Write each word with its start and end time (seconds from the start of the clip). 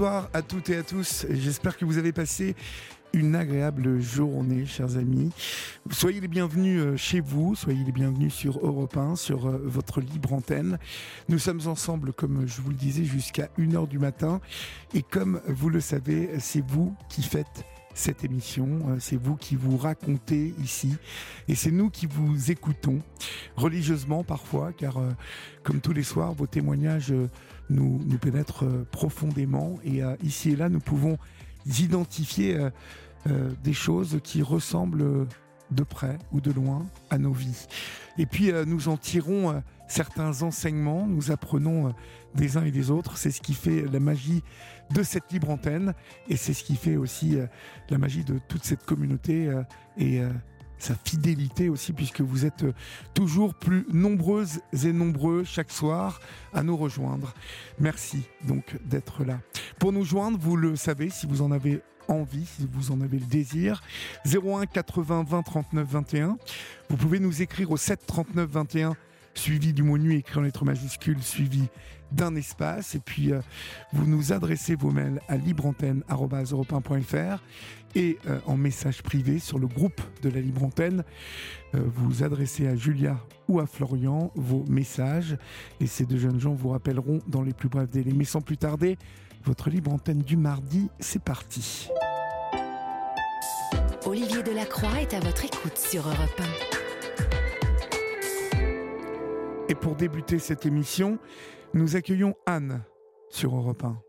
Bonsoir 0.00 0.30
à 0.32 0.40
toutes 0.40 0.70
et 0.70 0.78
à 0.78 0.82
tous. 0.82 1.26
J'espère 1.28 1.76
que 1.76 1.84
vous 1.84 1.98
avez 1.98 2.10
passé 2.10 2.56
une 3.12 3.34
agréable 3.34 4.00
journée, 4.00 4.64
chers 4.64 4.96
amis. 4.96 5.30
Soyez 5.90 6.22
les 6.22 6.28
bienvenus 6.28 6.80
euh, 6.80 6.96
chez 6.96 7.20
vous, 7.20 7.54
soyez 7.54 7.84
les 7.84 7.92
bienvenus 7.92 8.32
sur 8.32 8.64
Europe 8.66 8.96
1, 8.96 9.16
sur 9.16 9.46
euh, 9.46 9.60
votre 9.62 10.00
libre 10.00 10.32
antenne. 10.32 10.78
Nous 11.28 11.38
sommes 11.38 11.60
ensemble, 11.66 12.14
comme 12.14 12.48
je 12.48 12.62
vous 12.62 12.70
le 12.70 12.76
disais, 12.76 13.04
jusqu'à 13.04 13.50
1h 13.58 13.88
du 13.88 13.98
matin. 13.98 14.40
Et 14.94 15.02
comme 15.02 15.42
vous 15.46 15.68
le 15.68 15.80
savez, 15.80 16.30
c'est 16.38 16.64
vous 16.66 16.96
qui 17.10 17.22
faites 17.22 17.66
cette 17.92 18.24
émission. 18.24 18.68
Euh, 18.88 18.96
c'est 19.00 19.22
vous 19.22 19.36
qui 19.36 19.54
vous 19.54 19.76
racontez 19.76 20.54
ici 20.62 20.96
et 21.46 21.54
c'est 21.54 21.72
nous 21.72 21.90
qui 21.90 22.06
vous 22.06 22.50
écoutons 22.50 23.02
religieusement 23.54 24.24
parfois, 24.24 24.72
car 24.72 24.98
comme 25.62 25.82
tous 25.82 25.92
les 25.92 26.04
soirs, 26.04 26.32
vos 26.32 26.46
témoignages 26.46 27.12
nous, 27.70 28.00
nous 28.04 28.18
pénètrent 28.18 28.66
profondément 28.90 29.78
et 29.84 30.02
ici 30.22 30.50
et 30.50 30.56
là, 30.56 30.68
nous 30.68 30.80
pouvons 30.80 31.16
identifier 31.78 32.58
des 33.26 33.72
choses 33.72 34.20
qui 34.22 34.42
ressemblent 34.42 35.26
de 35.70 35.82
près 35.84 36.18
ou 36.32 36.40
de 36.40 36.50
loin 36.50 36.86
à 37.10 37.18
nos 37.18 37.32
vies. 37.32 37.66
Et 38.18 38.26
puis 38.26 38.52
nous 38.66 38.88
en 38.88 38.96
tirons 38.96 39.62
certains 39.88 40.42
enseignements, 40.42 41.06
nous 41.06 41.30
apprenons 41.30 41.94
des 42.34 42.56
uns 42.56 42.64
et 42.64 42.70
des 42.70 42.90
autres. 42.90 43.16
C'est 43.18 43.30
ce 43.30 43.40
qui 43.40 43.54
fait 43.54 43.84
la 43.92 44.00
magie 44.00 44.42
de 44.90 45.02
cette 45.02 45.30
libre 45.32 45.50
antenne 45.50 45.94
et 46.28 46.36
c'est 46.36 46.54
ce 46.54 46.64
qui 46.64 46.76
fait 46.76 46.96
aussi 46.96 47.38
la 47.88 47.98
magie 47.98 48.24
de 48.24 48.40
toute 48.48 48.64
cette 48.64 48.84
communauté 48.84 49.50
et 49.96 50.22
sa 50.82 50.94
fidélité 50.94 51.68
aussi, 51.68 51.92
puisque 51.92 52.20
vous 52.20 52.46
êtes 52.46 52.64
toujours 53.14 53.54
plus 53.54 53.86
nombreuses 53.92 54.60
et 54.84 54.92
nombreux 54.92 55.44
chaque 55.44 55.70
soir 55.70 56.20
à 56.52 56.62
nous 56.62 56.76
rejoindre. 56.76 57.34
Merci 57.78 58.22
donc 58.46 58.76
d'être 58.84 59.24
là. 59.24 59.40
Pour 59.78 59.92
nous 59.92 60.04
joindre, 60.04 60.38
vous 60.38 60.56
le 60.56 60.76
savez, 60.76 61.10
si 61.10 61.26
vous 61.26 61.42
en 61.42 61.50
avez 61.50 61.82
envie, 62.08 62.44
si 62.44 62.68
vous 62.70 62.90
en 62.90 63.00
avez 63.00 63.18
le 63.18 63.26
désir, 63.26 63.82
01 64.26 64.66
80 64.66 65.24
20 65.28 65.42
39 65.42 65.88
21. 65.88 66.38
Vous 66.88 66.96
pouvez 66.96 67.20
nous 67.20 67.42
écrire 67.42 67.70
au 67.70 67.76
7 67.76 68.06
39 68.06 68.50
21 68.50 68.96
suivi 69.34 69.72
du 69.72 69.82
mot 69.82 69.98
nuit 69.98 70.16
écrit 70.16 70.38
en 70.38 70.42
lettres 70.42 70.64
majuscules, 70.64 71.22
suivi 71.22 71.68
d'un 72.12 72.34
espace. 72.34 72.94
Et 72.94 72.98
puis, 72.98 73.32
euh, 73.32 73.40
vous 73.92 74.06
nous 74.06 74.32
adressez 74.32 74.74
vos 74.74 74.90
mails 74.90 75.20
à 75.28 75.36
libreantenne.fr 75.36 77.42
et 77.94 78.18
euh, 78.26 78.38
en 78.46 78.56
message 78.56 79.02
privé 79.02 79.38
sur 79.38 79.58
le 79.58 79.66
groupe 79.66 80.00
de 80.22 80.28
la 80.28 80.40
Libre 80.40 80.64
Antenne. 80.64 81.04
Euh, 81.74 81.82
vous 81.86 82.22
adressez 82.22 82.66
à 82.66 82.76
Julia 82.76 83.18
ou 83.48 83.60
à 83.60 83.66
Florian 83.66 84.30
vos 84.34 84.64
messages 84.68 85.36
et 85.80 85.86
ces 85.86 86.06
deux 86.06 86.18
jeunes 86.18 86.40
gens 86.40 86.54
vous 86.54 86.70
rappelleront 86.70 87.20
dans 87.26 87.42
les 87.42 87.52
plus 87.52 87.68
brefs 87.68 87.90
délais. 87.90 88.12
Mais 88.14 88.24
sans 88.24 88.40
plus 88.40 88.56
tarder, 88.56 88.96
votre 89.44 89.70
Libre 89.70 89.92
Antenne 89.92 90.22
du 90.22 90.36
mardi, 90.36 90.88
c'est 90.98 91.22
parti. 91.22 91.88
Olivier 94.06 94.42
Delacroix 94.42 95.00
est 95.00 95.14
à 95.14 95.20
votre 95.20 95.44
écoute 95.44 95.76
sur 95.76 96.06
Europe 96.06 96.40
1. 96.40 96.69
Et 99.70 99.76
pour 99.76 99.94
débuter 99.94 100.40
cette 100.40 100.66
émission, 100.66 101.20
nous 101.74 101.94
accueillons 101.94 102.34
Anne 102.44 102.82
sur 103.28 103.54
Europe 103.54 103.84
1. 103.84 104.02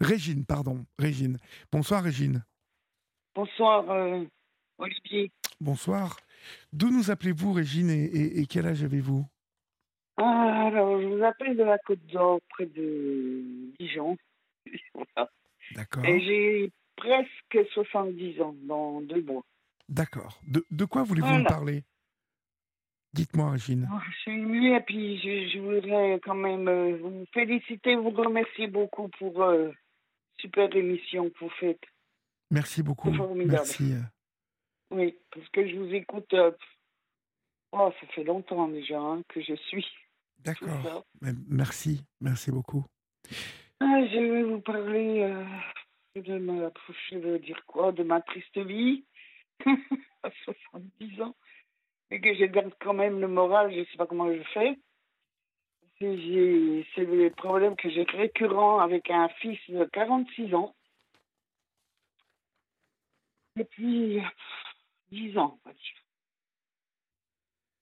Régine, 0.00 0.44
pardon, 0.44 0.84
Régine. 0.98 1.38
Bonsoir 1.70 2.02
Régine. 2.02 2.44
Bonsoir 3.32 3.88
euh, 3.88 4.24
Olivier. 4.78 5.30
Bonsoir. 5.60 6.16
D'où 6.72 6.90
nous 6.90 7.12
appelez-vous 7.12 7.52
Régine 7.52 7.88
et, 7.88 8.40
et, 8.40 8.46
quel 8.46 8.66
âge 8.66 8.82
avez-vous? 8.82 9.24
Ah, 10.16 10.66
Alors, 10.66 11.00
je 11.00 11.06
vous 11.06 11.22
appelle 11.22 11.56
de 11.56 11.62
la 11.62 11.78
Côte 11.78 12.04
d'Or, 12.12 12.40
près 12.48 12.66
de 12.66 13.44
Dijon. 13.78 14.16
D'accord. 15.76 16.04
Et 16.04 16.20
j'ai 16.20 16.72
presque 16.96 17.70
70 17.74 18.42
ans 18.42 18.56
dans 18.64 19.02
deux 19.02 19.22
mois. 19.22 19.44
D'accord. 19.88 20.40
De, 20.48 20.64
de 20.72 20.84
quoi 20.84 21.04
voulez-vous 21.04 21.28
voilà. 21.28 21.44
me 21.44 21.48
parler? 21.48 21.84
Dites-moi, 23.16 23.50
Régine. 23.52 23.88
Oh, 23.90 23.98
je 24.10 24.16
suis 24.18 24.32
émue 24.32 24.76
et 24.76 24.80
puis 24.80 25.18
je, 25.18 25.48
je, 25.48 25.58
voudrais 25.58 26.20
quand 26.22 26.34
même 26.34 26.68
euh, 26.68 26.98
vous 26.98 27.24
féliciter, 27.32 27.96
vous 27.96 28.10
remercier 28.10 28.66
beaucoup 28.66 29.08
pour 29.18 29.42
euh, 29.42 29.70
super 30.38 30.74
émission 30.76 31.30
que 31.30 31.38
vous 31.40 31.50
faites. 31.58 31.80
Merci 32.50 32.82
beaucoup. 32.82 33.10
Merci. 33.34 33.94
Oui, 34.90 35.16
parce 35.32 35.48
que 35.48 35.66
je 35.66 35.76
vous 35.76 35.94
écoute. 35.94 36.32
Euh, 36.34 36.52
oh, 37.72 37.90
ça 38.00 38.06
fait 38.08 38.24
longtemps 38.24 38.68
déjà 38.68 39.00
hein, 39.00 39.22
que 39.28 39.40
je 39.40 39.54
suis. 39.54 39.86
D'accord. 40.44 41.04
Merci, 41.48 42.04
merci 42.20 42.50
beaucoup. 42.50 42.84
Ah, 43.80 44.00
je 44.12 44.18
vais 44.18 44.42
vous 44.42 44.60
parler 44.60 45.22
euh, 45.22 45.44
de 46.20 46.38
ma, 46.38 46.70
je 47.10 47.18
veux 47.18 47.38
dire 47.38 47.62
quoi, 47.66 47.92
de 47.92 48.02
ma 48.02 48.20
triste 48.20 48.58
vie 48.58 49.04
à 50.22 50.30
70 50.44 51.22
ans, 51.22 51.34
et 52.10 52.20
que 52.20 52.34
je 52.34 52.44
garde 52.44 52.72
quand 52.80 52.94
même 52.94 53.20
le 53.20 53.28
moral. 53.28 53.72
Je 53.72 53.84
sais 53.90 53.96
pas 53.96 54.06
comment 54.06 54.32
je 54.32 54.42
fais. 54.54 54.78
C'est 55.98 56.06
le 56.06 57.30
problème 57.30 57.74
que 57.76 57.88
j'ai 57.88 58.02
récurrent 58.04 58.80
avec 58.80 59.10
un 59.10 59.28
fils 59.40 59.58
de 59.68 59.84
46 59.84 60.54
ans. 60.54 60.74
Depuis 63.56 64.20
10 65.10 65.38
ans, 65.38 65.58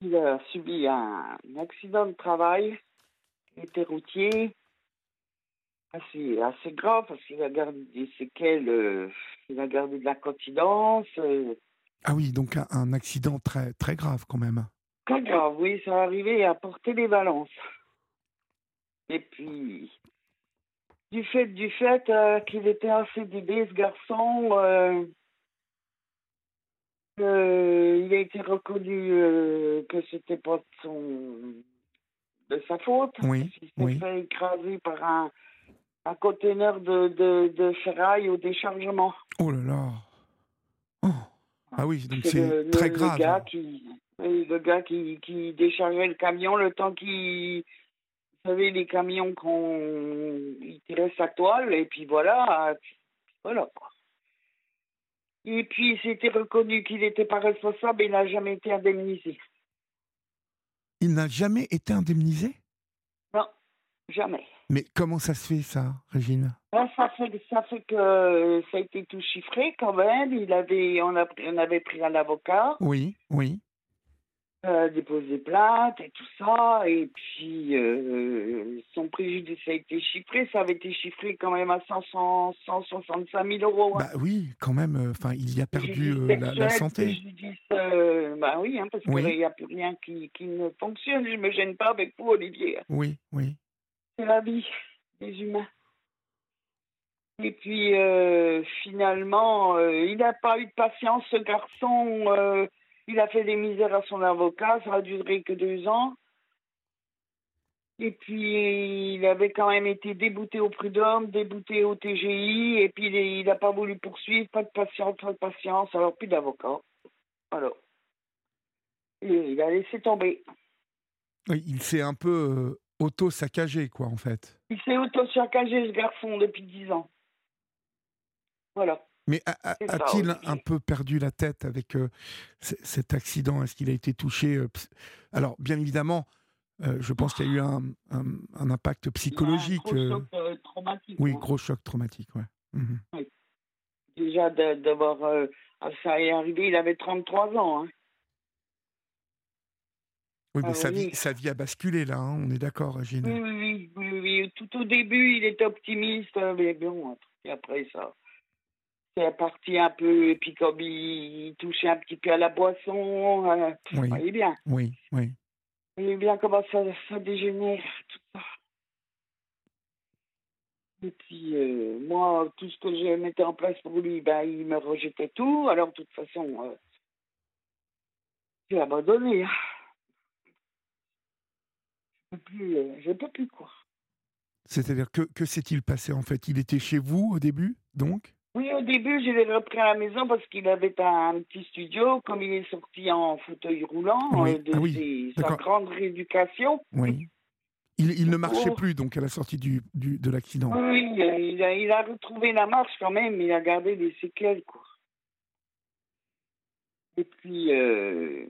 Il 0.00 0.14
a 0.14 0.38
subi 0.52 0.86
un 0.86 1.36
accident 1.58 2.06
de 2.06 2.12
travail, 2.12 2.78
il 3.56 3.64
était 3.64 3.82
routier, 3.82 4.54
assez, 5.94 6.40
assez 6.40 6.72
grave 6.72 7.06
parce 7.08 7.22
qu'il 7.24 7.42
a 7.42 7.50
gardé 7.50 7.84
des 7.94 8.10
séquelles, 8.18 8.68
euh, 8.68 9.08
il 9.48 9.58
a 9.60 9.66
gardé 9.66 9.98
de 9.98 10.04
la 10.04 10.14
continence. 10.14 11.06
Euh. 11.18 11.54
Ah 12.04 12.14
oui, 12.14 12.32
donc 12.32 12.56
un, 12.56 12.66
un, 12.70 12.92
accident 12.92 13.38
très, 13.38 13.72
très 13.74 13.96
grave 13.96 14.24
quand 14.28 14.38
même. 14.38 14.66
Très 15.06 15.22
grave, 15.22 15.54
oui, 15.58 15.80
ça 15.84 16.02
arrivait 16.02 16.44
à 16.44 16.54
porter 16.54 16.92
les 16.92 17.08
balances. 17.08 17.48
Et 19.08 19.20
puis, 19.20 19.90
du 21.12 21.24
fait, 21.24 21.46
du 21.46 21.70
fait 21.70 22.08
euh, 22.08 22.40
qu'il 22.40 22.66
était 22.66 22.90
un 22.90 23.06
CDD, 23.14 23.66
ce 23.68 23.74
garçon, 23.74 25.06
il 27.18 27.24
a 28.12 28.18
été 28.18 28.40
reconnu 28.40 29.84
que 29.88 30.02
c'était 30.10 30.38
pas 30.38 30.56
de, 30.56 30.64
son, 30.82 31.54
de 32.50 32.62
sa 32.68 32.78
faute. 32.78 33.14
Oui, 33.22 33.50
il 33.62 33.68
s'est 33.68 33.72
oui. 33.78 33.98
fait 33.98 34.20
écraser 34.20 34.78
par 34.78 35.02
un 35.02 35.30
un 36.06 36.14
conteneur 36.14 36.80
de, 36.80 37.08
de, 37.08 37.52
de, 37.56 37.72
ferraille 37.82 38.28
au 38.28 38.36
déchargement. 38.36 39.14
Oh 39.38 39.50
là 39.50 39.62
là 39.62 39.90
oh. 41.02 41.08
Ah 41.76 41.86
oui, 41.86 42.06
donc 42.06 42.20
c'est 42.24 42.64
le, 42.64 42.70
très 42.70 42.88
le, 42.88 42.94
grave. 42.94 43.18
Le 43.18 43.18
gars, 43.18 43.40
qui, 43.40 43.84
le 44.18 44.58
gars 44.58 44.82
qui, 44.82 45.18
qui 45.20 45.52
déchargeait 45.52 46.06
le 46.06 46.14
camion 46.14 46.56
le 46.56 46.72
temps 46.72 46.92
qu'il... 46.92 47.64
Vous 48.44 48.50
savez, 48.50 48.70
les 48.70 48.86
camions 48.86 49.34
qu'on... 49.34 49.78
Il 50.60 50.80
tirait 50.86 51.12
sa 51.16 51.28
toile, 51.28 51.72
et 51.72 51.86
puis 51.86 52.04
voilà. 52.04 52.74
Voilà, 53.42 53.68
quoi. 53.74 53.88
Et 55.46 55.64
puis, 55.64 55.98
c'était 56.02 56.30
reconnu 56.30 56.84
qu'il 56.84 57.00
n'était 57.00 57.26
pas 57.26 57.40
responsable 57.40 58.02
et 58.02 58.06
il 58.06 58.12
n'a 58.12 58.26
jamais 58.26 58.54
été 58.54 58.72
indemnisé. 58.72 59.38
Il 61.00 61.12
n'a 61.12 61.28
jamais 61.28 61.66
été 61.70 61.92
indemnisé? 61.92 62.54
Non, 63.34 63.46
jamais. 64.08 64.46
Mais 64.70 64.84
comment 64.94 65.18
ça 65.18 65.34
se 65.34 65.46
fait, 65.54 65.62
ça, 65.62 65.92
Régine? 66.10 66.54
Ben, 66.72 66.88
ça, 66.96 67.08
fait, 67.10 67.30
ça 67.50 67.62
fait 67.64 67.82
que 67.82 68.62
ça 68.70 68.78
a 68.78 68.80
été 68.80 69.04
tout 69.06 69.20
chiffré 69.20 69.74
quand 69.78 69.92
même. 69.92 70.32
Il 70.32 70.52
avait, 70.52 71.00
on, 71.02 71.14
a, 71.16 71.26
on 71.46 71.56
avait 71.58 71.80
pris 71.80 72.02
un 72.02 72.14
avocat. 72.14 72.76
Oui, 72.80 73.14
oui. 73.30 73.60
Euh, 74.66 74.88
déposé 74.88 75.36
plainte 75.36 76.00
et 76.00 76.10
tout 76.14 76.24
ça. 76.38 76.88
Et 76.88 77.10
puis, 77.14 77.76
euh, 77.76 78.80
son 78.94 79.08
préjudice 79.08 79.58
a 79.66 79.72
été 79.72 80.00
chiffré. 80.00 80.48
Ça 80.52 80.60
avait 80.62 80.72
été 80.72 80.90
chiffré 80.94 81.36
quand 81.36 81.50
même 81.50 81.70
à 81.70 81.80
165 81.86 83.46
000 83.46 83.70
euros. 83.70 83.96
Hein. 83.96 84.06
Bah 84.10 84.18
oui, 84.18 84.48
quand 84.58 84.72
même. 84.72 85.10
Enfin, 85.10 85.34
il 85.34 85.58
y 85.58 85.60
a 85.60 85.66
perdu 85.66 86.12
euh, 86.12 86.36
la, 86.36 86.54
la, 86.54 86.68
santé. 86.70 87.04
Préjudice 87.04 87.58
euh, 87.72 88.36
bah 88.36 88.56
oui, 88.58 88.78
hein, 88.78 88.86
parce 88.90 89.04
qu'il 89.04 89.12
Oui. 89.12 89.36
n'y 89.36 89.44
a 89.44 89.50
plus 89.50 89.66
rien 89.66 89.94
qui, 90.02 90.30
qui 90.32 90.46
ne 90.46 90.70
fonctionne. 90.80 91.26
Je 91.26 91.36
me 91.36 91.50
gêne 91.50 91.76
pas 91.76 91.90
avec 91.90 92.14
vous, 92.18 92.30
Olivier. 92.30 92.78
Oui, 92.88 93.18
oui. 93.32 93.56
C'est 94.18 94.26
la 94.26 94.40
vie 94.40 94.66
des 95.20 95.40
humains. 95.40 95.66
Et 97.42 97.50
puis, 97.50 97.94
euh, 97.94 98.62
finalement, 98.82 99.76
euh, 99.76 99.92
il 100.04 100.18
n'a 100.18 100.32
pas 100.34 100.58
eu 100.58 100.66
de 100.66 100.72
patience, 100.76 101.24
ce 101.30 101.36
garçon. 101.36 102.26
euh, 102.28 102.66
il 103.08 103.18
a 103.18 103.26
fait 103.28 103.44
des 103.44 103.56
misères 103.56 103.94
à 103.94 104.02
son 104.02 104.22
avocat. 104.22 104.80
Ça 104.84 104.94
a 104.94 105.02
duré 105.02 105.42
que 105.42 105.52
deux 105.52 105.86
ans. 105.88 106.14
Et 107.98 108.12
puis, 108.12 109.14
il 109.14 109.26
avait 109.26 109.50
quand 109.50 109.68
même 109.68 109.86
été 109.86 110.14
débouté 110.14 110.60
au 110.60 110.70
prud'homme, 110.70 111.30
débouté 111.30 111.84
au 111.84 111.96
TGI. 111.96 112.78
Et 112.78 112.88
puis, 112.88 113.06
il 113.06 113.46
n'a 113.46 113.56
pas 113.56 113.72
voulu 113.72 113.98
poursuivre. 113.98 114.48
Pas 114.50 114.62
de 114.62 114.70
patience, 114.72 115.16
pas 115.16 115.32
de 115.32 115.38
patience. 115.38 115.92
Alors, 115.94 116.16
plus 116.16 116.28
d'avocat. 116.28 116.78
Alors. 117.50 117.76
Il 119.22 119.60
a 119.60 119.70
laissé 119.70 120.00
tomber. 120.00 120.44
Il 121.48 121.80
s'est 121.80 122.02
un 122.02 122.14
peu 122.14 122.78
auto-saccagé, 123.00 123.88
quoi, 123.88 124.06
en 124.06 124.16
fait. 124.16 124.58
Il 124.70 124.80
s'est 124.82 124.96
auto-saccagé, 124.96 125.86
ce 125.88 125.92
garçon, 125.92 126.38
depuis 126.38 126.62
dix 126.62 126.90
ans. 126.90 127.10
Voilà. 128.74 129.04
Mais 129.26 129.40
a-t-il 129.46 130.36
un 130.44 130.56
peu 130.58 130.78
perdu 130.80 131.18
la 131.18 131.30
tête 131.30 131.64
avec 131.64 131.96
euh, 131.96 132.08
cet 132.60 133.14
accident? 133.14 133.62
Est-ce 133.62 133.74
qu'il 133.74 133.88
a 133.88 133.92
été 133.94 134.12
touché 134.12 134.56
euh, 134.56 134.68
Alors, 135.32 135.56
bien 135.58 135.78
évidemment, 135.78 136.26
euh, 136.82 136.98
je 137.00 137.12
pense 137.14 137.32
qu'il 137.32 137.46
y 137.46 137.48
a 137.50 137.52
eu 137.52 137.60
un, 137.60 137.82
un- 138.10 138.24
un 138.54 138.70
impact 138.70 139.08
psychologique. 139.10 139.80
Il 139.92 140.12
a 140.12 140.16
un 140.16 140.18
gros 140.18 140.18
choc, 140.18 140.62
traumatique. 140.62 141.16
oui, 141.20 141.30
hein. 141.32 141.38
gros 141.38 141.56
choc 141.56 141.82
traumatique, 141.84 142.28
ouais. 142.34 142.42
Mhm. 142.74 143.00
Déjà 144.16 144.50
de- 144.50 144.74
d'avoir. 144.74 145.16
ah, 145.80 145.88
ça 146.02 146.20
est 146.20 146.30
arrivé, 146.30 146.68
il 146.68 146.76
avait 146.76 146.96
33 146.96 147.48
ans. 147.56 147.84
hein. 147.84 147.88
Oui, 150.54 150.62
mais 150.62 150.70
Ah 150.70 150.74
sa, 150.74 150.88
oui. 150.90 151.08
vie, 151.08 151.14
sa 151.14 151.32
vie 151.32 151.48
a 151.48 151.54
basculé, 151.54 152.04
là, 152.04 152.16
hein, 152.16 152.38
on 152.46 152.50
est 152.50 152.58
d'accord, 152.58 153.02
Gilles. 153.02 153.24
Oui, 153.26 153.40
oui, 153.40 153.90
oui, 153.96 154.10
oui, 154.12 154.20
oui. 154.20 154.52
Tout 154.54 154.76
au 154.78 154.84
début, 154.84 155.36
il 155.38 155.44
était 155.44 155.64
optimiste, 155.64 156.36
euh, 156.36 156.54
mais 156.54 156.74
bon, 156.74 157.18
et 157.44 157.50
après 157.50 157.88
ça. 157.92 158.14
C'est 159.16 159.36
parti 159.36 159.78
un 159.78 159.90
peu, 159.90 160.30
et 160.30 160.36
puis 160.36 160.54
comme 160.54 160.80
il, 160.80 161.48
il 161.48 161.54
touchait 161.56 161.88
un 161.88 161.96
petit 161.96 162.16
peu 162.16 162.32
à 162.32 162.36
la 162.36 162.48
boisson, 162.48 163.50
euh, 163.50 163.72
Oui, 163.96 164.30
bien. 164.30 164.56
oui, 164.66 164.92
oui. 165.12 165.26
Vous 165.96 166.02
voyez 166.04 166.16
bien 166.16 166.36
comment 166.38 166.62
ça, 166.72 166.82
ça 167.08 167.18
dégénère, 167.20 167.82
tout 168.08 168.18
ça. 168.34 168.40
Et 171.04 171.10
puis, 171.10 171.54
euh, 171.54 171.98
moi, 172.06 172.52
tout 172.56 172.68
ce 172.70 172.78
que 172.78 172.88
je 172.90 173.14
mettais 173.16 173.44
en 173.44 173.52
place 173.54 173.80
pour 173.82 174.00
lui, 174.00 174.20
ben, 174.20 174.42
il 174.42 174.66
me 174.66 174.78
rejetait 174.78 175.30
tout. 175.34 175.68
Alors, 175.68 175.88
de 175.88 175.92
toute 175.92 176.10
façon, 176.12 176.64
euh, 176.64 176.74
j'ai 178.70 178.80
abandonné. 178.80 179.44
Plus, 182.36 182.76
euh, 182.76 182.94
je 183.00 183.12
peux 183.12 183.28
plus, 183.28 183.46
quoi. 183.48 183.70
C'est-à-dire, 184.66 185.10
que, 185.10 185.22
que 185.34 185.44
s'est-il 185.44 185.82
passé, 185.82 186.12
en 186.12 186.22
fait? 186.22 186.48
Il 186.48 186.58
était 186.58 186.78
chez 186.78 186.98
vous, 186.98 187.30
au 187.34 187.38
début, 187.38 187.76
donc? 187.94 188.34
Oui, 188.54 188.70
au 188.72 188.80
début, 188.82 189.20
je 189.24 189.30
l'ai 189.30 189.52
repris 189.52 189.78
à 189.78 189.92
la 189.92 189.98
maison 189.98 190.26
parce 190.28 190.46
qu'il 190.46 190.68
avait 190.68 190.94
un, 191.00 191.40
petit 191.42 191.64
studio. 191.64 192.20
Comme 192.20 192.40
il 192.40 192.52
est 192.52 192.70
sorti 192.70 193.10
en 193.10 193.36
fauteuil 193.38 193.82
roulant 193.84 194.30
Oui. 194.32 194.54
euh, 194.54 194.58
de 194.58 194.72
Ah 194.74 194.78
oui, 194.78 195.32
ses- 195.36 195.42
sa 195.42 195.56
grande 195.56 195.88
rééducation, 195.88 196.80
Oui. 196.92 197.26
Il, 197.98 198.10
il 198.18 198.28
ne 198.30 198.36
marchait 198.36 198.70
Oh. 198.70 198.74
plus, 198.74 198.94
donc, 198.94 199.16
à 199.16 199.20
la 199.20 199.28
sortie 199.28 199.56
du, 199.58 199.80
du- 199.92 200.18
de 200.18 200.30
l'accident. 200.30 200.70
Oui, 200.72 201.12
il 201.16 201.62
a, 201.62 201.74
il 201.74 201.90
a 201.92 202.02
retrouvé 202.02 202.52
la 202.52 202.66
marche 202.66 202.90
quand 203.00 203.10
même, 203.10 203.40
il 203.40 203.52
a 203.52 203.60
gardé 203.60 203.96
des 203.96 204.14
séquelles, 204.20 204.62
quoi. 204.64 204.82
Et 207.16 207.24
puis, 207.24 207.72
euh, 207.72 208.46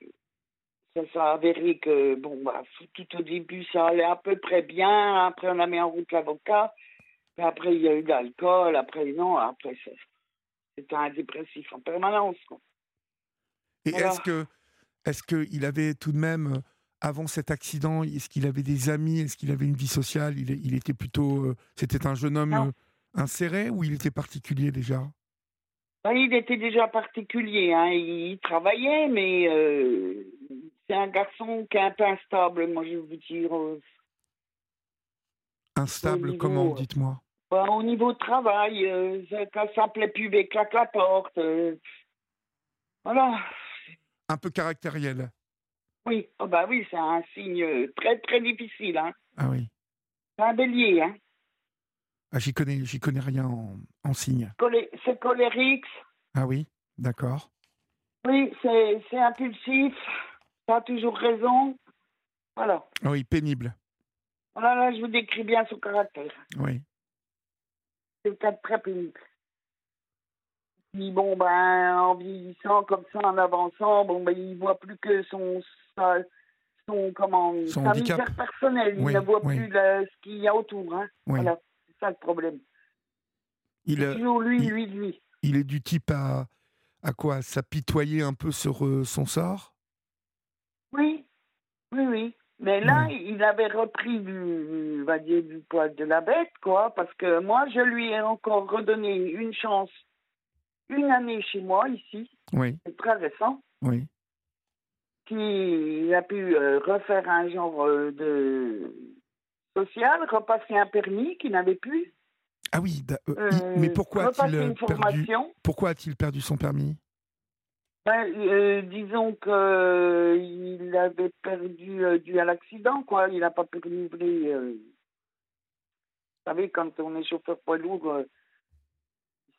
ça 0.94 1.02
s'est 1.12 1.18
avéré 1.18 1.78
que, 1.78 2.14
bon, 2.14 2.42
bah, 2.42 2.62
tout 2.94 3.16
au 3.16 3.22
début, 3.22 3.64
ça 3.72 3.88
allait 3.88 4.04
à 4.04 4.16
peu 4.16 4.36
près 4.36 4.62
bien. 4.62 5.26
Après, 5.26 5.48
on 5.50 5.58
a 5.58 5.66
mis 5.66 5.80
en 5.80 5.90
route 5.90 6.10
l'avocat. 6.12 6.72
Puis 7.36 7.44
après, 7.44 7.74
il 7.74 7.82
y 7.82 7.88
a 7.88 7.96
eu 7.96 8.02
de 8.02 8.08
l'alcool. 8.08 8.76
Après, 8.76 9.04
non, 9.12 9.36
après, 9.36 9.76
c'était 10.76 10.94
un 10.94 11.10
dépressif 11.10 11.72
en 11.72 11.80
permanence, 11.80 12.36
quoi. 12.46 12.58
Et 13.84 13.90
Voilà. 13.90 14.08
est-ce 14.08 14.20
que, 14.20 14.46
est-ce 15.04 15.22
qu'il 15.22 15.64
avait 15.64 15.94
tout 15.94 16.12
de 16.12 16.16
même, 16.16 16.54
euh, 16.54 16.60
avant 17.00 17.26
cet 17.26 17.50
accident, 17.50 18.02
est-ce 18.02 18.28
qu'il 18.28 18.46
avait 18.46 18.62
des 18.62 18.88
amis? 18.88 19.20
Est-ce 19.20 19.36
qu'il 19.36 19.50
avait 19.50 19.66
une 19.66 19.76
vie 19.76 19.88
sociale? 19.88 20.38
Il, 20.38 20.74
était 20.74 20.94
plutôt, 20.94 21.44
euh, 21.44 21.56
c'était 21.76 22.06
un 22.06 22.14
jeune 22.14 22.38
homme 22.38 22.54
euh, 22.54 22.72
inséré 23.20 23.68
ou 23.68 23.84
il 23.84 23.92
était 23.92 24.10
particulier 24.10 24.70
déjà? 24.70 25.02
Il 26.12 26.34
était 26.34 26.56
déjà 26.58 26.86
particulier, 26.88 27.72
hein. 27.72 27.86
il 27.90 28.38
travaillait, 28.40 29.08
mais 29.08 29.48
euh, 29.48 30.24
c'est 30.86 30.94
un 30.96 31.06
garçon 31.08 31.66
qui 31.70 31.76
est 31.78 31.80
un 31.80 31.90
peu 31.92 32.04
instable, 32.04 32.66
moi 32.72 32.84
je 32.84 32.96
vous 32.96 33.16
dire. 33.16 33.56
euh, 33.56 33.80
Instable 35.76 36.26
niveau, 36.28 36.38
comment 36.38 36.74
Dites-moi? 36.74 37.20
Ben, 37.50 37.66
au 37.68 37.82
niveau 37.82 38.12
de 38.12 38.18
travail, 38.18 38.86
euh, 38.86 39.22
ça- 39.30 39.46
quand 39.46 39.66
ça 39.74 39.88
plaît 39.88 40.08
plus, 40.08 40.28
il 40.32 40.48
claque 40.48 40.72
la 40.74 40.86
porte. 40.86 41.36
euh, 41.38 41.76
voilà. 43.04 43.38
Un 44.28 44.36
peu 44.36 44.50
caractériel. 44.50 45.30
Oui, 46.06 46.26
oh, 46.38 46.46
bah 46.46 46.66
oui, 46.68 46.86
c'est 46.90 46.96
un 46.98 47.22
signe 47.32 47.88
très 47.96 48.18
très 48.20 48.40
difficile. 48.40 48.98
Hein. 48.98 49.12
Ah 49.36 49.48
oui. 49.50 49.68
C'est 50.38 50.44
un 50.44 50.54
bélier. 50.54 51.00
Hein. 51.02 51.16
Ah, 52.34 52.40
j'y 52.40 52.52
connais, 52.52 52.84
j'y 52.84 52.98
connais 52.98 53.20
rien 53.20 53.44
en, 53.46 53.76
en 54.02 54.12
signe. 54.12 54.52
Colé- 54.58 54.90
c'est 55.04 55.18
colérique. 55.20 55.84
Ah 56.34 56.46
oui, 56.46 56.66
d'accord. 56.98 57.48
Oui, 58.26 58.52
c'est 58.60 59.04
c'est 59.08 59.18
impulsif. 59.18 59.94
Ça 60.68 60.76
a 60.76 60.80
toujours 60.80 61.16
raison. 61.16 61.76
Voilà. 62.56 62.84
Ah 63.04 63.10
oui, 63.10 63.22
pénible. 63.22 63.74
Voilà, 64.54 64.74
là, 64.74 64.96
je 64.96 65.00
vous 65.00 65.06
décris 65.08 65.44
bien 65.44 65.64
son 65.66 65.78
caractère. 65.78 66.32
Oui. 66.58 66.80
C'est 68.24 68.30
le 68.30 68.36
cas 68.36 68.50
de 68.52 68.58
très 68.62 68.80
pénible. 68.80 69.20
Puis 70.92 71.10
bon, 71.10 71.36
ben, 71.36 71.98
en 71.98 72.14
vieillissant 72.14 72.82
comme 72.84 73.04
ça, 73.12 73.18
en 73.20 73.36
avançant, 73.36 74.04
bon, 74.04 74.22
ben, 74.24 74.36
il 74.36 74.56
voit 74.58 74.78
plus 74.78 74.96
que 74.98 75.22
son, 75.24 75.60
sa- 75.96 76.18
son, 76.88 77.12
comment, 77.14 77.52
Son 77.66 77.82
sa 77.84 77.90
handicap. 77.90 78.18
misère 78.20 78.36
personnelle. 78.36 78.94
Il 78.98 79.04
ne 79.04 79.18
voit 79.20 79.44
oui. 79.44 79.56
plus 79.56 79.68
le- 79.68 80.06
ce 80.06 80.20
qu'il 80.22 80.38
y 80.38 80.48
a 80.48 80.54
autour. 80.54 80.94
Hein. 80.94 81.08
Oui. 81.26 81.40
Voilà, 81.40 81.58
ça 82.04 82.10
le 82.10 82.16
problème. 82.16 82.58
Il, 83.86 84.00
C'est 84.00 84.14
toujours 84.14 84.40
lui, 84.40 84.62
il- 84.64 84.70
lui, 84.70 84.86
lui. 84.86 85.20
il 85.42 85.56
est 85.56 85.64
du 85.64 85.80
type 85.80 86.10
à, 86.10 86.46
à 87.02 87.12
quoi? 87.12 87.40
S'apitoyer 87.42 88.22
un 88.22 88.34
peu 88.34 88.50
sur 88.50 88.84
euh, 88.84 89.04
son 89.04 89.24
sort? 89.24 89.74
Oui, 90.92 91.24
oui, 91.92 92.06
oui. 92.06 92.36
Mais 92.60 92.80
là, 92.80 93.08
il 93.10 93.42
avait 93.42 93.66
repris 93.66 94.20
du, 94.20 95.02
va 95.04 95.18
dire, 95.18 95.42
du 95.42 95.58
poil 95.68 95.94
de 95.94 96.04
la 96.04 96.20
bête, 96.20 96.52
quoi, 96.62 96.94
parce 96.94 97.12
que 97.14 97.40
moi, 97.40 97.66
je 97.74 97.80
lui 97.80 98.10
ai 98.10 98.20
encore 98.20 98.70
redonné 98.70 99.16
une 99.16 99.52
chance, 99.52 99.90
une 100.88 101.10
année 101.10 101.42
chez 101.42 101.60
moi, 101.60 101.88
ici, 101.88 102.30
Oui, 102.52 102.76
c'est 102.86 102.96
très 102.96 103.14
récent. 103.14 103.60
oui. 103.82 104.06
qui 105.26 106.14
a 106.14 106.22
pu 106.22 106.54
euh, 106.56 106.78
refaire 106.80 107.28
un 107.28 107.48
genre 107.48 107.84
euh, 107.86 108.12
de 108.12 108.94
social, 109.76 110.26
repasser 110.30 110.76
un 110.76 110.86
permis 110.86 111.36
qu'il 111.38 111.52
n'avait 111.52 111.74
plus. 111.74 112.14
Ah 112.72 112.80
oui, 112.80 113.04
euh, 113.10 113.16
il- 113.28 113.34
euh, 113.38 113.74
mais 113.78 113.90
pourquoi 113.90 114.26
a-t-il 114.26 114.54
euh, 114.56 114.72
perdu. 114.74 115.26
Pourquoi 115.62 115.90
a-t-il 115.90 116.16
perdu 116.16 116.40
son 116.40 116.56
permis? 116.56 116.96
Ben, 118.06 118.26
euh, 118.36 118.82
disons 118.82 119.34
que 119.34 119.48
euh, 119.50 120.36
il 120.36 120.94
avait 120.96 121.30
perdu 121.42 122.04
euh, 122.04 122.18
dû 122.18 122.38
à 122.38 122.44
l'accident, 122.44 123.02
quoi. 123.02 123.28
Il 123.28 123.38
n'a 123.40 123.50
pas 123.50 123.64
pu 123.64 123.78
renouveler. 123.78 124.52
euh. 124.52 124.72
Vous 124.72 126.50
savez, 126.50 126.68
quand 126.70 127.00
on 127.00 127.16
est 127.16 127.24
chauffeur 127.24 127.58
poids 127.60 127.78
lourd, 127.78 128.22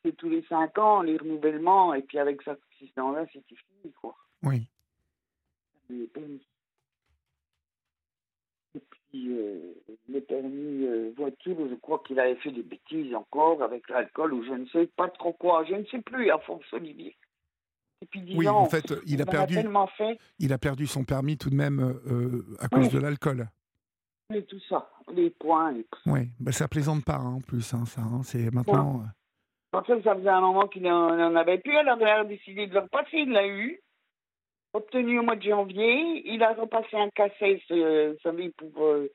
c'est 0.03 0.15
tous 0.15 0.29
les 0.29 0.43
cinq 0.43 0.77
ans 0.77 1.01
les 1.01 1.17
renouvellements, 1.17 1.95
et 1.95 2.03
puis 2.03 2.19
avec 2.19 2.41
cet 2.43 2.60
accident-là, 2.72 3.25
c'était 3.34 3.55
fini, 3.55 3.91
quoi. 3.93 4.15
Oui. 4.43 4.69
Et 5.89 6.10
euh, 9.29 9.74
les 10.10 10.22
permis 10.22 10.86
euh, 10.86 11.12
voiture, 11.17 11.55
je 11.69 11.75
crois 11.75 12.01
qu'il 12.05 12.19
avait 12.19 12.36
fait 12.36 12.51
des 12.51 12.63
bêtises 12.63 13.13
encore 13.15 13.62
avec 13.63 13.88
l'alcool 13.89 14.34
ou 14.34 14.43
je 14.43 14.51
ne 14.53 14.65
sais 14.67 14.88
pas 14.95 15.10
trop 15.10 15.34
quoi. 15.34 15.63
Je 15.65 15.75
ne 15.75 15.86
sais 15.86 16.01
plus, 16.01 16.29
à 16.31 16.38
force, 16.39 16.72
Olivier. 16.74 17.15
Depuis 18.01 18.22
dix 18.22 18.36
Oui, 18.38 18.48
ans, 18.48 18.57
en 18.60 18.65
fait, 18.69 18.93
il 19.05 19.22
a 19.22 19.25
perdu, 19.25 19.55
fait, 19.98 20.19
il 20.39 20.53
a 20.53 20.57
perdu 20.57 20.86
son 20.86 21.03
permis 21.05 21.38
tout 21.38 21.50
de 21.50 21.55
même 21.55 21.79
euh, 22.07 22.43
à 22.60 22.67
cause 22.67 22.88
Oui. 22.88 22.93
de 22.93 23.00
l'alcool. 23.00 23.48
et 24.34 24.43
tout 24.43 24.60
ça, 24.67 24.89
les 25.13 25.29
points. 25.29 25.74
Et... 25.75 25.86
Oui, 26.05 26.29
bah, 26.39 26.51
ça 26.51 26.67
plaisante 26.67 27.05
pas 27.05 27.15
hein, 27.17 27.36
en 27.36 27.41
plus, 27.41 27.74
hein, 27.74 27.86
ça. 27.86 28.01
hein, 28.01 28.22
c'est 28.24 28.53
maintenant. 28.53 29.01
euh, 29.01 29.77
En 29.79 29.84
fait, 29.84 30.01
ça 30.03 30.15
faisait 30.15 30.29
un 30.29 30.41
moment 30.41 30.67
qu'il 30.67 30.84
n'en 30.84 31.15
n'en 31.15 31.36
avait 31.36 31.57
plus. 31.60 31.75
Alors, 31.77 31.98
il 32.00 32.05
a 32.05 32.24
décidé 32.25 32.67
de 32.67 32.74
le 32.74 32.79
repasser. 32.81 33.17
Il 33.17 33.31
l'a 33.31 33.48
eu. 33.48 33.79
Obtenu 34.75 35.20
au 35.20 35.24
mois 35.24 35.38
de 35.38 35.41
janvier. 35.44 36.22
Il 36.25 36.44
a 36.44 36.53
repassé 36.53 36.98
un 36.98 37.10
cassette, 37.12 37.62
euh, 37.72 38.12
vous 38.13 38.20
savez, 38.24 38.50
pour 38.51 38.84
euh, 38.84 39.10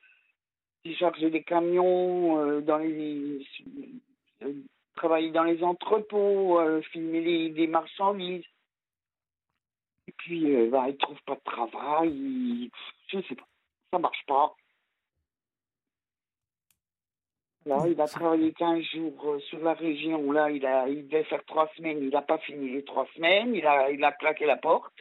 décharger 0.86 1.28
des 1.30 1.42
camions, 1.42 2.38
euh, 2.40 2.60
dans 2.62 2.78
les, 2.78 3.46
euh, 4.42 4.52
travailler 4.96 5.30
dans 5.30 5.44
les 5.44 5.62
entrepôts, 5.62 6.58
euh, 6.60 6.80
filmer 6.92 7.20
les, 7.20 7.48
les 7.50 7.66
marchandises. 7.66 8.44
Et 10.08 10.12
puis, 10.12 10.66
bah, 10.68 10.86
il 10.88 10.96
trouve 10.96 11.20
pas 11.26 11.34
de 11.34 11.42
travail. 11.44 12.10
il- 12.10 12.70
Je 13.08 13.20
sais 13.28 13.34
pas. 13.34 13.46
Ça 13.92 13.98
marche 13.98 14.24
pas. 14.26 14.54
Là, 17.66 17.84
il 17.86 18.00
a 18.00 18.06
travaillé 18.08 18.52
15 18.54 18.82
jours 18.84 19.36
sur 19.50 19.58
la 19.60 19.74
région. 19.74 20.32
Là, 20.32 20.50
il, 20.50 20.64
a, 20.64 20.88
il 20.88 21.06
devait 21.06 21.24
faire 21.24 21.44
trois 21.44 21.68
semaines. 21.76 21.98
Il 22.00 22.08
n'a 22.08 22.22
pas 22.22 22.38
fini 22.38 22.70
les 22.70 22.82
trois 22.84 23.06
semaines. 23.14 23.54
Il 23.54 23.66
a, 23.66 23.90
il 23.90 24.02
a 24.02 24.12
claqué 24.12 24.46
la 24.46 24.56
porte. 24.56 24.94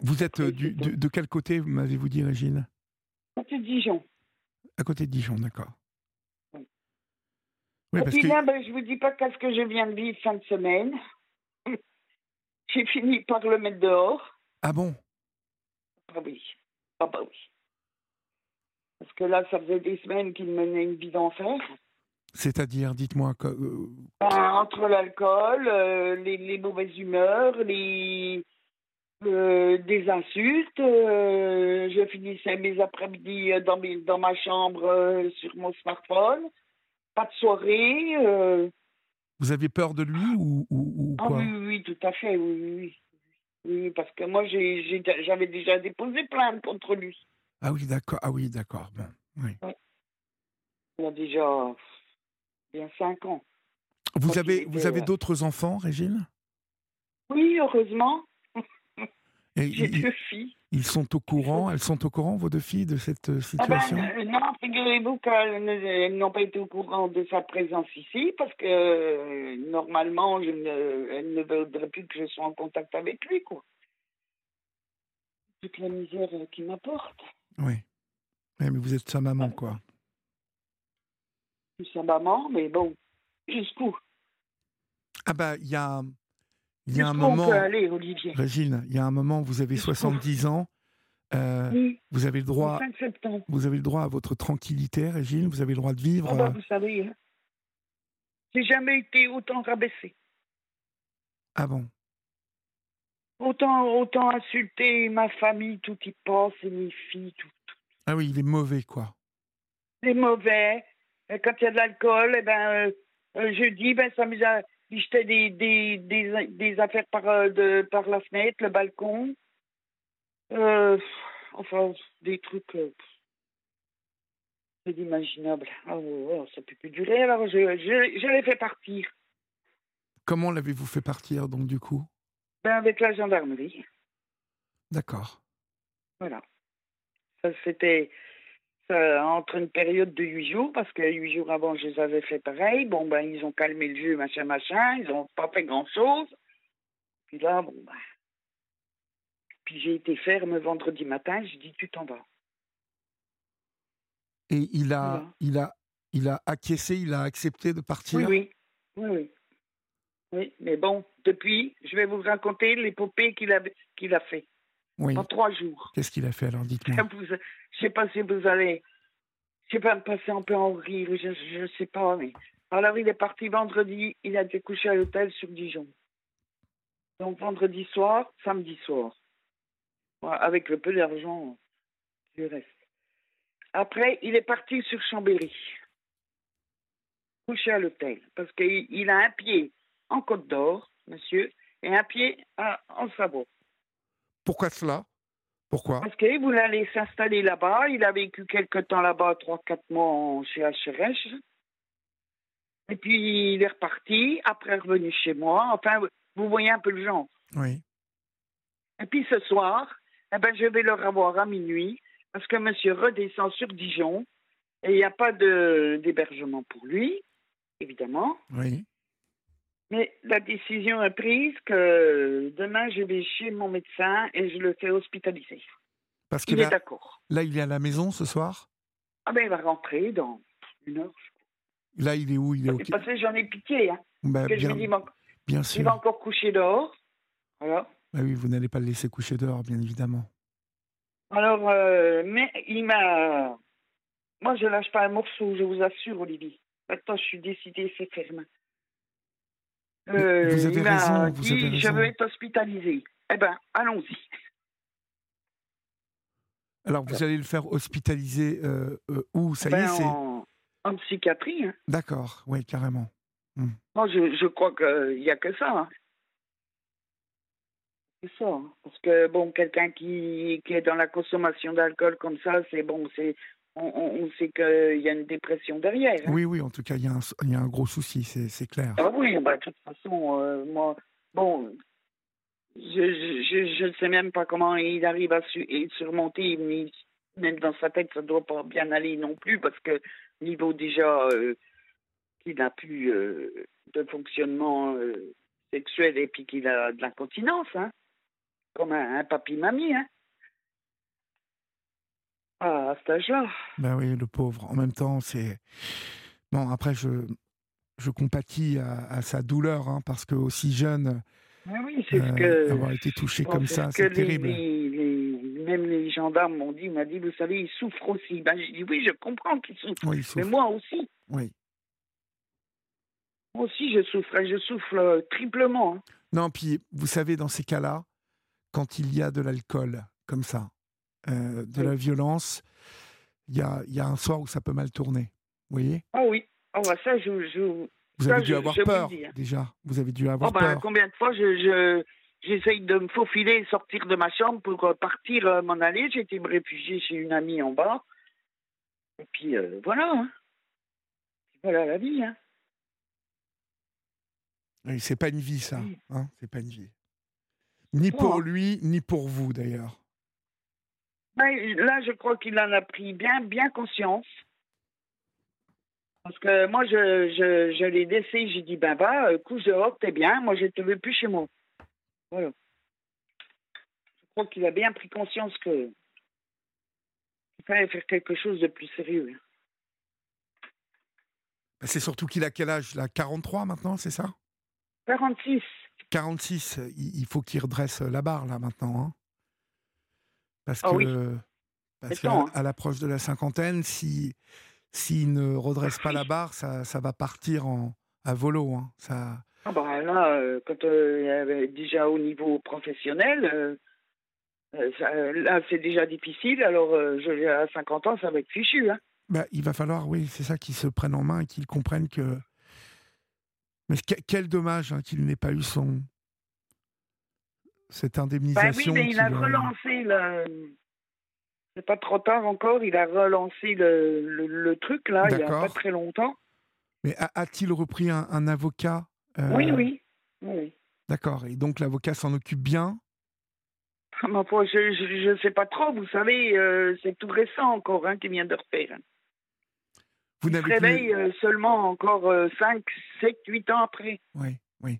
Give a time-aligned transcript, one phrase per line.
[0.00, 2.66] Vous êtes euh, du- de, de quel côté, m'avez-vous dit, Régine?
[3.48, 4.04] C'est Dijon.
[4.76, 5.72] À côté de Dijon, d'accord.
[6.54, 6.66] Oui.
[7.92, 9.86] Oui, Et parce puis que là, ben, je vous dis pas qu'est-ce que je viens
[9.86, 10.92] de vivre fin de semaine.
[12.74, 14.38] J'ai fini par le mettre dehors.
[14.62, 14.94] ah bon,
[16.14, 16.42] Ah oui.
[17.00, 17.36] Ah bah oui.
[18.98, 21.56] Parce que là, ça faisait des semaines qu'il menait une vie d'enfer.
[22.34, 23.88] c'est-à-dire, dites-moi, que- euh,
[24.20, 28.44] Ben, entre l'alcool, euh, les, les mauvaises humeurs, les
[29.24, 30.80] euh, des insultes.
[30.80, 36.42] euh, je finissais mes après-midi euh, dans, mes- dans ma chambre euh, sur mon smartphone.
[37.14, 38.70] Pas de soirée.
[39.40, 41.38] vous avez peur de lui ou, ou- ou Ah quoi?
[41.38, 42.96] oui, oui, oui, tout à fait, oui, oui,
[43.64, 43.90] oui.
[43.90, 47.16] Parce que moi, j'avais déjà déposé plainte contre lui.
[47.60, 48.20] Ah oui, d'accord.
[48.22, 48.90] Ah oui, d'accord.
[48.96, 49.04] Bon,
[49.44, 49.56] oui.
[51.00, 51.74] Il y a déjà
[52.72, 53.42] bien cinq ans.
[54.14, 56.26] Vous Quand avez, vous avez d'autres enfants, Régine?
[57.30, 58.24] Oui, heureusement,
[59.62, 60.56] j'ai ils, deux filles.
[60.72, 63.66] ils sont au courant, elles sont au courant, vos deux filles, de cette euh, Ah
[63.66, 63.98] ben, situation?
[63.98, 68.66] euh, non, figurez-vous qu'elles n'ont pas été au courant de sa présence ici parce que
[68.66, 73.42] euh, normalement, je ne, elles ne voudraient plus que je sois en contact avec lui,
[73.42, 73.64] quoi.
[75.62, 77.20] Toute la misère qu'il m'apporte.
[77.58, 77.74] Oui.
[78.60, 79.78] Mais vous êtes sa maman, quoi.
[81.78, 82.94] Tout sa maman, mais bon,
[83.48, 83.96] jusqu'où?
[85.26, 86.02] Ah bah, il y a,
[86.88, 88.32] il y a un moment, peut aller, Olivier?
[88.32, 90.66] Régine, il y a un moment, vous avez Jusqu'où 70 ans,
[91.34, 93.44] euh, Oui, vous avez le droit, 5 septembre.
[93.48, 96.28] vous avez le droit à votre tranquillité, Régine, vous avez le droit de vivre.
[96.32, 97.14] Ah bah, euh, vous savez, hein,
[98.54, 100.14] j'ai jamais été autant rabaissé,
[101.54, 101.86] Ah bon?
[103.40, 107.48] Autant, autant insulté ma famille, tout y passe, et mes filles, tout.
[108.06, 109.14] Ah oui, il est mauvais, quoi.
[110.02, 110.84] Les mauvais.
[111.28, 112.90] Et quand il y a de l'alcool, eh ben,
[113.36, 114.42] euh, je dis, ben, ça m'amuse
[114.90, 118.70] à il jetait des, des, des, des affaires par, euh, de, par la fenêtre, le
[118.70, 119.34] balcon.
[120.52, 120.98] Euh,
[121.52, 121.92] enfin,
[122.22, 122.74] des trucs.
[122.74, 122.92] Euh,
[124.86, 125.68] c'est inimaginable.
[125.86, 129.08] Ah, ouais, ouais, ça peut plus durer, alors je, je, je l'ai fait partir.
[130.24, 132.02] Comment l'avez-vous fait partir, donc, du coup?
[132.64, 133.84] Ben, avec la gendarmerie.
[134.90, 135.42] D'accord.
[136.20, 136.42] Voilà.
[137.42, 138.10] Ça, c'était
[138.88, 142.22] ça, entre une période de huit jours, parce que huit jours avant, je les avais
[142.22, 142.86] fait pareil.
[142.86, 144.96] Bon, ben, ils ont calmé le jeu, machin, machin.
[144.98, 146.28] Ils n'ont pas fait grand-chose.
[147.26, 147.92] Puis là, bon, ben.
[149.64, 151.44] Puis j'ai été ferme vendredi matin.
[151.44, 152.24] Je dis, tu t'en vas.
[154.50, 155.74] Et il a, il a,
[156.12, 158.18] il a acquiescé, il a accepté de partir?
[158.20, 158.50] Oui, oui.
[158.96, 159.30] Oui, oui.
[160.32, 163.62] Oui, mais bon, depuis, je vais vous raconter l'épopée qu'il a,
[163.96, 164.46] qu'il a fait
[164.98, 165.16] Oui.
[165.16, 165.92] en trois jours.
[165.94, 167.08] Qu'est-ce qu'il a fait alors Dites-moi?
[167.22, 167.36] Je
[167.80, 168.82] sais pas si vous allez,
[169.66, 172.32] je sais pas me passer un peu en rire, je, je sais pas, mais
[172.70, 175.86] alors il est parti vendredi, il a été couché à l'hôtel sur Dijon.
[177.20, 179.14] Donc vendredi soir, samedi soir,
[180.22, 181.56] avec le peu d'argent
[182.36, 182.66] du reste.
[183.72, 185.52] Après, il est parti sur Chambéry,
[187.46, 189.72] couché à l'hôtel, parce qu'il il a un pied
[190.08, 191.52] en Côte d'Or, monsieur,
[191.82, 193.44] et un pied à- en Savoie.
[194.48, 195.04] Pourquoi cela?
[195.68, 196.00] Pourquoi?
[196.00, 197.86] Parce qu'il voulait aller s'installer là-bas.
[197.90, 201.34] Il a vécu quelque temps là-bas, trois, quatre mois en- chez HRH.
[202.90, 205.68] Et puis il est reparti, après revenu chez moi.
[205.74, 206.00] Enfin,
[206.36, 207.26] vous voyez un peu le genre.
[207.56, 207.82] Oui.
[209.02, 209.94] Et puis ce soir,
[210.34, 212.00] eh ben, je vais le revoir à minuit,
[212.32, 214.24] parce que monsieur redescend sur Dijon,
[214.82, 217.20] et il n'y a pas d'hébergement pour lui,
[217.80, 218.38] évidemment.
[218.50, 218.82] Oui.
[219.90, 224.74] Mais la décision est prise que demain, je vais chez mon médecin et je le
[224.74, 225.62] fais hospitaliser.
[226.28, 227.22] Parce Il que est d'accord.
[227.30, 228.68] là, il est à la maison ce soir?
[229.24, 230.40] Ah ben, il va rentrer dans
[230.86, 231.12] une heure.
[231.96, 232.54] Là, il est où?
[232.54, 232.78] Il est au...
[232.78, 233.90] Et Parce que j'en ai pitié.
[233.90, 235.02] Hein, Bah, je bien, me dis, bon,
[235.46, 235.84] bien il sûr.
[235.84, 236.94] va encore coucher dehors.
[237.60, 237.88] Voilà.
[238.12, 240.24] Bah oui, vous n'allez pas le laisser coucher dehors, bien évidemment.
[241.30, 243.58] Alors, euh, mais il m'a.
[244.40, 246.58] Moi, je lâche pas un morceau, je vous assure, Olivier.
[246.88, 248.44] Maintenant, je suis décidée, c'est ferme.
[250.10, 253.04] Euh, vous avez il raison, vous dit, avez Je veux être hospitalisée.
[253.32, 254.16] Eh ben, allons-y.
[256.84, 259.54] Alors, vous allez le faire hospitaliser euh, euh, où?
[259.54, 260.04] Ça y Ben, est, c'est...
[260.04, 260.46] en,
[260.84, 261.64] en psychiatrie.
[261.66, 261.74] hein.
[261.86, 263.10] D'accord, oui, carrément.
[263.94, 265.70] Moi, je, je crois qu'il n'y a que ça.
[265.70, 265.88] hein.
[268.22, 268.46] C'est ça.
[268.48, 268.72] hein.
[268.82, 273.08] Parce que, bon, quelqu'un qui, qui est dans la consommation d'alcool comme ça, c'est bon,
[273.16, 273.36] c'est.
[273.80, 276.20] On, sait qu'il y a une dépression derrière.
[276.26, 276.30] hein.
[276.32, 278.24] Oui, oui, en tout cas, il y, a un- il y a un gros souci,
[278.24, 278.94] c'est clair.
[278.98, 280.96] Ah oui, bah, de toute façon, euh, moi,
[281.34, 281.72] bon,
[282.76, 285.40] je ne sais même pas comment il arrive à
[285.96, 286.56] surmonter.
[287.36, 290.00] même dans sa tête, ça ne doit pas bien aller non plus, parce que
[290.40, 291.54] niveau déjà euh,
[292.42, 293.52] qu'il n'a plus euh,
[293.94, 294.96] de fonctionnement
[295.72, 297.90] sexuel et puis qu'il a de l'incontinence, hein,
[298.74, 299.94] comme un, papy-mamie.
[299.94, 300.06] Hein.
[302.60, 303.46] Ah, à cet âge-là.
[303.78, 304.64] Ben oui, le pauvre.
[304.70, 305.58] En même temps, c'est.
[306.50, 307.26] Bon, après, je,
[307.98, 311.22] je compatis à, sa douleur, hein, parce que aussi jeune,
[311.84, 312.70] oui, c'est ce que.
[312.70, 314.48] Avoir été touché comme ça, c'est terrible.
[314.48, 318.40] même les gendarmes m'ont dit, m'a dit, vous savez, il souffre aussi.
[318.40, 320.36] Ben, j'ai dit, oui, je comprends qu'il souffre.
[320.36, 321.08] Mais moi aussi.
[321.28, 321.52] Oui.
[323.54, 324.42] Moi aussi, je souffre.
[324.42, 325.96] Je souffre euh, triplement.
[325.96, 326.02] Hein.
[326.32, 328.04] Non, puis vous savez, dans ces cas-là,
[328.72, 330.70] quand il y a de l'alcool comme ça,
[331.28, 332.62] euh, de la violence,
[333.48, 335.32] il y a, y a un soir où ça peut mal tourner.
[335.70, 336.04] Vous voyez?
[336.12, 336.44] Ah oui.
[336.76, 339.72] Oh, ça, je, je, vous avez dû avoir peur déjà.
[339.84, 340.80] Vous avez dû avoir oh, peur.
[340.80, 342.04] Combien de fois je,
[342.42, 346.10] j'essaye de me faufiler, sortir de ma chambre pour euh, partir euh, m'en aller.
[346.10, 348.04] J'ai été me réfugier chez une amie en bas.
[349.20, 350.12] Et puis euh, voilà.
[350.14, 350.30] Hein.
[351.62, 352.22] Voilà la vie.
[352.22, 352.36] Hein.
[354.84, 355.80] Oui, c'est pas une vie ça.
[356.10, 356.90] Hein c'est pas une vie.
[357.92, 359.98] Ni pour lui, ni pour vous d'ailleurs.
[361.38, 364.26] Ben, là, je crois qu'il en a pris bien, bien conscience.
[366.24, 369.96] Parce que moi, je, je, je l'ai laissé, j'ai dit, ben va, euh, couche dehors,
[370.00, 371.46] t'es bien, moi je ne te veux plus chez moi.
[372.32, 372.50] Voilà.
[373.38, 375.90] Je crois qu'il a bien pris conscience que
[377.60, 379.40] il fallait faire quelque chose de plus sérieux.
[381.80, 382.96] Ben, c'est surtout qu'il a quel âge?
[382.96, 384.26] Là 43 maintenant, c'est ça?
[385.06, 385.62] 46.
[386.10, 389.04] 46, il faut qu'il redresse la barre là maintenant.
[389.06, 389.12] Hein
[390.68, 391.34] parce ah que,
[391.98, 394.34] parce qu'à à l'approche de la cinquantaine, si
[394.92, 397.94] s'il ne redresse pas la barre, ça, ça va partir en,
[398.26, 398.74] à volo.
[398.74, 398.92] Hein.
[398.98, 399.38] Ça...
[399.64, 403.78] Ah bah là, euh, quand euh, déjà au niveau professionnel,
[404.74, 406.62] euh, là c'est déjà difficile.
[406.62, 408.90] Alors je, à 50 ans, ça va être fichu.
[408.90, 408.98] Hein.
[409.30, 412.08] Bah, il va falloir, oui, c'est ça, qu'ils se prennent en main et qu'ils comprennent
[412.08, 412.38] que.
[413.88, 416.02] Mais quel dommage hein, qu'il n'ait pas eu son
[417.90, 418.92] cette indemnisation.
[418.92, 420.44] Bah oui, mais il a relancé le,
[421.78, 422.82] c'est pas trop tard encore.
[422.82, 426.34] Il a relancé le, le, truc là, il n'y a pas très longtemps.
[427.04, 429.06] Mais a-t-il repris un, avocat
[429.38, 430.02] euh, Oui, oui.
[430.42, 430.72] oui.
[431.08, 431.46] D'accord.
[431.46, 432.98] Et donc l'avocat s'en occupe bien?
[434.20, 435.92] Ah, Je ne sais pas trop.
[435.92, 438.98] Vous savez, euh, c'est tout récent encore hein, qui vient de refaire.
[440.42, 442.84] Vous il se réveille euh, seulement encore 5,
[443.20, 444.20] 7, 8 ans après.
[444.34, 444.98] Oui, oui.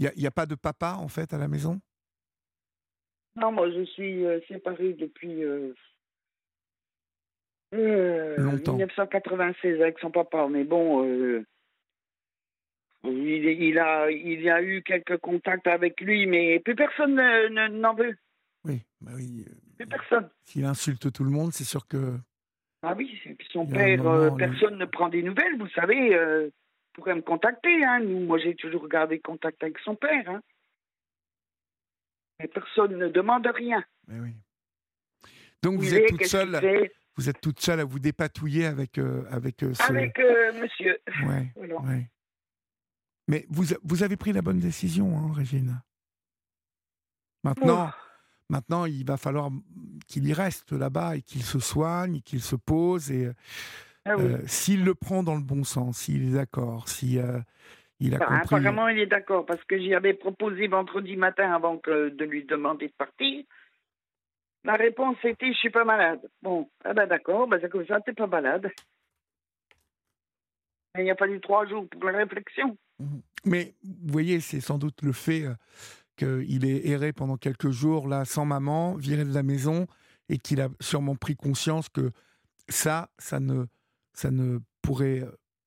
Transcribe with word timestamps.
Il 0.00 0.10
n'y 0.16 0.26
a, 0.26 0.28
a, 0.28 0.32
pas 0.32 0.46
de 0.46 0.56
papa 0.56 0.96
en 0.98 1.06
fait 1.06 1.32
à 1.32 1.38
la 1.38 1.46
maison? 1.46 1.80
Non, 3.36 3.52
moi 3.52 3.70
je 3.70 3.84
suis 3.84 4.24
séparée 4.48 4.94
depuis 4.94 5.44
euh, 7.74 8.36
Longtemps. 8.38 8.72
1996 8.74 9.80
avec 9.80 9.98
son 9.98 10.10
papa, 10.10 10.46
mais 10.48 10.64
bon, 10.64 11.04
euh, 11.04 11.44
il, 13.04 13.44
il, 13.44 13.78
a, 13.78 14.10
il 14.10 14.48
a 14.48 14.62
eu 14.62 14.82
quelques 14.82 15.18
contacts 15.18 15.66
avec 15.66 16.00
lui, 16.00 16.26
mais 16.26 16.60
plus 16.60 16.74
personne 16.74 17.16
n'en 17.80 17.94
veut. 17.94 18.16
Oui, 18.64 18.82
bah 19.00 19.12
oui. 19.16 19.44
Euh, 19.48 19.52
plus 19.76 19.86
personne. 19.86 20.28
S'il 20.44 20.64
insulte 20.64 21.12
tout 21.12 21.24
le 21.24 21.30
monde, 21.30 21.52
c'est 21.52 21.64
sûr 21.64 21.86
que. 21.86 22.18
Ah 22.82 22.94
oui, 22.96 23.20
son 23.50 23.66
père, 23.66 24.34
personne 24.36 24.78
ne 24.78 24.84
prend 24.84 25.08
des 25.08 25.22
nouvelles, 25.22 25.58
vous 25.58 25.68
savez. 25.68 26.14
Euh, 26.14 26.50
pourrait 26.92 27.14
me 27.14 27.22
contacter, 27.22 27.84
hein. 27.84 28.00
Nous, 28.00 28.20
moi, 28.20 28.38
j'ai 28.38 28.54
toujours 28.54 28.88
gardé 28.88 29.18
contact 29.18 29.62
avec 29.62 29.78
son 29.80 29.96
père, 29.96 30.30
hein. 30.30 30.40
Mais 32.38 32.48
personne 32.48 32.96
ne 32.96 33.08
demande 33.08 33.46
rien. 33.46 33.82
Mais 34.08 34.20
oui. 34.20 34.34
Donc 35.62 35.78
vous 35.78 35.94
êtes 35.94 36.08
toute 36.08 36.26
seule. 36.26 36.90
Vous 37.16 37.30
êtes 37.30 37.40
toute 37.40 37.60
seule 37.60 37.80
à 37.80 37.84
vous 37.84 37.98
dépatouiller 37.98 38.66
avec 38.66 38.98
euh, 38.98 39.24
avec 39.30 39.62
euh, 39.62 39.72
Avec 39.88 40.18
euh, 40.18 40.52
monsieur. 40.60 40.98
Ouais, 41.26 41.50
ouais. 41.56 42.10
Mais 43.26 43.46
vous, 43.48 43.64
vous 43.82 44.02
avez 44.02 44.16
pris 44.16 44.32
la 44.32 44.42
bonne 44.42 44.60
décision, 44.60 45.16
hein, 45.18 45.32
Régine. 45.32 45.80
Maintenant, 47.42 47.90
maintenant, 48.50 48.84
il 48.84 49.04
va 49.06 49.16
falloir 49.16 49.50
qu'il 50.06 50.28
y 50.28 50.32
reste 50.32 50.72
là-bas 50.72 51.16
et 51.16 51.22
qu'il 51.22 51.42
se 51.42 51.58
soigne, 51.58 52.20
qu'il 52.20 52.42
se 52.42 52.54
pose. 52.54 53.10
Et 53.10 53.30
ah 54.04 54.14
s'il 54.46 54.84
le 54.84 54.94
prend 54.94 55.22
dans 55.22 55.34
le 55.34 55.42
bon 55.42 55.64
sens, 55.64 55.98
s'il 55.98 56.28
est 56.28 56.34
d'accord, 56.34 56.88
si 56.88 57.18
il 58.00 58.14
a 58.14 58.18
compris. 58.18 58.56
Apparemment, 58.56 58.88
il 58.88 58.98
est 58.98 59.06
d'accord 59.06 59.46
parce 59.46 59.62
que 59.64 59.78
j'y 59.78 59.94
avais 59.94 60.14
proposé 60.14 60.68
vendredi 60.68 61.16
matin 61.16 61.52
avant 61.52 61.78
que 61.78 62.10
de 62.10 62.24
lui 62.24 62.44
demander 62.44 62.88
de 62.88 62.92
partir. 62.92 63.44
La 64.64 64.74
réponse 64.74 65.16
était 65.24 65.52
je 65.52 65.58
suis 65.58 65.70
pas 65.70 65.84
malade. 65.84 66.20
Bon, 66.42 66.68
ah 66.84 66.92
ben 66.92 67.06
d'accord, 67.06 67.46
ben 67.46 67.58
c'est 67.60 67.70
comme 67.70 67.86
ça, 67.86 68.00
t'es 68.00 68.12
pas 68.12 68.26
malade. 68.26 68.70
il 70.98 71.10
a 71.10 71.14
fallu 71.14 71.40
trois 71.40 71.66
jours 71.66 71.86
pour 71.88 72.04
la 72.10 72.18
réflexion. 72.18 72.76
Mhm. 72.98 73.22
Mais 73.44 73.74
vous 73.84 74.12
voyez, 74.12 74.40
c'est 74.40 74.60
sans 74.60 74.76
doute 74.76 75.02
le 75.02 75.12
fait 75.12 75.44
euh, 75.44 75.54
qu'il 76.16 76.64
ait 76.64 76.88
erré 76.88 77.12
pendant 77.12 77.36
quelques 77.36 77.70
jours 77.70 78.08
là 78.08 78.24
sans 78.24 78.44
maman, 78.44 78.96
viré 78.96 79.24
de 79.24 79.32
la 79.32 79.44
maison, 79.44 79.86
et 80.28 80.38
qu'il 80.38 80.60
a 80.60 80.68
sûrement 80.80 81.14
pris 81.14 81.36
conscience 81.36 81.88
que 81.88 82.10
ça, 82.68 83.08
ça 83.18 83.38
ne, 83.38 83.66
ça 84.12 84.32
ne 84.32 84.58
pourrait 84.82 85.22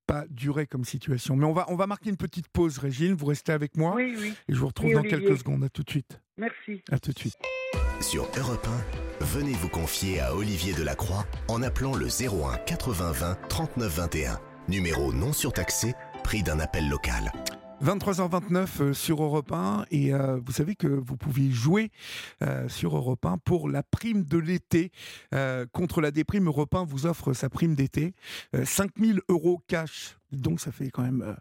pas 0.09 0.25
durer 0.31 0.65
comme 0.65 0.85
situation. 0.85 1.35
Mais 1.35 1.45
on 1.45 1.53
va, 1.53 1.65
on 1.69 1.75
va 1.75 1.85
marquer 1.85 2.09
une 2.09 2.17
petite 2.17 2.47
pause, 2.47 2.79
Régine. 2.79 3.13
Vous 3.13 3.27
restez 3.27 3.51
avec 3.51 3.77
moi. 3.77 3.93
Oui, 3.95 4.15
oui. 4.19 4.33
Et 4.47 4.53
je 4.53 4.59
vous 4.59 4.67
retrouve 4.67 4.91
dans 4.91 5.03
quelques 5.03 5.37
secondes. 5.37 5.63
À 5.63 5.69
tout 5.69 5.83
de 5.83 5.89
suite. 5.89 6.19
Merci. 6.37 6.81
À 6.91 6.97
tout 6.97 7.11
de 7.11 7.19
suite. 7.19 7.37
Sur 8.01 8.27
Europe 8.37 8.67
1, 9.21 9.25
venez 9.25 9.51
vous 9.53 9.69
confier 9.69 10.19
à 10.19 10.33
Olivier 10.35 10.73
Delacroix 10.73 11.25
en 11.47 11.61
appelant 11.61 11.95
le 11.95 12.07
01 12.07 12.57
80 12.65 13.11
20 13.11 13.37
39 13.49 13.95
21. 13.97 14.39
Numéro 14.67 15.13
non 15.13 15.31
surtaxé, 15.31 15.93
prix 16.23 16.41
d'un 16.41 16.59
appel 16.59 16.89
local. 16.89 17.31
23h29 17.83 18.67
euh, 18.81 18.93
sur 18.93 19.23
Europe 19.23 19.53
1 19.53 19.85
et 19.89 20.13
euh, 20.13 20.37
vous 20.45 20.51
savez 20.51 20.75
que 20.75 20.87
vous 20.87 21.15
pouvez 21.15 21.49
jouer 21.49 21.91
euh, 22.43 22.67
sur 22.67 22.97
Europe 22.97 23.25
1 23.25 23.37
pour 23.37 23.69
la 23.69 23.83
prime 23.83 24.23
de 24.23 24.37
l'été. 24.37 24.91
contre 25.71 26.01
la 26.01 26.11
déprime, 26.11 26.47
Europe 26.47 26.75
1 26.75 26.83
vous 26.83 27.05
offre 27.05 27.33
sa 27.33 27.49
prime 27.49 27.75
d'été. 27.75 28.13
5000 28.63 29.21
euros 29.29 29.61
cash. 29.67 30.17
Donc 30.31 30.59
ça 30.59 30.71
fait 30.71 30.89
quand 30.89 31.01
même 31.01 31.35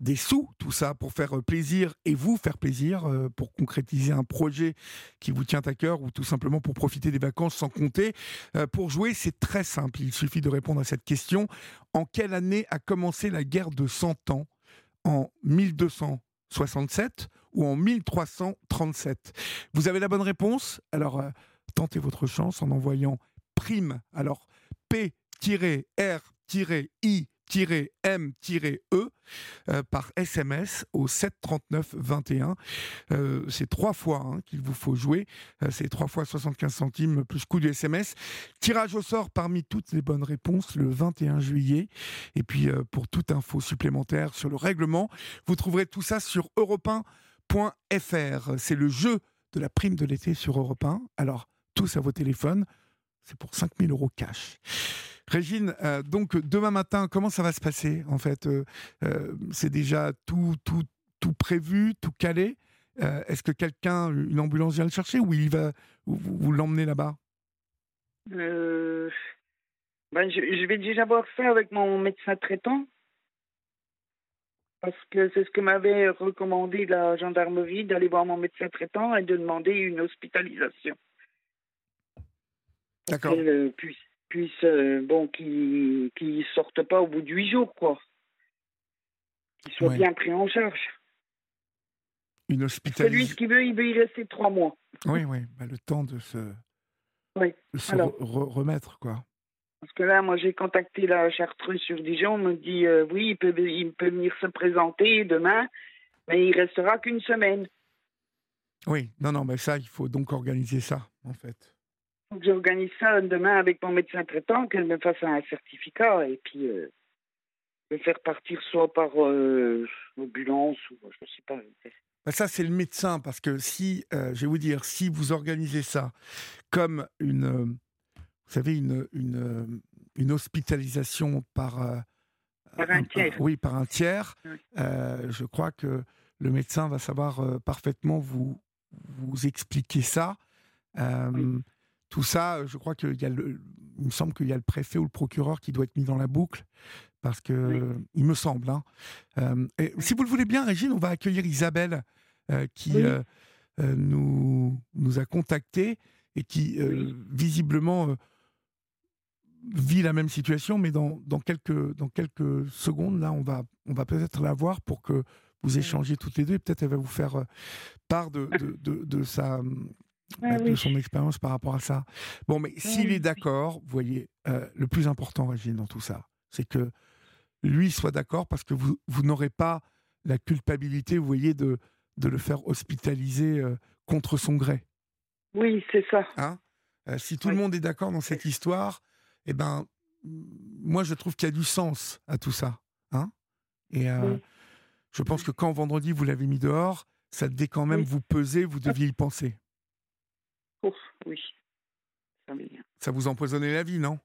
des 0.00 0.16
sous, 0.16 0.48
tout 0.58 0.72
ça, 0.72 0.94
pour 0.94 1.12
faire 1.12 1.42
plaisir 1.42 1.94
et 2.04 2.14
vous 2.14 2.36
faire 2.36 2.58
plaisir, 2.58 3.08
pour 3.36 3.52
concrétiser 3.52 4.12
un 4.12 4.24
projet 4.24 4.74
qui 5.20 5.30
vous 5.30 5.44
tient 5.44 5.60
à 5.64 5.74
cœur 5.74 6.02
ou 6.02 6.10
tout 6.10 6.24
simplement 6.24 6.60
pour 6.60 6.74
profiter 6.74 7.10
des 7.10 7.18
vacances 7.18 7.54
sans 7.54 7.68
compter. 7.68 8.14
pour 8.72 8.90
jouer, 8.90 9.14
c'est 9.14 9.38
très 9.38 9.64
simple. 9.64 10.00
Il 10.00 10.12
suffit 10.12 10.40
de 10.40 10.48
répondre 10.48 10.80
à 10.80 10.84
cette 10.84 11.04
question. 11.04 11.46
En 11.94 12.04
quelle 12.04 12.34
année 12.34 12.66
a 12.70 12.78
commencé 12.78 13.30
la 13.30 13.44
guerre 13.44 13.70
de 13.70 13.86
100 13.86 14.30
ans? 14.30 14.46
En 15.04 15.30
1267 15.44 17.28
ou 17.52 17.66
en 17.66 17.76
1337 17.76 19.32
Vous 19.74 19.88
avez 19.88 20.00
la 20.00 20.08
bonne 20.08 20.22
réponse 20.22 20.80
Alors, 20.92 21.20
euh, 21.20 21.30
tentez 21.74 21.98
votre 21.98 22.26
chance 22.26 22.62
en 22.62 22.70
envoyant 22.70 23.18
prime. 23.54 24.00
Alors, 24.12 24.46
P-R-I 24.88 25.18
m-e 28.02 29.08
euh, 29.68 29.82
par 29.90 30.10
SMS 30.16 30.84
au 30.92 31.08
739 31.08 31.94
21. 31.94 32.54
Euh, 33.12 33.44
c'est 33.48 33.68
trois 33.68 33.92
fois 33.92 34.22
hein, 34.24 34.40
qu'il 34.46 34.60
vous 34.60 34.74
faut 34.74 34.94
jouer. 34.94 35.26
Euh, 35.62 35.68
c'est 35.70 35.88
trois 35.88 36.08
fois 36.08 36.24
75 36.24 36.74
centimes 36.74 37.24
plus 37.24 37.44
coût 37.44 37.60
du 37.60 37.68
SMS. 37.68 38.14
Tirage 38.60 38.94
au 38.94 39.02
sort 39.02 39.30
parmi 39.30 39.64
toutes 39.64 39.92
les 39.92 40.02
bonnes 40.02 40.24
réponses 40.24 40.76
le 40.76 40.88
21 40.88 41.40
juillet. 41.40 41.88
Et 42.34 42.42
puis 42.42 42.68
pour 42.90 43.08
toute 43.08 43.30
info 43.30 43.60
supplémentaire 43.60 44.34
sur 44.34 44.48
le 44.48 44.56
règlement, 44.56 45.08
vous 45.46 45.56
trouverez 45.56 45.86
tout 45.86 46.02
ça 46.02 46.20
sur 46.20 46.48
europe 46.56 46.88
C'est 48.58 48.74
le 48.74 48.88
jeu 48.88 49.20
de 49.52 49.60
la 49.60 49.68
prime 49.68 49.94
de 49.94 50.06
l'été 50.06 50.34
sur 50.34 50.58
Europe 50.58 50.84
1. 50.84 51.02
Alors, 51.16 51.48
tous 51.74 51.96
à 51.96 52.00
vos 52.00 52.12
téléphones. 52.12 52.64
C'est 53.24 53.36
pour 53.36 53.54
5000 53.54 53.90
euros 53.90 54.10
cash. 54.16 54.58
Régine, 55.28 55.74
euh, 55.82 56.02
donc 56.02 56.36
demain 56.36 56.70
matin, 56.70 57.06
comment 57.10 57.30
ça 57.30 57.42
va 57.42 57.52
se 57.52 57.60
passer 57.60 58.04
en 58.08 58.18
fait 58.18 58.46
euh, 58.46 58.64
euh, 59.04 59.32
C'est 59.52 59.70
déjà 59.70 60.12
tout, 60.26 60.54
tout, 60.64 60.82
tout 61.20 61.32
prévu, 61.32 61.94
tout 62.00 62.12
calé 62.18 62.56
Est-ce 62.98 63.42
que 63.42 63.52
quelqu'un, 63.52 64.10
une 64.10 64.40
ambulance 64.40 64.74
vient 64.74 64.84
le 64.84 64.90
chercher 64.90 65.20
ou 65.20 65.32
il 65.32 65.48
va 65.48 65.72
vous, 66.06 66.52
l'emmener 66.52 66.84
là-bas? 66.84 67.14
Ben, 68.26 70.30
je, 70.30 70.66
vais 70.66 70.78
déjà 70.78 71.04
voir 71.04 71.24
ça 71.36 71.48
avec 71.48 71.72
mon 71.72 71.98
médecin 71.98 72.36
traitant. 72.36 72.86
Parce 74.82 74.98
que 75.10 75.30
c'est 75.32 75.44
ce 75.44 75.50
que 75.50 75.60
m'avait 75.60 76.08
recommandé 76.08 76.86
la 76.86 77.16
gendarmerie 77.16 77.84
d'aller 77.84 78.08
voir 78.08 78.26
mon 78.26 78.36
médecin 78.36 78.68
traitant 78.68 79.14
et 79.14 79.22
de 79.22 79.36
demander 79.36 79.70
une 79.70 80.00
hospitalisation. 80.00 80.96
D'accord 83.08 83.36
puissent, 84.32 84.64
euh, 84.64 85.02
bon, 85.06 85.28
qui 85.28 86.10
qui 86.16 86.46
sortent 86.54 86.82
pas 86.82 87.02
au 87.02 87.06
bout 87.06 87.20
de 87.20 87.28
huit 87.28 87.50
jours, 87.50 87.74
quoi. 87.74 88.00
Qu'ils 89.62 89.74
soient 89.74 89.94
bien 89.94 90.12
pris 90.14 90.32
en 90.32 90.48
charge. 90.48 90.80
Une 92.48 92.64
hospitalisation. 92.64 93.26
Celui 93.26 93.36
qui 93.36 93.46
veut, 93.46 93.64
il 93.64 93.74
veut 93.74 93.88
y 93.88 93.92
rester 93.92 94.26
trois 94.26 94.48
mois. 94.48 94.74
Oui, 95.04 95.24
oui, 95.24 95.40
bah, 95.58 95.66
le 95.70 95.76
temps 95.78 96.02
de 96.02 96.18
se, 96.18 96.38
oui. 97.36 97.52
se 97.74 97.94
remettre, 97.94 98.98
quoi. 98.98 99.22
Parce 99.80 99.92
que 99.92 100.02
là, 100.02 100.22
moi, 100.22 100.38
j'ai 100.38 100.54
contacté 100.54 101.06
la 101.06 101.30
Chartreuse 101.30 101.80
sur 101.82 102.02
Dijon. 102.02 102.34
On 102.34 102.38
me 102.38 102.54
dit, 102.54 102.86
euh, 102.86 103.04
oui, 103.12 103.30
il 103.30 103.36
peut, 103.36 103.54
il 103.58 103.92
peut 103.92 104.08
venir 104.08 104.34
se 104.40 104.46
présenter 104.46 105.24
demain, 105.24 105.68
mais 106.28 106.46
il 106.46 106.54
restera 106.54 106.98
qu'une 106.98 107.20
semaine. 107.20 107.68
Oui, 108.86 109.10
non, 109.20 109.32
non, 109.32 109.44
mais 109.44 109.58
ça, 109.58 109.76
il 109.76 109.88
faut 109.88 110.08
donc 110.08 110.32
organiser 110.32 110.80
ça, 110.80 111.06
en 111.24 111.34
fait 111.34 111.71
j'organise 112.40 112.90
ça 112.98 113.20
demain 113.20 113.58
avec 113.58 113.82
mon 113.82 113.92
médecin 113.92 114.24
traitant, 114.24 114.66
qu'elle 114.66 114.86
me 114.86 114.98
fasse 114.98 115.22
un 115.22 115.40
certificat 115.48 116.28
et 116.28 116.40
puis 116.44 116.66
euh, 116.68 116.88
le 117.90 117.98
faire 117.98 118.18
partir 118.20 118.60
soit 118.70 118.92
par 118.92 119.10
euh, 119.16 119.86
ambulance 120.18 120.78
ou 120.90 120.96
je 121.02 121.18
ne 121.20 121.26
sais 121.26 121.42
pas. 121.46 121.56
Bah, 122.24 122.32
ça, 122.32 122.48
c'est 122.48 122.62
le 122.62 122.70
médecin, 122.70 123.20
parce 123.20 123.40
que 123.40 123.58
si, 123.58 124.04
euh, 124.12 124.32
je 124.34 124.42
vais 124.42 124.46
vous 124.46 124.58
dire, 124.58 124.84
si 124.84 125.08
vous 125.08 125.32
organisez 125.32 125.82
ça 125.82 126.12
comme 126.70 127.06
une, 127.18 127.76
vous 128.16 128.52
savez, 128.52 128.76
une, 128.76 129.06
une, 129.12 129.80
une 130.14 130.32
hospitalisation 130.32 131.42
par, 131.54 132.04
par 132.76 132.90
un 132.90 133.02
tiers. 133.04 133.34
oui, 133.40 133.56
par 133.56 133.74
un 133.74 133.86
tiers, 133.86 134.36
je 134.76 135.44
crois 135.44 135.72
que 135.72 136.02
le 136.38 136.50
médecin 136.50 136.88
va 136.88 136.98
savoir 136.98 137.60
parfaitement 137.62 138.18
vous, 138.18 138.60
vous 138.92 139.46
expliquer 139.46 140.02
ça. 140.02 140.36
Tout 142.12 142.22
ça, 142.22 142.66
je 142.66 142.76
crois 142.76 142.94
qu'il 142.94 143.18
y 143.18 143.24
a 143.24 143.30
le, 143.30 143.58
il 143.98 144.04
me 144.04 144.10
semble 144.10 144.34
qu'il 144.34 144.46
y 144.46 144.52
a 144.52 144.56
le 144.56 144.60
préfet 144.62 144.98
ou 144.98 145.04
le 145.04 145.08
procureur 145.08 145.60
qui 145.60 145.72
doit 145.72 145.84
être 145.84 145.96
mis 145.96 146.04
dans 146.04 146.18
la 146.18 146.26
boucle, 146.26 146.66
parce 147.22 147.40
que 147.40 147.96
il 148.12 148.26
me 148.26 148.34
semble. 148.34 148.68
Hein. 148.68 148.84
Euh, 149.38 149.66
et 149.78 149.94
si 149.98 150.12
vous 150.12 150.22
le 150.22 150.28
voulez 150.28 150.44
bien, 150.44 150.66
Régine, 150.66 150.92
on 150.92 150.98
va 150.98 151.08
accueillir 151.08 151.46
Isabelle 151.46 152.02
euh, 152.50 152.66
qui 152.74 152.92
euh, 152.96 153.22
nous 153.78 154.78
nous 154.92 155.18
a 155.18 155.24
contactés 155.24 155.98
et 156.36 156.44
qui 156.44 156.78
visiblement 157.30 158.14
vit 159.74 160.02
la 160.02 160.12
même 160.12 160.28
situation, 160.28 160.76
mais 160.76 160.90
dans, 160.90 161.18
dans, 161.24 161.40
quelques, 161.40 161.96
dans 161.96 162.10
quelques 162.10 162.68
secondes, 162.68 163.20
là, 163.20 163.32
on 163.32 163.40
va, 163.40 163.62
on 163.86 163.94
va 163.94 164.04
peut-être 164.04 164.42
la 164.42 164.52
voir 164.52 164.82
pour 164.82 165.00
que 165.00 165.22
vous 165.62 165.78
échangiez 165.78 166.18
toutes 166.18 166.36
les 166.36 166.44
deux 166.44 166.54
et 166.54 166.58
peut-être 166.58 166.82
elle 166.82 166.90
va 166.90 166.96
vous 166.96 167.06
faire 167.06 167.46
part 168.06 168.30
de, 168.30 168.50
de, 168.58 168.76
de, 168.82 169.04
de 169.06 169.22
sa 169.22 169.62
ah 170.42 170.58
de 170.58 170.74
son 170.74 170.94
expérience 170.96 171.38
par 171.38 171.50
rapport 171.50 171.74
à 171.74 171.80
ça. 171.80 172.04
Bon, 172.48 172.58
mais 172.58 172.72
s'il 172.76 173.12
est 173.12 173.20
d'accord, 173.20 173.80
vous 173.80 173.88
voyez, 173.88 174.28
euh, 174.48 174.68
le 174.74 174.86
plus 174.86 175.08
important, 175.08 175.46
Régine, 175.46 175.76
dans 175.76 175.86
tout 175.86 176.00
ça, 176.00 176.28
c'est 176.50 176.66
que 176.66 176.90
lui 177.62 177.90
soit 177.90 178.10
d'accord 178.10 178.46
parce 178.46 178.64
que 178.64 178.74
vous, 178.74 178.98
vous 179.06 179.22
n'aurez 179.22 179.50
pas 179.50 179.80
la 180.24 180.38
culpabilité, 180.38 181.18
vous 181.18 181.26
voyez, 181.26 181.54
de, 181.54 181.78
de 182.16 182.28
le 182.28 182.38
faire 182.38 182.66
hospitaliser 182.66 183.58
euh, 183.58 183.76
contre 184.06 184.36
son 184.36 184.56
gré. 184.56 184.84
Oui, 185.54 185.84
c'est 185.92 186.04
ça. 186.10 186.26
Hein? 186.36 186.58
Euh, 187.08 187.18
si 187.18 187.36
tout 187.36 187.50
le 187.50 187.56
monde 187.56 187.74
est 187.74 187.80
d'accord 187.80 188.12
dans 188.12 188.20
cette 188.20 188.44
histoire, 188.44 189.02
eh 189.46 189.52
ben, 189.52 189.86
moi, 190.24 191.04
je 191.04 191.14
trouve 191.14 191.34
qu'il 191.34 191.48
y 191.48 191.52
a 191.52 191.54
du 191.54 191.64
sens 191.64 192.20
à 192.26 192.38
tout 192.38 192.52
ça. 192.52 192.80
Hein? 193.10 193.30
Et 193.90 194.06
je 195.10 195.22
pense 195.22 195.42
que 195.42 195.50
quand 195.50 195.72
vendredi, 195.72 196.12
vous 196.12 196.24
l'avez 196.24 196.46
mis 196.46 196.58
dehors, 196.58 197.06
ça 197.32 197.48
devait 197.48 197.68
quand 197.68 197.86
même 197.86 198.02
vous 198.02 198.20
peser, 198.20 198.64
vous 198.64 198.78
deviez 198.80 199.08
y 199.08 199.12
penser 199.12 199.58
oui. 201.26 201.40
Ça, 202.98 203.10
vous 203.10 203.28
empoisonnait 203.28 203.72
la 203.72 203.82
vie, 203.82 203.98
non? 203.98 204.18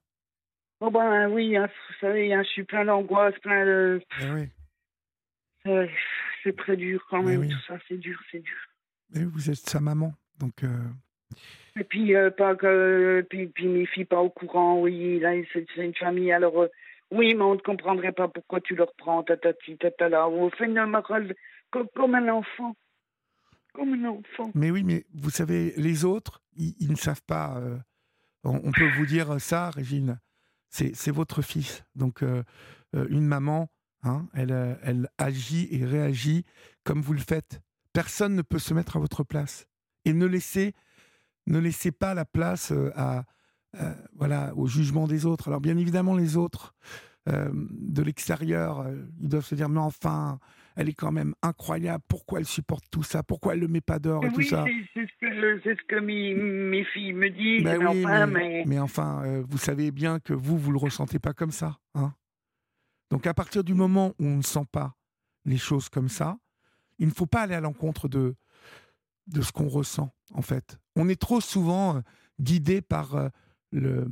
Oh 0.80 0.90
ben 0.90 1.28
oui, 1.30 1.56
hein, 1.56 1.66
vous 1.66 1.94
savez, 2.00 2.32
hein, 2.32 2.42
je 2.42 2.48
suis 2.48 2.64
plein 2.64 2.84
d'angoisse, 2.84 3.34
plein 3.40 3.64
de... 3.64 4.02
Eh 4.20 4.30
oui. 4.30 5.88
C'est 6.42 6.56
très 6.56 6.76
dur 6.76 7.04
quand 7.10 7.20
eh 7.22 7.36
même, 7.36 7.48
tout 7.48 7.60
ça, 7.66 7.78
c'est 7.88 7.96
dur, 7.96 8.18
c'est 8.30 8.38
dur. 8.38 8.58
Mais 9.10 9.22
eh 9.22 9.24
vous 9.24 9.50
êtes 9.50 9.56
sa 9.56 9.80
maman, 9.80 10.14
donc... 10.38 10.62
Euh, 10.62 10.88
Et 11.78 11.84
puis, 11.84 12.14
euh, 12.14 12.30
pas 12.30 12.54
que, 12.54 13.26
puis, 13.28 13.48
puis, 13.48 13.66
mes 13.66 13.86
filles 13.86 14.04
pas 14.04 14.20
au 14.20 14.30
courant, 14.30 14.80
oui, 14.80 15.18
là, 15.18 15.32
c'est 15.52 15.66
une 15.76 15.94
famille, 15.94 16.32
alors... 16.32 16.62
Euh, 16.62 16.68
oui, 17.10 17.34
mais 17.34 17.42
on 17.42 17.54
ne 17.54 17.60
comprendrait 17.60 18.12
pas 18.12 18.28
pourquoi 18.28 18.60
tu 18.60 18.76
leur 18.76 18.92
prends, 18.94 19.22
tatati, 19.22 19.78
tatala, 19.78 20.28
ou 20.28 20.50
fait 20.50 20.68
comme 21.94 22.14
un 22.14 22.28
enfant. 22.28 22.76
Comme 23.72 23.92
un 23.94 24.08
enfant. 24.08 24.50
Mais 24.54 24.70
oui, 24.70 24.82
mais 24.82 25.04
vous 25.14 25.30
savez, 25.30 25.74
les 25.76 26.04
autres, 26.04 26.42
ils, 26.56 26.90
ne 26.90 26.96
savent 26.96 27.22
pas. 27.22 27.58
Euh, 27.58 27.78
on, 28.44 28.72
peut 28.72 28.90
vous 28.96 29.06
dire 29.06 29.40
ça, 29.40 29.70
Régine. 29.70 30.20
C'est 30.70 31.10
votre 31.10 31.42
fils. 31.42 31.84
Donc, 31.94 32.22
euh, 32.22 32.42
euh, 32.94 33.06
une 33.10 33.26
maman, 33.26 33.70
hein, 34.02 34.28
elle, 34.34 34.78
elle 34.82 35.08
agit 35.18 35.68
et 35.70 35.84
réagit 35.84 36.44
comme 36.84 37.00
vous 37.00 37.12
le 37.12 37.20
faites. 37.20 37.60
Personne 37.92 38.34
ne 38.34 38.42
peut 38.42 38.58
se 38.58 38.74
mettre 38.74 38.96
à 38.96 39.00
votre 39.00 39.24
place. 39.24 39.66
Et 40.04 40.12
ne 40.12 40.26
laissez, 40.26 40.74
ne 41.46 41.58
laissez 41.58 41.92
pas 41.92 42.14
la 42.14 42.24
place 42.24 42.72
à, 42.94 43.24
voilà, 44.14 44.54
au 44.56 44.66
jugement 44.66 45.06
des 45.06 45.26
autres. 45.26 45.48
Alors, 45.48 45.60
bien 45.60 45.76
évidemment, 45.76 46.16
les 46.16 46.36
autres, 46.36 46.74
de 47.28 48.02
l'extérieur, 48.02 48.86
ils 49.20 49.28
doivent 49.28 49.44
se 49.44 49.54
dire, 49.54 49.68
mais 49.68 49.80
enfin, 49.80 50.38
elle 50.78 50.88
est 50.88 50.94
quand 50.94 51.10
même 51.10 51.34
incroyable. 51.42 52.04
Pourquoi 52.06 52.38
elle 52.38 52.46
supporte 52.46 52.84
tout 52.88 53.02
ça? 53.02 53.24
Pourquoi 53.24 53.54
elle 53.54 53.58
ne 53.60 53.66
le 53.66 53.72
met 53.72 53.80
pas 53.80 53.98
dehors 53.98 54.24
et 54.24 54.32
tout 54.32 54.42
ça? 54.42 54.64
C'est 54.94 55.06
ce 55.06 55.86
que, 55.88 55.98
mes, 55.98 56.84
filles 56.84 57.12
me 57.12 57.30
disent. 57.30 57.64
Ben 57.64 57.78
mais, 57.80 57.86
enfin, 57.86 58.26
mais... 58.26 58.78
enfin, 58.78 59.24
euh, 59.24 59.44
vous 59.48 59.58
savez 59.58 59.90
bien 59.90 60.20
que 60.20 60.32
vous, 60.32 60.56
vous 60.56 60.70
le 60.70 60.78
ressentez 60.78 61.18
pas 61.18 61.34
comme 61.34 61.50
ça. 61.50 61.80
Hein 61.96 62.14
Donc 63.10 63.26
à 63.26 63.34
partir 63.34 63.64
du 63.64 63.74
moment 63.74 64.14
où 64.20 64.26
on 64.26 64.36
ne 64.36 64.42
sent 64.42 64.66
pas 64.70 64.94
les 65.44 65.56
choses 65.56 65.88
comme 65.88 66.08
ça, 66.08 66.38
il 67.00 67.08
ne 67.08 67.12
faut 67.12 67.26
pas 67.26 67.42
aller 67.42 67.54
à 67.54 67.60
l'encontre 67.60 68.08
de, 68.08 68.36
de 69.26 69.42
ce 69.42 69.50
qu'on 69.50 69.68
ressent, 69.68 70.14
en 70.32 70.42
fait. 70.42 70.78
On 70.94 71.08
est 71.08 71.20
trop 71.20 71.40
souvent 71.40 71.96
euh, 71.96 72.00
guidé 72.40 72.82
par 72.82 73.16
euh, 73.16 73.28
le, 73.72 74.06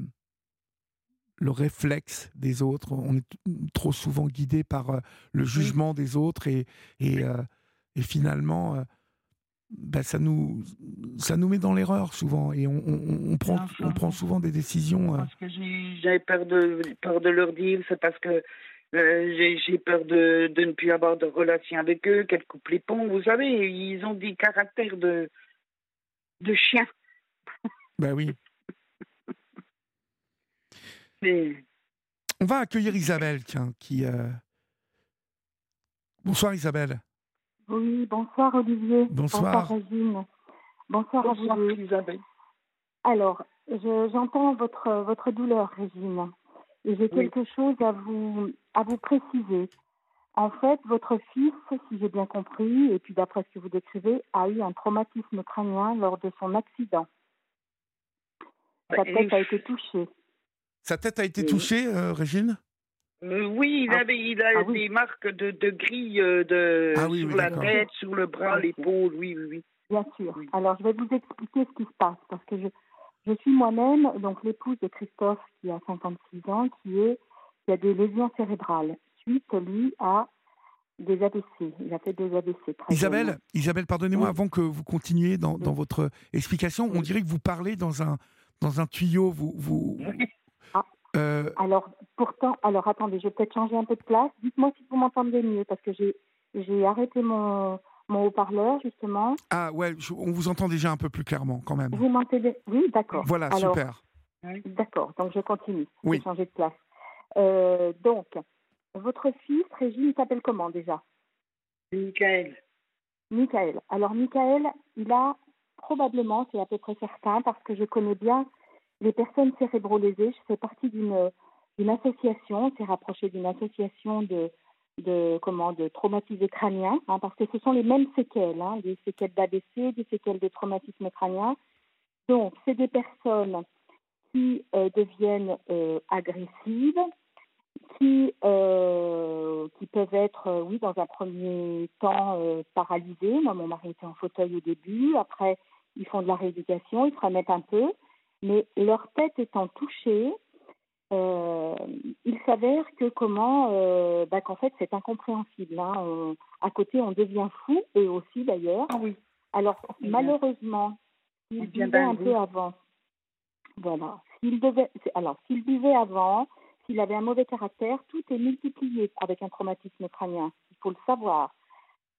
le 1.38 1.50
réflexe 1.50 2.30
des 2.34 2.62
autres. 2.62 2.92
On 2.92 3.16
est 3.16 3.24
trop 3.74 3.92
souvent 3.92 4.26
guidé 4.26 4.64
par 4.64 4.90
euh, 4.90 4.98
le 5.32 5.44
jugement 5.44 5.94
des 5.94 6.16
autres 6.16 6.48
et, 6.48 6.66
et, 7.00 7.22
euh, 7.22 7.42
et 7.94 8.02
finalement, 8.02 8.76
euh, 8.76 8.82
ben, 9.70 10.02
ça, 10.02 10.18
nous, 10.18 10.62
ça 11.18 11.36
nous 11.36 11.48
met 11.48 11.58
dans 11.58 11.74
l'erreur 11.74 12.14
souvent 12.14 12.52
et 12.52 12.66
on, 12.66 12.82
on, 12.86 13.36
prend, 13.36 13.66
on 13.80 13.90
prend 13.90 14.10
souvent 14.10 14.40
des 14.40 14.52
décisions. 14.52 15.16
Parce 15.16 15.34
que 15.34 15.48
j'ai 15.48 16.18
peur 16.20 16.46
de, 16.46 16.80
peur 17.00 17.20
de 17.20 17.28
leur 17.28 17.52
dire, 17.52 17.80
c'est 17.88 18.00
parce 18.00 18.18
que 18.20 18.42
j'ai 18.92 19.78
peur 19.78 20.04
de, 20.04 20.46
de, 20.54 20.64
ne 20.64 20.72
plus 20.72 20.92
avoir 20.92 21.16
de 21.16 21.26
relation 21.26 21.78
avec 21.78 22.06
eux, 22.06 22.22
qu'elles 22.24 22.44
coupent 22.44 22.68
les 22.68 22.78
ponts. 22.78 23.08
Vous 23.08 23.22
savez, 23.24 23.68
ils 23.68 24.04
ont 24.04 24.14
des 24.14 24.36
caractères 24.36 24.96
de, 24.96 25.28
de 26.40 26.54
chiens. 26.54 26.86
Ben 27.98 28.12
oui. 28.12 28.30
On 31.22 32.44
va 32.44 32.58
accueillir 32.58 32.94
Isabelle, 32.94 33.44
tiens, 33.44 33.72
qui. 33.78 34.04
Euh, 34.04 34.28
bonsoir 36.24 36.54
Isabelle. 36.54 37.00
Oui, 37.68 38.06
bonsoir 38.06 38.54
Olivier. 38.54 39.06
Bonsoir. 39.10 39.68
Régine. 39.68 40.24
Bonsoir, 40.88 41.28
à 41.28 41.32
vous 41.34 41.46
deux. 41.56 41.72
Isabelle. 41.82 42.20
Alors, 43.02 43.42
je- 43.68 44.08
j'entends 44.12 44.54
votre, 44.54 44.90
votre 45.02 45.30
douleur, 45.32 45.70
Régine. 45.70 46.30
Et 46.84 46.94
j'ai 46.96 47.04
Oui. 47.04 47.10
quelque 47.10 47.44
chose 47.56 47.74
à 47.80 47.90
vous, 47.92 48.52
à 48.74 48.82
vous 48.84 48.96
préciser. 48.98 49.68
En 50.34 50.50
fait, 50.50 50.78
votre 50.84 51.18
fils, 51.32 51.52
si 51.88 51.98
j'ai 51.98 52.08
bien 52.08 52.26
compris, 52.26 52.92
et 52.92 52.98
puis 52.98 53.14
d'après 53.14 53.42
ce 53.42 53.48
que 53.54 53.58
vous 53.58 53.70
décrivez, 53.70 54.22
a 54.32 54.48
eu 54.48 54.60
un 54.62 54.72
traumatisme 54.72 55.42
crânien 55.42 55.96
lors 55.96 56.18
de 56.18 56.30
son 56.38 56.54
accident. 56.54 57.06
Sa 58.90 58.98
Bah, 58.98 59.04
tête 59.04 59.32
a 59.32 59.40
été 59.40 59.60
touchée. 59.62 60.08
Sa 60.88 60.96
tête 60.96 61.18
a 61.18 61.24
été 61.24 61.40
Oui. 61.40 61.46
touchée, 61.48 61.84
euh, 61.88 62.12
Régine? 62.12 62.58
Euh, 63.24 63.44
oui, 63.46 63.86
il, 63.88 63.92
Ah. 63.92 64.00
avait, 64.02 64.16
il 64.16 64.40
a 64.40 64.50
Ah 64.58 64.62
oui. 64.68 64.82
des 64.82 64.88
marques 64.88 65.26
de, 65.26 65.50
de 65.50 65.70
grilles 65.70 66.20
euh, 66.20 66.44
de, 66.44 66.94
Ah 66.96 67.08
oui, 67.08 67.20
sur 67.20 67.28
oui, 67.30 67.34
la 67.34 67.50
tête, 67.50 67.88
sur 67.98 68.14
le 68.14 68.26
bras, 68.26 68.56
Ok. 68.58 68.62
l'épaule, 68.62 69.12
oui, 69.16 69.34
oui, 69.36 69.46
oui. 69.50 69.64
Bien 69.90 70.04
sûr. 70.16 70.32
Oui. 70.36 70.48
Alors, 70.52 70.76
je 70.78 70.84
vais 70.84 70.92
vous 70.92 71.08
expliquer 71.10 71.64
ce 71.68 71.74
qui 71.76 71.82
se 71.82 71.94
passe 71.98 72.16
parce 72.28 72.44
que 72.44 72.56
je, 72.60 72.68
je 73.26 73.32
suis 73.40 73.50
moi-même 73.50 74.12
donc 74.20 74.44
l'épouse 74.44 74.76
de 74.80 74.86
Christophe 74.86 75.40
qui 75.60 75.70
a 75.70 75.80
56 75.88 76.48
ans, 76.50 76.68
qui 76.82 77.00
est 77.00 77.18
qui 77.64 77.72
a 77.72 77.76
des 77.76 77.94
lésions 77.94 78.30
cérébrales 78.36 78.96
suite 79.22 79.44
lui 79.54 79.92
à 79.98 80.28
des 81.00 81.20
AVC. 81.20 81.42
Il 81.84 81.92
a 81.92 81.98
fait 81.98 82.12
des 82.12 82.32
AVC. 82.32 82.76
Très 82.78 82.94
Isabelle. 82.94 83.38
Isabelle, 83.54 83.86
pardonnez-moi, 83.86 84.26
Oui. 84.26 84.30
avant 84.30 84.48
que 84.48 84.60
vous 84.60 84.84
continuiez 84.84 85.36
dans, 85.36 85.58
dans 85.58 85.70
Oui. 85.72 85.76
votre 85.78 86.10
explication, 86.32 86.88
on 86.94 87.00
dirait 87.00 87.22
que 87.22 87.26
vous 87.26 87.40
parlez 87.40 87.74
dans 87.74 88.02
un, 88.04 88.18
dans 88.60 88.80
un 88.80 88.86
tuyau. 88.86 89.32
Vous, 89.32 89.52
vous, 89.56 89.98
Ah. 90.06 90.12
Euh, 91.16 91.50
Alors, 91.56 91.88
pourtant, 92.16 92.56
alors 92.62 92.86
attendez, 92.88 93.18
je 93.18 93.24
vais 93.28 93.30
peut-être 93.30 93.54
changer 93.54 93.76
un 93.76 93.84
peu 93.84 93.96
de 93.96 94.02
place. 94.02 94.30
Dites-moi 94.42 94.70
si 94.76 94.84
vous 94.90 94.96
m'entendez 94.96 95.42
mieux 95.42 95.64
parce 95.64 95.80
que 95.80 95.92
j'ai 95.92 96.14
j'ai 96.54 96.84
arrêté 96.86 97.22
mon 97.22 97.78
mon 98.08 98.26
haut-parleur 98.26 98.80
justement. 98.82 99.34
ah 99.50 99.72
ouais, 99.72 99.94
je- 99.98 100.12
on 100.14 100.30
vous 100.30 100.48
entend 100.48 100.68
déjà 100.68 100.90
un 100.92 100.96
peu 100.96 101.08
plus 101.08 101.24
clairement 101.24 101.60
quand 101.66 101.74
même. 101.76 101.90
Vous 101.94 102.08
m'entendez 102.08 102.56
Oui, 102.68 102.88
d'accord. 102.92 103.24
Voilà, 103.26 103.46
Alors, 103.46 103.74
super. 103.74 104.02
D'accord, 104.64 105.12
donc 105.18 105.32
je 105.34 105.40
continue. 105.40 105.88
Je 106.04 106.08
Oui. 106.08 106.18
vais 106.18 106.22
changer 106.22 106.44
de 106.44 106.50
place. 106.50 106.72
Euh, 107.36 107.92
donc, 108.04 108.26
votre 108.94 109.30
fils, 109.44 109.64
Régine, 109.78 110.10
il 110.10 110.14
s'appelle 110.14 110.40
comment 110.40 110.70
déjà? 110.70 111.02
Michael. 111.92 112.56
Michael. 113.30 113.80
Alors, 113.88 114.14
Michael, 114.14 114.66
il 114.96 115.10
a 115.10 115.36
probablement, 115.76 116.46
c'est 116.52 116.60
à 116.60 116.66
peu 116.66 116.78
près 116.78 116.96
certain, 117.00 117.42
parce 117.42 117.60
que 117.64 117.74
je 117.74 117.84
connais 117.84 118.14
bien 118.14 118.46
les 119.00 119.12
personnes 119.12 119.52
cérébrolésées. 119.58 120.32
Je 120.32 120.42
fais 120.46 120.56
partie 120.56 120.88
d'une 120.88 121.90
association, 121.90 122.72
c'est 122.76 122.84
rapproché 122.84 123.28
d'une 123.28 123.46
association 123.46 124.22
de, 124.22 124.50
de, 124.98 125.38
comment, 125.42 125.72
de 125.72 125.88
traumatisés 125.88 126.48
crâniens, 126.48 127.00
hein, 127.08 127.18
parce 127.18 127.34
que 127.34 127.44
ce 127.52 127.58
sont 127.58 127.72
les 127.72 127.82
mêmes 127.82 128.06
séquelles, 128.16 128.60
hein, 128.60 128.78
des 128.82 128.96
séquelles 129.04 129.32
d'ABC, 129.34 129.92
des 129.92 130.06
séquelles 130.10 130.38
de 130.38 130.48
traumatisme 130.48 131.10
crânien. 131.10 131.56
Donc, 132.28 132.54
c'est 132.64 132.74
des 132.74 132.88
personnes 132.88 133.62
qui 134.32 134.64
euh, 134.74 134.88
deviennent 134.96 135.56
euh, 135.70 136.00
agressives, 136.10 137.00
qui, 137.98 138.34
euh, 138.44 139.68
qui 139.78 139.86
peuvent 139.86 140.14
être, 140.14 140.64
oui, 140.68 140.78
dans 140.78 140.94
un 140.96 141.06
premier 141.06 141.88
temps 142.00 142.38
paralysés. 142.74 143.40
Moi, 143.42 143.54
mon 143.54 143.66
mari 143.66 143.90
était 143.90 144.06
en 144.06 144.14
fauteuil 144.14 144.56
au 144.56 144.60
début. 144.60 145.16
Après, 145.16 145.56
ils 145.96 146.06
font 146.06 146.22
de 146.22 146.26
la 146.26 146.36
rééducation, 146.36 147.06
ils 147.06 147.14
se 147.14 147.20
remettent 147.20 147.50
un 147.50 147.60
peu. 147.60 147.92
Mais 148.46 148.66
leur 148.76 149.08
tête 149.16 149.36
étant 149.38 149.66
touchée, 149.68 150.32
euh, 151.12 151.74
il 152.24 152.38
s'avère 152.46 152.84
que 152.96 153.08
comment, 153.08 153.68
euh, 153.72 154.24
bah, 154.26 154.40
qu'en 154.40 154.56
fait, 154.56 154.72
c'est 154.78 154.92
incompréhensible. 154.94 155.78
Hein. 155.78 155.94
On- 155.98 156.36
à 156.60 156.70
côté, 156.70 157.00
on 157.00 157.12
devient 157.12 157.48
fou, 157.64 157.82
et 157.94 158.06
aussi 158.06 158.44
d'ailleurs. 158.44 158.86
Ah 158.90 158.98
oui. 159.00 159.16
Alors, 159.52 159.80
bien. 160.00 160.10
malheureusement, 160.10 160.96
s'il 161.48 161.64
Eh 161.64 161.66
buvait 161.66 161.98
un 161.98 162.14
peu 162.14 162.36
avant, 162.36 162.72
voilà, 163.78 164.20
s'il 164.40 164.60
devait, 164.60 164.90
alors, 165.14 165.36
s'il 165.46 165.64
buvait 165.64 165.94
avant, 165.94 166.46
s'il 166.84 167.00
avait 167.00 167.14
un 167.14 167.20
mauvais 167.20 167.44
caractère, 167.44 167.98
tout 168.08 168.22
est 168.30 168.38
multiplié 168.38 169.10
avec 169.20 169.42
un 169.42 169.48
traumatisme 169.48 170.08
crânien. 170.08 170.52
Il 170.70 170.76
faut 170.82 170.90
le 170.90 170.96
savoir. 171.06 171.52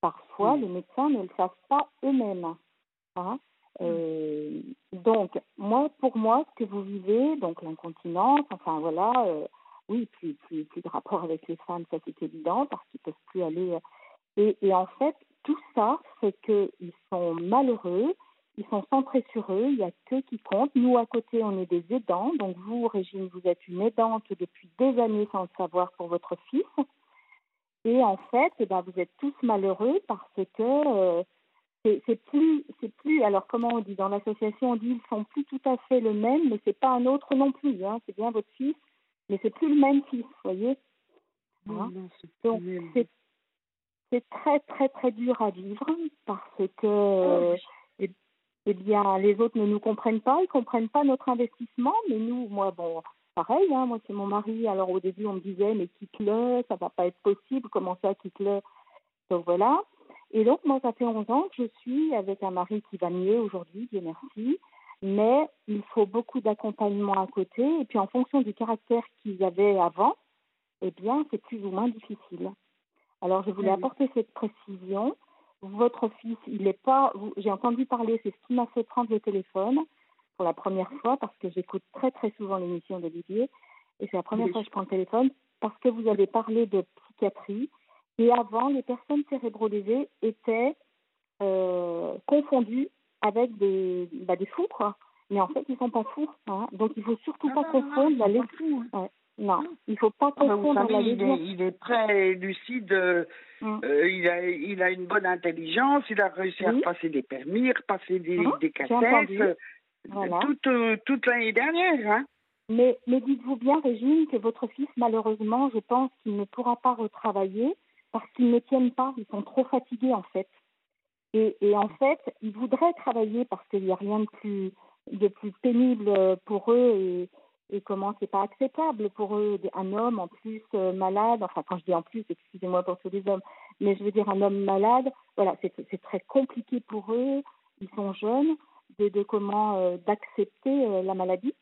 Parfois, 0.00 0.56
les 0.56 0.68
médecins 0.68 1.08
ne 1.10 1.22
le 1.22 1.30
savent 1.36 1.56
pas 1.68 1.88
eux-mêmes. 2.04 2.54
hein. 3.16 3.38
Euh, 3.80 4.60
donc, 4.92 5.38
moi, 5.56 5.88
pour 6.00 6.16
moi, 6.16 6.44
ce 6.50 6.64
que 6.64 6.68
vous 6.68 6.82
vivez, 6.82 7.36
donc 7.36 7.62
l'incontinence, 7.62 8.46
enfin 8.50 8.80
voilà, 8.80 9.12
euh, 9.26 9.46
oui, 9.88 10.06
plus, 10.06 10.34
plus, 10.34 10.64
plus 10.64 10.82
de 10.82 10.88
rapport 10.88 11.22
avec 11.22 11.46
les 11.48 11.56
femmes, 11.66 11.84
ça 11.90 11.98
c'est 12.04 12.22
évident, 12.22 12.66
parce 12.66 12.82
qu'ils 12.90 13.00
peuvent 13.00 13.14
plus 13.26 13.42
aller. 13.42 13.78
euh, 14.38 14.52
Et, 14.62 14.74
en 14.74 14.86
fait, 14.98 15.16
tout 15.44 15.58
ça 15.74 15.98
fait 16.20 16.34
qu'ils 16.44 16.92
sont 17.10 17.34
malheureux, 17.34 18.14
ils 18.56 18.66
sont 18.66 18.84
centrés 18.90 19.24
sur 19.32 19.52
eux, 19.52 19.68
il 19.70 19.76
n'y 19.76 19.84
a 19.84 19.92
que 20.06 20.20
qui 20.22 20.38
compte. 20.40 20.74
Nous, 20.74 20.98
à 20.98 21.06
côté, 21.06 21.44
on 21.44 21.58
est 21.60 21.70
des 21.70 21.84
aidants. 21.94 22.32
Donc, 22.38 22.56
vous, 22.56 22.88
Régine, 22.88 23.28
vous 23.32 23.40
êtes 23.44 23.66
une 23.68 23.80
aidante 23.82 24.24
depuis 24.38 24.68
des 24.78 24.98
années 25.00 25.28
sans 25.30 25.42
le 25.42 25.48
savoir 25.56 25.92
pour 25.92 26.08
votre 26.08 26.36
fils. 26.50 26.64
Et 27.84 28.02
en 28.02 28.16
fait, 28.30 28.52
eh 28.58 28.66
ben, 28.66 28.80
vous 28.80 28.98
êtes 29.00 29.12
tous 29.18 29.34
malheureux 29.42 30.00
parce 30.08 30.28
que 30.54 31.24
c'est 31.84 32.24
plus, 32.26 32.64
c'est 32.80 32.94
plus. 32.96 33.22
Alors, 33.22 33.46
comment 33.46 33.74
on 33.74 33.80
dit 33.80 33.94
dans 33.94 34.08
l'association 34.08 34.72
On 34.72 34.76
dit 34.76 35.00
ils 35.00 35.08
sont 35.08 35.24
plus 35.24 35.44
tout 35.44 35.60
à 35.64 35.76
fait 35.88 36.00
le 36.00 36.12
même, 36.12 36.50
mais 36.50 36.60
c'est 36.64 36.78
pas 36.78 36.90
un 36.90 37.06
autre 37.06 37.34
non 37.34 37.52
plus. 37.52 37.84
Hein. 37.84 37.98
C'est 38.06 38.16
bien 38.16 38.30
votre 38.30 38.50
fils, 38.56 38.74
mais 39.28 39.38
c'est 39.42 39.50
plus 39.50 39.68
le 39.68 39.80
même 39.80 40.02
fils, 40.10 40.22
vous 40.22 40.28
voyez. 40.44 40.76
Hein. 41.68 41.90
Non, 41.94 42.08
c'est 42.20 42.28
Donc, 42.44 42.62
c'est 44.10 44.28
très, 44.30 44.60
très, 44.60 44.88
très 44.88 45.12
dur 45.12 45.40
à 45.42 45.50
vivre 45.50 45.86
parce 46.24 46.70
que, 46.78 46.86
Oh, 46.86 47.54
eh, 47.98 48.10
eh 48.66 48.74
bien, 48.74 49.18
les 49.18 49.38
autres 49.40 49.58
ne 49.58 49.66
nous 49.66 49.80
comprennent 49.80 50.20
pas, 50.20 50.38
ils 50.42 50.48
comprennent 50.48 50.88
pas 50.88 51.04
notre 51.04 51.28
investissement, 51.28 51.94
mais 52.08 52.16
nous, 52.16 52.48
moi, 52.48 52.70
bon, 52.70 53.02
pareil, 53.34 53.72
hein, 53.74 53.86
moi, 53.86 53.98
c'est 54.06 54.14
mon 54.14 54.26
mari. 54.26 54.66
Alors, 54.66 54.90
au 54.90 55.00
début, 55.00 55.26
on 55.26 55.34
me 55.34 55.40
disait, 55.40 55.74
mais 55.74 55.88
quitte-le, 55.98 56.64
ça 56.68 56.76
va 56.76 56.88
pas 56.88 57.06
être 57.06 57.20
possible, 57.22 57.68
comment 57.68 57.98
ça, 58.02 58.14
quitte-le? 58.14 58.60
Donc, 59.30 59.44
voilà. 59.44 59.82
Et 60.30 60.44
donc, 60.44 60.60
moi, 60.64 60.78
ça 60.80 60.92
fait 60.92 61.04
11 61.04 61.30
ans 61.30 61.44
que 61.56 61.64
je 61.64 61.68
suis 61.80 62.14
avec 62.14 62.42
un 62.42 62.50
mari 62.50 62.82
qui 62.90 62.96
va 62.96 63.10
mieux 63.10 63.38
aujourd'hui, 63.40 63.88
Dieu 63.90 64.00
merci. 64.02 64.58
Mais 65.00 65.48
il 65.68 65.82
faut 65.94 66.06
beaucoup 66.06 66.40
d'accompagnement 66.40 67.22
à 67.22 67.26
côté. 67.26 67.62
Et 67.80 67.84
puis, 67.84 67.98
en 67.98 68.08
fonction 68.08 68.42
du 68.42 68.52
caractère 68.52 69.02
qu'ils 69.22 69.42
avaient 69.44 69.78
avant, 69.78 70.16
eh 70.82 70.90
bien, 70.90 71.24
c'est 71.30 71.40
plus 71.40 71.64
ou 71.64 71.70
moins 71.70 71.88
difficile. 71.88 72.52
Alors, 73.20 73.42
je 73.44 73.50
voulais 73.50 73.70
apporter 73.70 74.10
cette 74.14 74.32
précision. 74.32 75.16
Votre 75.62 76.08
fils, 76.20 76.36
il 76.46 76.62
n'est 76.62 76.72
pas. 76.72 77.12
J'ai 77.36 77.50
entendu 77.50 77.86
parler, 77.86 78.20
c'est 78.22 78.30
ce 78.30 78.46
qui 78.46 78.54
m'a 78.54 78.66
fait 78.66 78.84
prendre 78.84 79.10
le 79.10 79.20
téléphone 79.20 79.80
pour 80.36 80.44
la 80.44 80.52
première 80.52 80.92
fois, 81.00 81.16
parce 81.16 81.36
que 81.38 81.50
j'écoute 81.50 81.82
très, 81.94 82.12
très 82.12 82.30
souvent 82.36 82.58
l'émission 82.58 83.00
d'Olivier. 83.00 83.50
Et 83.98 84.06
c'est 84.08 84.16
la 84.16 84.22
première 84.22 84.46
Oui. 84.46 84.52
fois 84.52 84.60
que 84.60 84.66
je 84.66 84.70
prends 84.70 84.82
le 84.82 84.86
téléphone, 84.86 85.30
parce 85.58 85.76
que 85.78 85.88
vous 85.88 86.06
avez 86.06 86.26
parlé 86.28 86.66
de 86.66 86.84
psychiatrie. 87.06 87.70
Et 88.18 88.32
avant, 88.32 88.68
les 88.68 88.82
personnes 88.82 89.22
cérébrolésées 89.30 90.08
étaient 90.22 90.74
euh, 91.42 92.14
confondues 92.26 92.88
avec 93.22 93.56
des, 93.58 94.08
bah, 94.12 94.36
des 94.36 94.46
fous, 94.46 94.66
quoi. 94.70 94.96
Mais 95.30 95.40
en 95.40 95.48
fait, 95.48 95.64
ils 95.68 95.76
sont 95.76 95.90
pas 95.90 96.04
fous. 96.14 96.28
hein. 96.48 96.66
Donc, 96.72 96.92
il 96.96 97.02
faut 97.02 97.16
surtout 97.24 97.48
pas 97.52 97.62
Ah, 97.66 97.72
non, 97.72 97.80
non, 97.80 97.86
confondre 97.86 98.10
ils 98.10 98.18
la 98.18 98.24
sont 98.26 98.32
lé- 98.32 98.38
pas 98.40 98.46
fous, 98.56 98.84
hein. 98.92 99.08
Non, 99.40 99.62
il 99.86 99.96
faut 99.98 100.10
pas 100.10 100.32
Ah, 100.36 100.44
vous 100.44 100.48
confondre 100.62 100.80
savez, 100.80 100.92
la 100.94 101.00
il 101.00 101.22
est, 101.22 101.36
il 101.46 101.62
est 101.62 101.78
très 101.78 102.34
lucide. 102.34 102.92
euh, 102.92 103.24
Mm. 103.60 103.80
euh, 103.84 104.08
il, 104.08 104.28
a, 104.28 104.48
il 104.48 104.82
a 104.84 104.90
une 104.90 105.06
bonne 105.06 105.26
intelligence. 105.26 106.04
Il 106.10 106.20
a 106.20 106.28
réussi 106.28 106.62
Oui. 106.64 106.78
à 106.80 106.92
passer 106.92 107.08
des 107.08 107.22
permis, 107.22 107.72
repasser 107.72 108.20
des, 108.20 108.36
des 108.38 108.44
j'ai 108.60 108.70
cassettes. 108.70 109.58
Voilà. 110.08 110.38
toute, 110.40 110.68
toute 111.04 111.26
l'année 111.26 111.52
dernière. 111.52 112.08
Hein. 112.18 112.24
Mais, 112.68 112.96
mais 113.08 113.20
dites-vous 113.20 113.56
bien, 113.56 113.80
Régine, 113.80 114.26
que 114.28 114.36
votre 114.36 114.68
fils, 114.68 114.86
malheureusement, 114.96 115.70
je 115.74 115.80
pense 115.80 116.10
qu'il 116.22 116.36
ne 116.36 116.44
pourra 116.44 116.76
pas 116.76 116.94
retravailler 116.94 117.74
parce 118.12 118.30
qu'ils 118.32 118.50
ne 118.50 118.58
tiennent 118.58 118.92
pas. 118.92 119.14
Ils 119.16 119.26
sont 119.30 119.42
trop 119.42 119.64
fatigués, 119.64 120.14
en 120.14 120.22
fait. 120.22 120.48
Et, 121.34 121.54
en 121.76 121.88
fait, 121.88 122.20
ils 122.40 122.52
voudraient 122.52 122.94
travailler 122.94 123.44
parce 123.44 123.66
qu'il 123.68 123.84
n'y 123.84 123.92
a 123.92 123.96
rien 123.96 124.20
de 124.20 124.26
plus, 124.26 124.72
de 125.12 125.28
plus 125.28 125.52
pénible 125.62 126.38
pour 126.46 126.72
eux 126.72 126.94
et, 126.96 127.28
et 127.70 127.80
comment 127.80 128.14
c'est 128.18 128.30
pas 128.30 128.42
acceptable 128.42 129.10
pour 129.10 129.36
eux. 129.36 129.60
Un 129.74 129.92
homme 129.92 130.18
en 130.18 130.28
plus 130.28 130.62
euh, 130.74 130.92
malade, 130.92 131.42
enfin, 131.42 131.62
quand 131.68 131.78
je 131.78 131.84
dis 131.84 131.94
en 131.94 132.02
plus, 132.02 132.24
excusez-moi 132.28 132.82
pour 132.82 132.98
tous 132.98 133.10
les 133.10 133.26
hommes, 133.28 133.42
mais 133.80 133.94
je 133.96 134.04
veux 134.04 134.10
dire 134.10 134.28
un 134.28 134.40
homme 134.40 134.64
malade, 134.64 135.10
voilà, 135.36 135.54
c'est 135.60 136.02
très 136.02 136.20
compliqué 136.20 136.80
pour 136.80 137.12
eux. 137.12 137.42
Ils 137.80 137.90
sont 137.94 138.12
jeunes, 138.14 138.56
de, 138.98 139.08
de 139.08 139.22
comment 139.22 139.76
euh, 139.76 139.96
d'accepter 140.06 140.86
euh, 140.86 141.02
la 141.02 141.14
maladie. 141.14 141.54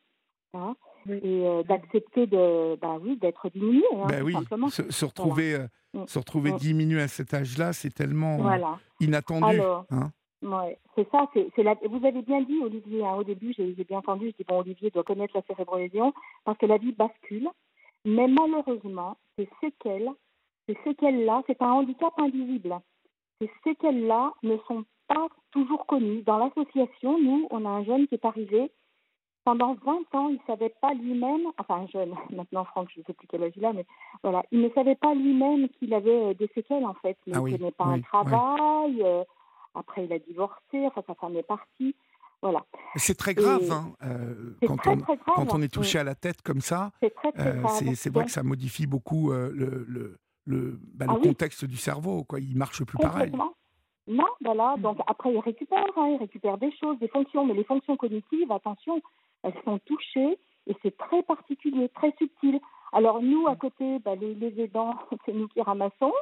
Hein, 0.54 0.76
Oui. 1.08 1.20
et 1.22 1.46
euh, 1.46 1.62
d'accepter 1.62 2.26
de 2.26 2.76
bah 2.76 2.96
oui 3.00 3.16
d'être 3.16 3.48
diminué 3.50 3.82
hein, 3.94 4.06
Ben 4.08 4.22
oui, 4.22 4.32
simplement 4.32 4.68
se, 4.68 4.90
se 4.90 5.04
retrouver, 5.04 5.54
euh, 5.54 5.66
Mm. 5.94 6.06
se 6.06 6.18
retrouver 6.18 6.52
Mm. 6.52 6.56
diminué 6.56 7.00
à 7.02 7.08
cet 7.08 7.32
âge-là, 7.32 7.72
c'est 7.72 7.90
tellement 7.94 8.34
euh, 8.34 8.42
voilà 8.42 8.78
inattendu. 9.00 9.44
Alors, 9.46 9.84
hein. 9.90 10.10
ouais, 10.42 10.78
c'est 10.94 11.08
ça 11.10 11.28
c'est 11.34 11.62
la 11.62 11.74
vous 11.88 12.04
avez 12.04 12.22
bien 12.22 12.42
dit 12.42 12.58
Olivier 12.62 13.04
hein, 13.04 13.14
au 13.14 13.24
début 13.24 13.54
j'ai 13.56 13.72
bien 13.88 13.98
entendu 13.98 14.26
je 14.30 14.36
dis 14.36 14.44
bon 14.46 14.60
Olivier 14.60 14.90
doit 14.90 15.04
connaître 15.04 15.34
la 15.36 15.42
cérébrolésion 15.42 16.12
parce 16.44 16.58
que 16.58 16.66
la 16.66 16.76
vie 16.78 16.92
bascule 16.92 17.48
mais 18.04 18.26
malheureusement 18.28 19.16
ces 19.38 19.48
séquelles 19.60 20.10
ces 20.68 20.76
séquelles 20.84 21.24
là 21.24 21.42
c'est 21.46 21.60
un 21.62 21.70
handicap 21.72 22.12
invisible 22.18 22.78
ces 23.40 23.50
séquelles-là 23.64 24.32
ne 24.42 24.56
sont 24.66 24.84
pas 25.08 25.28
toujours 25.52 25.86
connues. 25.86 26.22
Dans 26.22 26.38
l'association, 26.38 27.18
nous, 27.22 27.46
on 27.50 27.64
a 27.64 27.68
un 27.68 27.84
jeune 27.84 28.08
qui 28.08 28.14
est 28.14 28.24
arrivé. 28.24 28.72
Pendant 29.46 29.74
20 29.74 29.92
ans, 30.18 30.28
il 30.28 30.34
ne 30.34 30.38
savait 30.48 30.74
pas 30.82 30.92
lui-même, 30.92 31.42
enfin 31.56 31.82
un 31.82 31.86
jeune, 31.86 32.14
maintenant 32.30 32.64
Franck, 32.64 32.88
je 32.92 32.98
ne 32.98 33.04
sais 33.04 33.12
plus 33.12 33.28
quel 33.28 33.44
âge 33.44 33.52
il 33.56 33.64
a, 33.64 33.72
mais 33.72 33.86
voilà, 34.24 34.42
il 34.50 34.60
ne 34.60 34.68
savait 34.70 34.96
pas 34.96 35.14
lui-même 35.14 35.68
qu'il 35.68 35.94
avait 35.94 36.10
euh, 36.10 36.34
des 36.34 36.50
séquelles 36.52 36.84
en 36.84 36.94
fait. 36.94 37.16
Il 37.28 37.32
Ah 37.34 37.38
ne 37.38 37.42
oui, 37.44 37.56
tenait 37.56 37.70
pas 37.70 37.84
oui, 37.86 37.92
un 37.92 37.96
oui. 37.98 38.02
travail, 38.02 39.02
euh, 39.04 39.22
après 39.76 40.04
il 40.04 40.12
a 40.12 40.18
divorcé, 40.18 40.84
enfin 40.86 41.02
sa 41.06 41.14
femme 41.14 41.36
est 41.36 41.44
partie. 41.44 41.94
Voilà, 42.42 42.64
C'est 42.96 43.16
très 43.16 43.34
grave 43.34 43.70
hein, 43.70 43.92
euh, 44.02 44.56
c'est 44.60 44.66
quand, 44.66 44.76
très 44.78 44.90
on, 44.90 44.96
très 44.98 45.16
grave. 45.16 45.34
quand 45.36 45.54
on 45.54 45.58
est 45.58 45.62
Oui, 45.62 45.68
touché 45.70 45.98
à 46.00 46.04
la 46.04 46.16
tête 46.16 46.42
comme 46.42 46.60
ça. 46.60 46.90
C'est 47.00 47.14
euh, 47.38 47.62
vrai 48.10 48.24
que 48.24 48.30
ça 48.32 48.42
modifie 48.42 48.86
beaucoup 48.88 49.30
euh, 49.32 49.50
le, 49.54 49.86
le, 49.88 50.18
le, 50.44 50.78
bah, 50.92 51.06
Ah 51.08 51.12
le 51.12 51.18
oui. 51.20 51.28
contexte 51.28 51.64
du 51.64 51.76
cerveau. 51.76 52.24
Quoi. 52.24 52.40
Il 52.40 52.56
marche 52.58 52.84
plus 52.84 52.98
pareil. 52.98 53.32
Non, 54.08 54.26
voilà. 54.44 54.74
Donc 54.78 54.98
après, 55.06 55.32
il 55.32 55.38
récupère, 55.38 55.86
hein, 55.96 56.08
il 56.14 56.16
récupère 56.18 56.58
des 56.58 56.70
choses, 56.76 56.98
des 56.98 57.08
fonctions, 57.08 57.46
mais 57.46 57.54
les 57.54 57.64
fonctions 57.64 57.96
cognitives, 57.96 58.52
attention, 58.52 59.00
elles 59.46 59.62
sont 59.64 59.78
touchées 59.80 60.38
et 60.66 60.76
c'est 60.82 60.96
très 60.96 61.22
particulier, 61.22 61.88
très 61.90 62.12
subtil. 62.18 62.60
Alors 62.92 63.22
nous, 63.22 63.46
à 63.46 63.56
côté, 63.56 63.98
bah, 64.00 64.14
les, 64.16 64.34
les 64.34 64.60
aidants, 64.60 64.94
c'est 65.24 65.32
nous 65.32 65.48
qui 65.48 65.62
ramassons. 65.62 66.12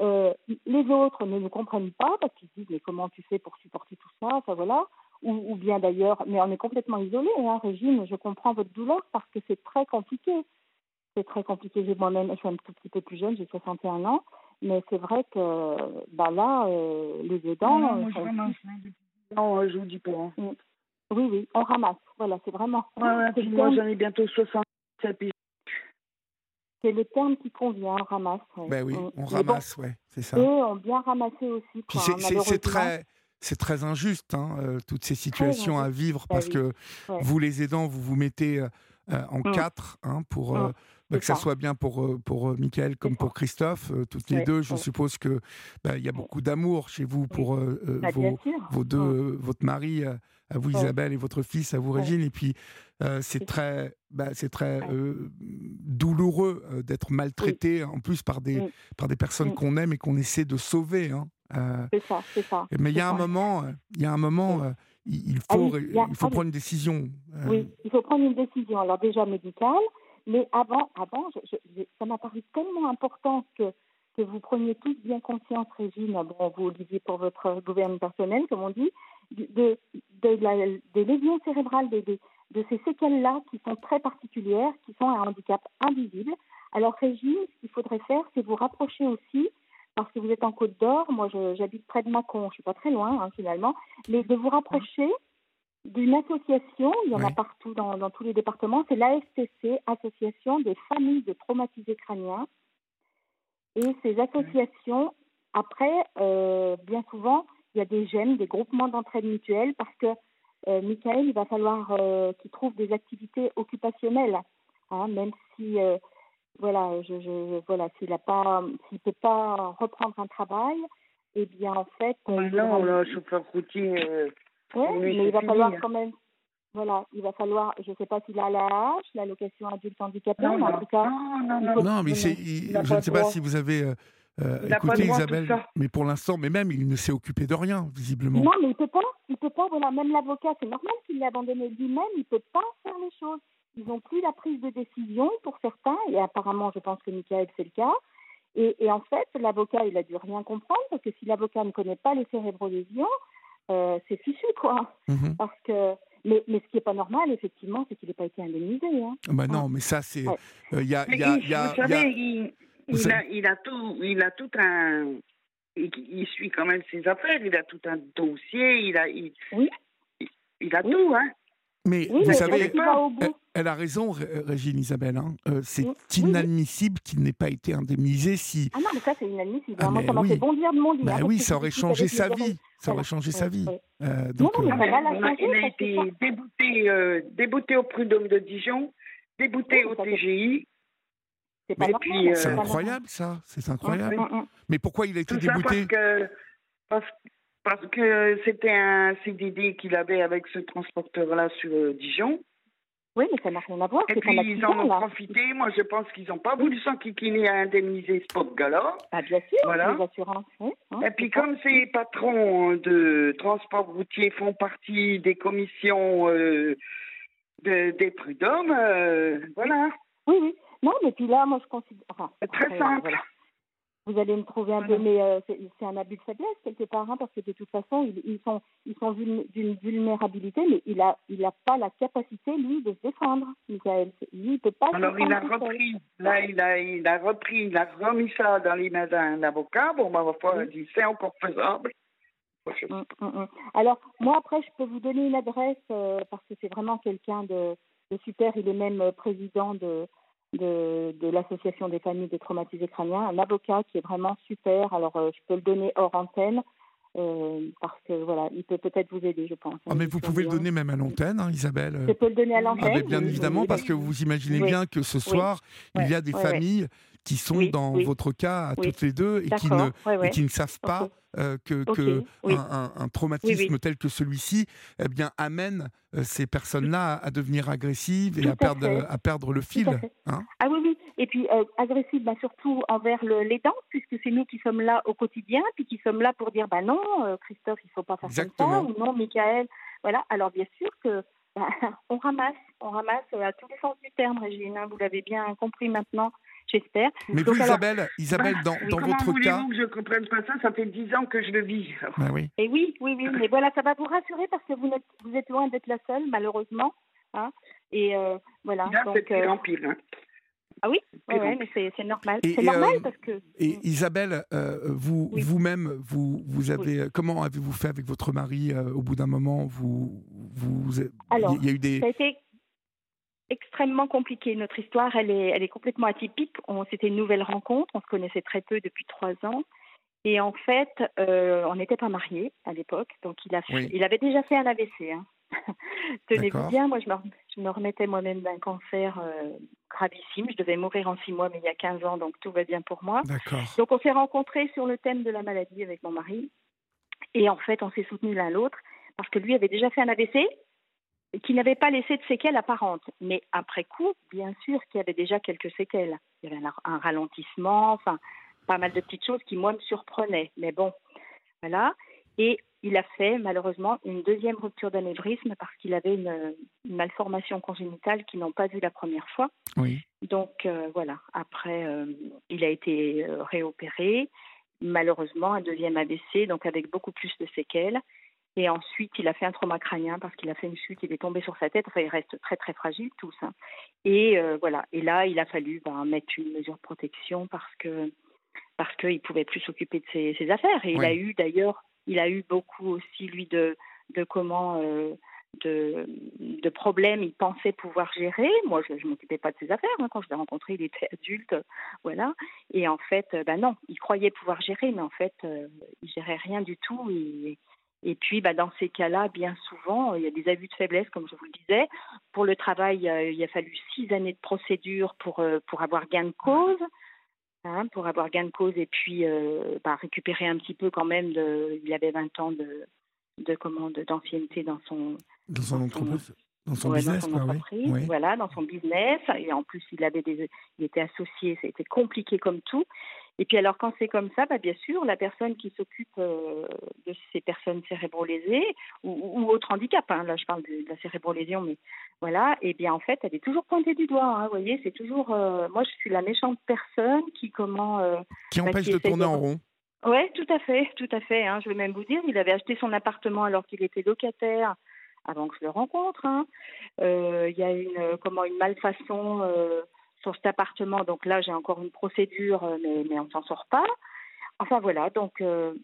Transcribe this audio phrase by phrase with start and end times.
[0.00, 0.32] Euh,
[0.66, 3.56] les autres ne nous comprennent pas parce qu'ils se disent mais comment tu fais pour
[3.58, 4.84] supporter tout ça, enfin voilà.
[5.22, 8.06] Ou, ou bien d'ailleurs, mais on est complètement isolé, hein, Régine.
[8.06, 10.32] Je comprends votre douleur parce que c'est très compliqué.
[11.16, 11.84] C'est très compliqué.
[11.84, 14.22] J'ai moi-même, je suis un tout petit peu plus jeune, j'ai 61 ans.
[14.62, 15.76] Mais c'est vrai que
[16.12, 17.78] bah là, euh, les aidants.
[17.80, 18.46] Non, euh, moi, je hein,
[18.78, 18.94] depuis-
[19.36, 20.10] Non, euh, je vous dis pas.
[20.12, 20.32] hein.
[21.12, 21.96] Oui, oui, on ramasse.
[22.18, 22.84] Voilà, c'est vraiment.
[22.96, 25.18] Ouais, ouais, moi, j'en ai bientôt 67.
[25.18, 25.30] Puis...
[26.82, 28.40] c'est le terme qui convient, on ramasse.
[28.56, 28.68] ouais.
[28.68, 30.38] Ben oui, on Mais bon, ramasse, ouais, c'est ça.
[30.38, 31.64] eux ont bien ramassé aussi.
[31.72, 33.04] Puis quoi, c'est- hein, très,
[33.40, 36.52] c'est très injuste, hein, euh, toutes ces situations à vivre, Bah parce oui.
[36.52, 36.72] que
[37.08, 37.18] Ouais.
[37.22, 38.68] vous, les aidants, vous vous mettez euh,
[39.30, 39.52] en Mm.
[39.52, 40.56] quatre hein, pour Mm.
[40.56, 40.72] euh,
[41.10, 41.40] bah, que ça ça.
[41.40, 43.34] soit bien pour, euh, pour euh, Michael comme pour.
[43.34, 43.90] Christophe.
[43.90, 45.40] euh, toutes les deux, je suppose que
[45.82, 48.38] bah, il y a beaucoup d'amour chez vous pour euh, euh, Bah, vos,
[48.70, 50.14] vos deux, euh, votre mari, euh,
[50.50, 50.70] à vous.
[50.70, 51.92] Isabelle, et votre fils, à vous.
[51.92, 52.20] Régine.
[52.22, 52.54] Et puis,
[53.02, 58.60] euh, c'est très, bah, c'est très euh, douloureux euh, d'être maltraité, en plus par des,
[58.60, 58.68] Mm.
[58.96, 61.10] par des personnes qu'on aime et qu'on essaie de sauver.
[61.10, 61.28] hein.
[61.56, 62.68] Euh, C'est ça, c'est ça.
[62.78, 64.70] mais il y a un moment, euh, il y a un moment, euh,
[65.06, 67.04] il il Ah faut, il faut ah prendre une décision.
[67.34, 68.78] euh, Oui, il faut prendre une décision.
[68.78, 69.82] Alors déjà médicale,
[70.26, 73.72] mais avant, avant, je- je- je- ça m'a paru tellement important que
[74.16, 78.60] que vous preniez tous bien conscience, Régine, bon, vous Olivier pour votre gouvernement personnel, comme
[78.62, 78.90] on dit,
[79.30, 79.78] de, de,
[80.22, 82.18] de la- des lésions cérébrales, des- des-
[82.50, 86.34] de ces séquelles-là qui sont très particulières, qui sont un handicap invisible.
[86.72, 89.48] Alors Régine, ce qu'il faudrait faire, c'est vous rapprocher aussi,
[89.94, 92.74] parce que vous êtes en Côte d'Or, moi j'habite près de Mâcon, je suis pas
[92.74, 93.74] très loin hein, finalement,
[94.08, 95.08] mais de vous rapprocher
[95.84, 100.60] d'une association, il y en a partout dans, dans tous les départements, c'est l'AFTC, Association
[100.60, 102.46] des familles de traumatisés crâniens.
[103.76, 105.14] Et ces associations,
[105.54, 110.08] après, euh, bien souvent, il y a des GEM, des groupements d'entraide mutuelle, parce que
[110.68, 114.38] euh, Michael, il va falloir euh, qu'il trouve des activités occupationnelles,
[114.90, 115.96] hein, même si, euh,
[116.58, 120.76] voilà, je, je, voilà, s'il a pas, s'il peut pas reprendre un travail,
[121.36, 124.28] eh bien, en fait, il Maintenant, faudra- le chauffeur routier, euh,
[124.74, 125.76] Oui, mais il va fini, falloir hein.
[125.80, 126.12] quand même.
[126.74, 127.74] Voilà, il va falloir.
[127.84, 130.78] Je ne sais pas s'il a la hache, l'allocation adulte handicapé, non, mais en non,
[130.78, 131.04] tout cas.
[131.10, 131.82] non, non, non.
[131.82, 133.94] Non, mais non, c'est, non, il- je ne sais pas si vous avez euh,
[134.40, 137.54] euh, Il droit tout Isabelle, mais pour l'instant, mais même, il ne s'est occupé de
[137.54, 138.40] rien, visiblement.
[138.40, 139.00] Non, mais il peut pas.
[139.28, 139.66] Il peut pas.
[139.68, 142.04] Voilà, même l'avocat, c'est normal qu'il l'ait abandonné lui-même.
[142.16, 143.40] Il peut pas faire les choses.
[143.76, 147.46] Ils n'ont plus la prise de décision pour certains, et apparemment, je pense que Michael,
[147.56, 147.92] c'est le cas.
[148.56, 151.70] Et, et en fait, l'avocat, il a dû rien comprendre parce que si l'avocat ne
[151.70, 153.06] connaît pas les cérébrolésions,
[153.70, 154.96] euh, c'est fichu, quoi.
[155.08, 155.36] Mhm.
[155.36, 155.94] Parce que.
[156.24, 158.86] Mais, mais ce qui n'est pas normal, effectivement, c'est qu'il n'ait pas été indemnisé.
[159.02, 159.14] Hein.
[159.28, 160.26] Ah Bah non, mais ça, c'est.
[160.28, 160.36] Ouais.
[160.74, 162.52] euh, Il y a, Mais il y a, il- il y a- vous savez,
[162.88, 165.14] il, a, il a tout, il a tout un,
[165.76, 167.40] il, il suit quand même ses affaires.
[167.42, 168.80] Il a tout un dossier.
[168.80, 169.70] Il a, il, Oui.
[170.20, 170.28] il,
[170.60, 170.92] il a Oui.
[170.92, 171.30] tout, hein.
[171.86, 175.16] Mais Oui, vous mais savez, elle, elle a raison, Ré- Régine Isabelle.
[175.16, 175.34] hein.
[175.48, 176.28] Euh, c'est Oui, oui, oui.
[176.30, 178.70] inadmissible qu'il n'ait pas été indemnisé si.
[178.74, 179.76] Ah non, mais ça, c'est inadmissible.
[179.80, 180.28] Ah, Moi, mais ça m'a oui.
[180.28, 181.02] fait bondir de mon lit.
[181.04, 182.56] Bah hein, oui, ça aurait changé sa vie.
[182.80, 183.66] Ça aurait changé Ouais, sa vie.
[184.02, 188.28] Euh, donc, Non, mais euh, a- changer, il a été débouté, euh, débouté au prud'homme
[188.28, 188.92] de Dijon,
[189.38, 190.66] débouté Oui, au TGI.
[191.68, 193.40] C'est Mais euh, incroyable, ça.
[193.46, 194.16] C'est incroyable.
[194.68, 195.86] Mais pourquoi il a été débouté
[197.64, 202.40] parce que c'était un CDD qu'il avait avec ce transporteur-là sur euh, Dijon.
[203.16, 204.04] Oui, mais ça n'a rien à voir.
[204.08, 204.98] Et puis ils en ont là.
[205.00, 205.52] profité.
[205.52, 208.96] Moi, je pense qu'ils n'ont pas voulu s'enquiquiner à indemniser ce pauvre gars-là.
[209.10, 209.94] Ah, bien sûr, Voilà.
[209.98, 210.44] les assurances.
[210.60, 211.40] oui, hein, Et puis ça.
[211.40, 216.76] comme ces patrons de transport routier font partie des commissions euh,
[217.64, 219.90] de- des prud'hommes, euh, voilà.
[220.28, 220.54] Oui, oui.
[220.82, 222.04] Non, mais puis là, moi, je considère.
[222.10, 223.00] Enfin, très après, simple.
[223.02, 223.18] voilà.
[224.06, 227.10] Vous allez me trouver un peu, mais euh, c'est un abus de faiblesse quelque part,
[227.10, 231.00] hein, parce que de toute façon, ils, ils sont, ils sont d'une vulnérabilité, mais il
[231.00, 234.12] a, il a pas la capacité lui de se défendre, Michael.
[234.32, 234.90] Lui, il peut pas.
[234.90, 238.58] se Alors il a repris, là il a, il a repris, il a remis ça
[238.60, 239.92] dans les mains d'un avocat.
[239.96, 240.50] Bon, ben, Oui.
[240.60, 241.92] elle dit c'est encore faisable.
[242.66, 243.48] Mm, mm, mm.
[243.74, 247.44] Alors, moi, après, je peux vous donner une adresse euh, parce que c'est vraiment quelqu'un
[247.44, 247.76] de,
[248.10, 248.52] de super.
[248.56, 250.06] Il est même euh, président de,
[250.52, 254.92] de, de l'association des familles des traumatisés crâniens, un avocat qui est vraiment super.
[254.92, 256.62] Alors, euh, je peux le donner hors antenne.
[257.16, 259.78] Euh, parce que voilà, il peut peut-être vous aider, je pense.
[259.88, 262.04] Ah, mais vous pouvez le donner même à l'antenne, hein, Isabelle.
[262.08, 262.92] Je peux le donner à Ah, l'antenne.
[262.94, 264.68] mais bien oui, évidemment, parce que vous imaginez Oui.
[264.68, 265.60] bien que ce soir,
[265.96, 266.86] il y a des familles
[267.24, 270.26] qui sont dans votre cas à toutes les deux et qui ne, ouais, ouais.
[270.28, 271.10] et qui ne savent pas Ok.
[271.38, 274.66] euh, que, un, un- un traumatisme tel que celui-ci
[274.98, 279.04] eh bien, amène euh, ces personnes-là à, à devenir agressives et à à perdre, fait.
[279.08, 280.00] à perdre le fil.
[280.26, 280.42] hein.
[280.58, 280.98] Ah oui, oui.
[281.22, 284.80] Et puis euh, agressive, bah, surtout envers le, les dents, puisque c'est nous qui sommes
[284.80, 288.02] là au quotidien, puis qui sommes là pour dire, bah non, euh, Christophe, il faut
[288.02, 288.70] pas faire Exactement.
[288.72, 289.66] ça, ou non, Michael.
[290.02, 290.24] Voilà.
[290.30, 291.22] Alors bien sûr que
[291.54, 291.68] bah,
[292.08, 294.78] on ramasse, on ramasse euh, à tous les sens du terme, Régine.
[294.78, 294.86] hein.
[294.90, 296.32] vous l'avez bien compris maintenant,
[296.72, 297.10] j'espère.
[297.28, 299.58] Mais Donc vous, alors- Isabelle, Isabelle dans, oui, dans Comment votre cas.
[299.58, 300.54] voulez-vous que je comprenne pas ça?
[300.62, 301.92] Ça fait dix ans que je le vis.
[302.16, 302.48] Bah oui.
[302.56, 303.28] Et oui, oui, oui.
[303.38, 305.98] Mais voilà, ça va vous rassurer parce que vous êtes, vous êtes loin d'être la
[306.06, 306.94] seule, malheureusement.
[307.34, 307.50] Hein.
[307.92, 308.84] Et euh, voilà.
[308.90, 309.80] Là, c'est Donc, de pire en pire.
[309.84, 309.96] hein.
[310.82, 312.40] Ah oui, mais c'est normal.
[312.44, 313.40] C'est normal euh, parce que.
[313.58, 315.42] Et Isabelle, euh, vous Oui.
[315.42, 319.66] vous-même, vous, vous avez comment avez-vous fait avec votre mari euh, au bout d'un moment
[319.66, 320.22] Vous
[320.54, 321.00] vous
[321.30, 322.36] Alors, il y a eu des Ça a été
[323.50, 324.54] extrêmement compliqué.
[324.56, 326.56] Notre histoire, elle est, elle est complètement atypique.
[326.90, 327.88] C'était une nouvelle rencontre.
[327.94, 329.62] On se connaissait très peu depuis trois ans.
[330.24, 333.08] Et en fait, on n'était pas mariés à l'époque.
[333.22, 335.12] Donc, il, a fait- il avait déjà fait un AVC.
[335.12, 335.24] hein.
[336.28, 339.50] Tenez-vous bien, moi, je me, rem- je me remettais moi-même d'un cancer euh,
[340.50, 342.64] Je devais mourir en six mois, mais il y a 15 ans, donc tout va
[342.64, 343.22] bien pour moi.
[343.76, 346.50] Donc on s'est rencontrés sur le thème de la maladie avec mon mari.
[347.34, 348.78] Et en fait, on s'est soutenus l'un l'autre
[349.16, 350.48] parce que lui avait déjà fait un AVC
[351.32, 353.08] et qui n'avait pas laissé de séquelles apparentes.
[353.20, 356.18] Mais après coup, bien sûr qu'il y avait déjà quelques séquelles.
[356.42, 358.18] Il y avait un ralentissement, enfin,
[358.66, 360.50] pas mal de petites choses qui, moi, me surprenaient.
[360.56, 360.92] Mais bon,
[361.62, 361.94] voilà.
[362.40, 366.54] Et il a fait, malheureusement, une deuxième rupture d'anévrisme parce qu'il avait une,
[366.88, 369.50] une malformation congénitale qu'ils n'ont pas vue la première fois.
[369.76, 370.00] Oui.
[370.22, 372.06] Donc euh, voilà, après, euh,
[372.48, 374.30] il a été euh, réopéré.
[374.80, 378.00] Malheureusement, un deuxième AVC, donc avec beaucoup plus de séquelles.
[378.56, 381.12] Et ensuite, il a fait un trauma crânien parce qu'il a fait une chute, il
[381.12, 381.84] est tombé sur sa tête.
[381.88, 383.34] Enfin, il reste très très fragile tous.
[383.42, 383.52] hein.
[384.06, 384.86] Et euh, voilà.
[384.92, 388.10] Et là, il a fallu ben, mettre une mesure de protection parce que
[388.78, 390.82] parce qu'il pouvait plus s'occuper de ses, ses affaires.
[390.84, 393.76] Et il a eu d'ailleurs, il a eu beaucoup aussi lui de
[394.28, 395.14] comment euh,
[395.62, 398.50] de, problèmes il pensait pouvoir gérer.
[398.66, 399.90] Moi, je ne m'occupais pas de ses affaires.
[399.98, 400.08] hein.
[400.10, 401.54] Quand je l'ai rencontré, il était adulte.
[402.04, 402.34] Voilà.
[402.72, 405.68] Et en fait, ben non, il croyait pouvoir gérer, mais en fait, euh,
[406.02, 407.10] il gérait rien du tout.
[408.02, 411.10] Et, puis, bah, dans ces cas-là, bien souvent, il y a des abus de faiblesse,
[411.10, 411.88] comme je vous le disais.
[412.32, 416.24] Pour le travail, euh, il a fallu six années de procédure pour, pour avoir gain
[416.24, 416.80] de cause.
[417.64, 421.04] Hein, pour avoir gain de cause et puis euh, bah, récupérer un petit peu quand
[421.04, 421.32] même.
[421.32, 422.84] De, il avait 20 ans de,
[423.38, 425.16] de comment de- d'ancienneté dans son
[425.48, 426.34] Dans son Dans son- entreprise,
[426.66, 427.50] dans son ouais, business, dans son quoi, oui.
[427.50, 428.00] entreprise, Oui.
[428.06, 429.20] voilà, dans son business.
[429.38, 430.48] Et en plus, il avait des,
[430.78, 432.84] il était associé, c'était compliqué comme tout.
[433.40, 436.66] Et puis alors, quand c'est comme ça, bah, bien sûr, la personne qui s'occupe euh,
[437.06, 438.66] de ces personnes cérébro-lésées
[439.02, 439.10] ou,
[439.40, 441.78] ou autres handicaps, hein, là je parle de, de la cérébro-lésion, mais
[442.20, 444.22] voilà, et bien en fait, elle est toujours pointée du doigt.
[444.26, 448.00] hein, vous voyez, c'est toujours, euh, moi je suis la méchante personne qui comment.
[448.00, 448.18] euh,
[448.50, 449.56] Qui Bah, empêche qui de tourner de- en rond.
[450.04, 451.46] oui, tout à fait, tout à fait.
[451.46, 451.60] hein.
[451.64, 454.74] Je vais même vous dire, il avait acheté son appartement alors qu'il était locataire
[455.24, 456.26] avant que je le rencontre.
[456.98, 459.42] Il y a une comment une malfaçon
[460.22, 463.66] sur cet appartement, donc là j'ai encore une procédure, euh, mais, mais on s'en sort
[463.70, 463.86] pas.
[464.58, 465.74] Enfin voilà, donc euh,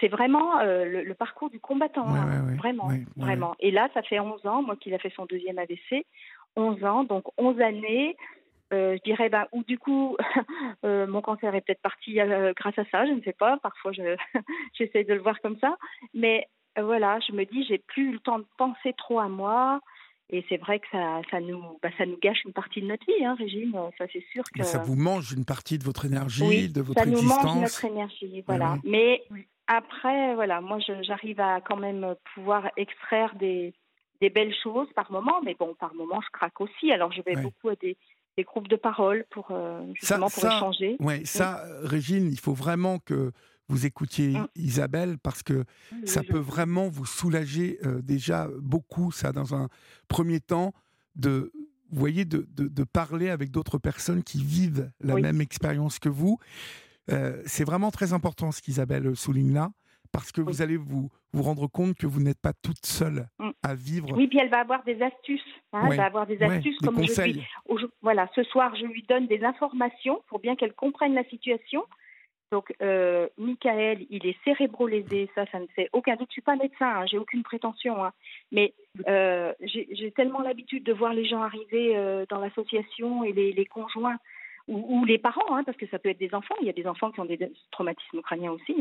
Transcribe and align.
c'est 0.00 0.08
vraiment 0.08 0.58
euh, 0.60 0.84
le, 0.84 1.02
le 1.04 1.14
parcours 1.14 1.50
du 1.50 1.60
combattant, 1.60 2.10
Ouais, 2.10 2.18
hein, 2.18 2.46
ouais, 2.48 2.56
vraiment, 2.56 2.86
ouais, 2.88 3.04
vraiment. 3.16 3.54
Et 3.60 3.70
là, 3.70 3.88
ça 3.94 4.02
fait 4.02 4.18
11 4.18 4.46
ans, 4.46 4.62
moi 4.62 4.76
qu'il 4.76 4.94
a 4.94 4.98
fait 4.98 5.12
son 5.14 5.26
deuxième 5.26 5.58
AVC, 5.58 6.06
11 6.56 6.84
ans, 6.84 7.04
donc 7.04 7.24
11 7.38 7.60
années. 7.60 8.16
Euh, 8.72 8.96
je 8.96 9.02
dirais, 9.02 9.28
bah, 9.28 9.46
ou 9.52 9.62
du 9.62 9.78
coup, 9.78 10.16
euh, 10.84 11.06
mon 11.06 11.20
cancer 11.20 11.54
est 11.54 11.60
peut-être 11.60 11.82
parti 11.82 12.18
euh, 12.20 12.52
grâce 12.56 12.78
à 12.78 12.84
ça, 12.86 13.06
je 13.06 13.12
ne 13.12 13.20
sais 13.20 13.34
pas. 13.34 13.58
Parfois, 13.58 13.92
je 13.92 14.02
j'essaie 14.78 15.04
de 15.04 15.14
le 15.14 15.20
voir 15.20 15.40
comme 15.40 15.58
ça. 15.58 15.76
Mais 16.14 16.48
voilà, 16.76 17.20
je 17.20 17.32
me 17.32 17.44
dis, 17.44 17.64
j'ai 17.64 17.78
plus 17.78 18.08
eu 18.08 18.12
le 18.12 18.20
temps 18.20 18.38
de 18.38 18.46
penser 18.56 18.94
trop 18.96 19.20
à 19.20 19.28
moi. 19.28 19.80
Et 20.30 20.44
c'est 20.48 20.56
vrai 20.56 20.80
que 20.80 20.86
ça, 20.90 21.20
ça, 21.30 21.40
nous, 21.40 21.60
bah, 21.82 21.90
ça 21.98 22.06
nous 22.06 22.16
gâche 22.18 22.44
une 22.44 22.52
partie 22.52 22.80
de 22.80 22.86
notre 22.86 23.04
vie, 23.06 23.24
hein, 23.24 23.34
Régine. 23.38 23.72
Ça, 23.98 24.06
c'est 24.12 24.24
sûr 24.32 24.42
que. 24.44 24.58
Mais 24.58 24.64
ça 24.64 24.78
vous 24.78 24.96
mange 24.96 25.32
une 25.32 25.44
partie 25.44 25.78
de 25.78 25.84
votre 25.84 26.06
énergie, 26.06 26.42
Oui, 26.42 26.68
de 26.68 26.80
votre 26.80 26.98
ça 27.00 27.06
nous 27.06 27.12
mange 27.22 27.22
existence. 27.44 27.60
notre 27.60 27.84
énergie, 27.84 28.44
voilà. 28.46 28.78
oui. 28.84 28.90
Mais 28.90 29.22
après, 29.66 30.34
voilà, 30.34 30.60
moi, 30.60 30.78
j'arrive 31.02 31.40
à 31.40 31.60
quand 31.60 31.76
même 31.76 32.14
pouvoir 32.34 32.70
extraire 32.76 33.34
des, 33.36 33.74
des 34.20 34.30
belles 34.30 34.54
choses 34.62 34.88
par 34.94 35.10
moment, 35.12 35.40
mais 35.44 35.54
bon, 35.58 35.74
par 35.74 35.94
moment, 35.94 36.20
je 36.20 36.28
craque 36.32 36.60
aussi. 36.60 36.90
Alors, 36.92 37.12
je 37.12 37.22
vais 37.22 37.36
beaucoup 37.42 37.68
à 37.68 37.76
des, 37.76 37.96
des 38.36 38.44
groupes 38.44 38.68
de 38.68 38.76
parole 38.76 39.24
pour 39.30 39.48
euh, 39.50 39.82
justement 39.94 40.28
pour 40.30 40.42
ça- 40.42 40.56
échanger. 40.56 40.96
Ouais, 41.00 41.24
ça, 41.24 41.64
Régine, 41.82 42.28
il 42.30 42.40
faut 42.40 42.54
vraiment 42.54 42.98
que 42.98 43.32
vous 43.68 43.86
écoutiez 43.86 44.28
Mm. 44.38 44.46
Isabelle 44.56 45.18
parce 45.18 45.42
que 45.42 45.64
ça 46.04 46.20
Oui, 46.20 46.26
peut 46.28 46.36
je- 46.38 46.42
vraiment 46.42 46.88
vous 46.88 47.06
soulager 47.06 47.78
euh, 47.84 48.00
déjà 48.02 48.48
beaucoup, 48.60 49.10
ça, 49.12 49.32
dans 49.32 49.54
un 49.54 49.68
premier 50.08 50.40
temps, 50.40 50.72
de, 51.16 51.52
vous 51.90 51.98
voyez, 52.00 52.24
de, 52.24 52.46
de, 52.50 52.66
de 52.68 52.84
parler 52.84 53.30
avec 53.30 53.50
d'autres 53.50 53.78
personnes 53.78 54.22
qui 54.22 54.42
vivent 54.42 54.90
la 55.00 55.14
même 55.16 55.40
expérience 55.40 55.98
que 55.98 56.08
vous. 56.08 56.38
Euh, 57.10 57.42
c'est 57.46 57.64
vraiment 57.64 57.90
très 57.90 58.12
important 58.12 58.50
ce 58.50 58.60
qu'Isabelle 58.62 59.14
souligne 59.14 59.52
là, 59.52 59.70
parce 60.10 60.32
que 60.32 60.40
vous 60.40 60.62
allez 60.62 60.76
vous, 60.76 61.10
vous 61.32 61.42
rendre 61.42 61.66
compte 61.66 61.96
que 61.96 62.06
vous 62.06 62.20
n'êtes 62.20 62.40
pas 62.40 62.52
toute 62.52 62.84
seule 62.84 63.28
Mm. 63.38 63.50
à 63.62 63.74
vivre. 63.74 64.08
Oui, 64.16 64.26
puis 64.28 64.38
elle 64.38 64.50
va 64.50 64.60
avoir 64.60 64.82
des 64.84 65.00
astuces. 65.02 65.40
hein, 65.72 65.82
Ouais, 65.84 65.90
Elle 65.92 65.96
va 65.98 66.06
avoir 66.06 66.26
des 66.26 66.36
Ouais, 66.38 66.56
astuces 66.56 66.78
des 66.80 66.86
comme 66.86 67.02
je 67.02 67.22
dis. 67.32 67.42
Aujourd- 67.66 67.90
Voilà, 68.02 68.28
ce 68.34 68.42
soir, 68.44 68.74
je 68.76 68.84
lui 68.86 69.04
donne 69.08 69.26
des 69.26 69.42
informations 69.44 70.20
pour 70.28 70.38
bien 70.40 70.54
qu'elle 70.56 70.74
comprenne 70.74 71.14
la 71.14 71.24
situation. 71.24 71.84
Donc, 72.54 72.72
euh, 72.82 73.26
Michael, 73.36 74.06
il 74.10 74.24
est 74.28 74.36
cérébro-lésé, 74.44 75.28
ça, 75.34 75.44
ça 75.50 75.58
ne 75.58 75.66
fait 75.74 75.90
aucun 75.92 76.14
doute. 76.14 76.28
Je 76.28 76.34
suis 76.34 76.40
pas 76.40 76.54
médecin, 76.54 76.86
hein, 76.86 77.04
j'ai 77.04 77.18
aucune 77.18 77.42
prétention, 77.42 78.04
hein. 78.04 78.12
mais 78.52 78.74
euh, 79.08 79.52
j'ai 79.60 80.12
tellement 80.12 80.40
l'habitude 80.40 80.84
de 80.84 80.92
voir 80.92 81.14
les 81.14 81.26
gens 81.26 81.42
arriver 81.42 81.96
euh, 81.96 82.26
dans 82.28 82.38
l'association 82.38 83.24
et 83.24 83.32
les, 83.32 83.66
conjoints 83.66 84.18
ou, 84.68 85.04
les 85.04 85.18
parents, 85.18 85.56
hein, 85.56 85.64
parce 85.64 85.76
que 85.76 85.88
ça 85.88 85.98
peut 85.98 86.10
être 86.10 86.20
des 86.20 86.32
enfants. 86.32 86.54
Il 86.60 86.68
y 86.68 86.70
a 86.70 86.74
des 86.74 86.86
enfants 86.86 87.10
qui 87.10 87.18
ont 87.18 87.24
des 87.24 87.40
traumatismes 87.72 88.22
crâniens 88.22 88.52
aussi. 88.52 88.76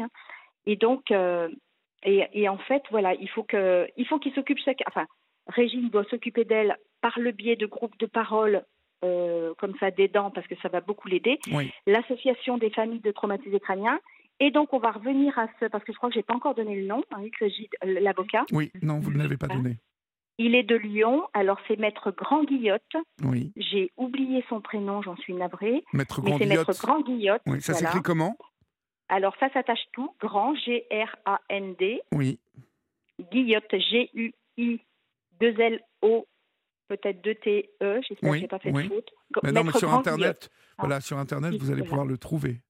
Et 0.67 0.75
donc, 0.75 1.09
et, 1.09 2.27
et 2.31 2.47
en 2.47 2.59
fait, 2.59 2.83
voilà, 2.91 3.15
il 3.15 3.27
faut 3.27 3.41
que, 3.41 3.87
faut 4.07 4.19
qu'ils 4.19 4.35
s'occupent 4.35 4.63
chacun. 4.63 4.85
Enfin, 4.87 5.07
Régine 5.47 5.89
doit 5.89 6.05
s'occuper 6.11 6.45
d'elle 6.45 6.77
par 7.01 7.17
le 7.17 7.31
biais 7.31 7.55
de 7.55 7.65
groupes 7.65 7.97
de 7.97 8.05
parole. 8.05 8.65
Euh, 9.03 9.53
comme 9.57 9.75
ça 9.79 9.91
d'aidants 9.91 10.31
parce 10.31 10.47
que 10.47 10.55
ça 10.61 10.69
va 10.69 10.81
beaucoup 10.81 11.07
l'aider 11.07 11.39
Oui. 11.51 11.71
l'association 11.87 12.57
des 12.57 12.69
familles 12.69 13.01
de 13.01 13.11
traumatisés 13.11 13.59
crâniens 13.59 13.99
et 14.39 14.49
donc 14.51 14.73
on 14.73 14.79
va 14.79 14.91
revenir 14.91 15.37
à 15.37 15.47
ce 15.59 15.65
parce 15.65 15.83
que 15.83 15.91
je 15.93 15.97
crois 15.97 16.09
que 16.09 16.15
j'ai 16.15 16.23
pas 16.23 16.33
encore 16.35 16.55
donné 16.55 16.75
le 16.81 16.87
nom 16.87 17.03
hein, 17.11 17.23
euh, 17.41 17.99
l'avocat 17.99 18.45
Oui, 18.51 18.71
non, 18.81 18.99
vous 18.99 19.11
ne 19.11 19.17
l'avez 19.17 19.37
pas 19.37 19.47
Hein? 19.51 19.57
donné. 19.57 19.77
il 20.39 20.55
est 20.55 20.63
de 20.63 20.75
Lyon 20.75 21.27
alors 21.33 21.59
c'est 21.67 21.77
maître 21.77 22.11
Grand 22.11 22.43
Guillotte 22.43 22.95
Oui. 23.23 23.51
j'ai 23.57 23.91
oublié 23.97 24.43
son 24.49 24.61
prénom 24.61 25.01
j'en 25.01 25.15
suis 25.17 25.33
navrée 25.33 25.83
Maître 25.93 26.21
mais 26.23 26.37
c'est 26.39 26.45
maître. 26.47 26.71
Grand 26.81 27.01
Guillotte 27.01 27.41
Oui, 27.45 27.61
ça 27.61 27.73
voilà. 27.73 27.87
s'écrit 27.89 28.01
comment? 28.03 28.35
Alors 29.09 29.35
ça 29.39 29.49
s'attache 29.53 29.83
tout 29.91 30.09
Grand 30.19 30.55
G 30.55 30.85
R 30.91 31.15
A 31.25 31.39
N 31.49 31.75
D 31.77 32.01
Oui. 32.13 32.39
Guillotte 33.31 33.75
G 33.77 34.09
U 34.15 34.31
I 34.57 34.79
2 35.39 35.59
L 35.59 35.79
O 36.01 36.25
peut-être 36.87 37.21
2 37.21 37.35
T 37.35 37.69
E 37.81 38.01
j'espère 38.07 38.29
Oui, 38.31 38.37
que 38.37 38.41
j'ai 38.41 38.47
pas 38.47 38.59
fait 38.59 38.71
oui. 38.71 38.83
de 38.83 38.89
faute 38.89 39.11
Mais 39.43 39.51
non, 39.51 39.63
mais 39.63 39.71
sur 39.71 39.87
Grand 39.89 39.99
Internet, 39.99 40.49
Ah. 40.51 40.75
voilà, 40.79 41.01
sur 41.01 41.17
Internet, 41.17 41.51
Oui, 41.51 41.57
vous 41.59 41.67
allez 41.71 41.81
voilà. 41.81 41.89
pouvoir 41.89 42.05
le 42.07 42.17
trouver. 42.17 42.61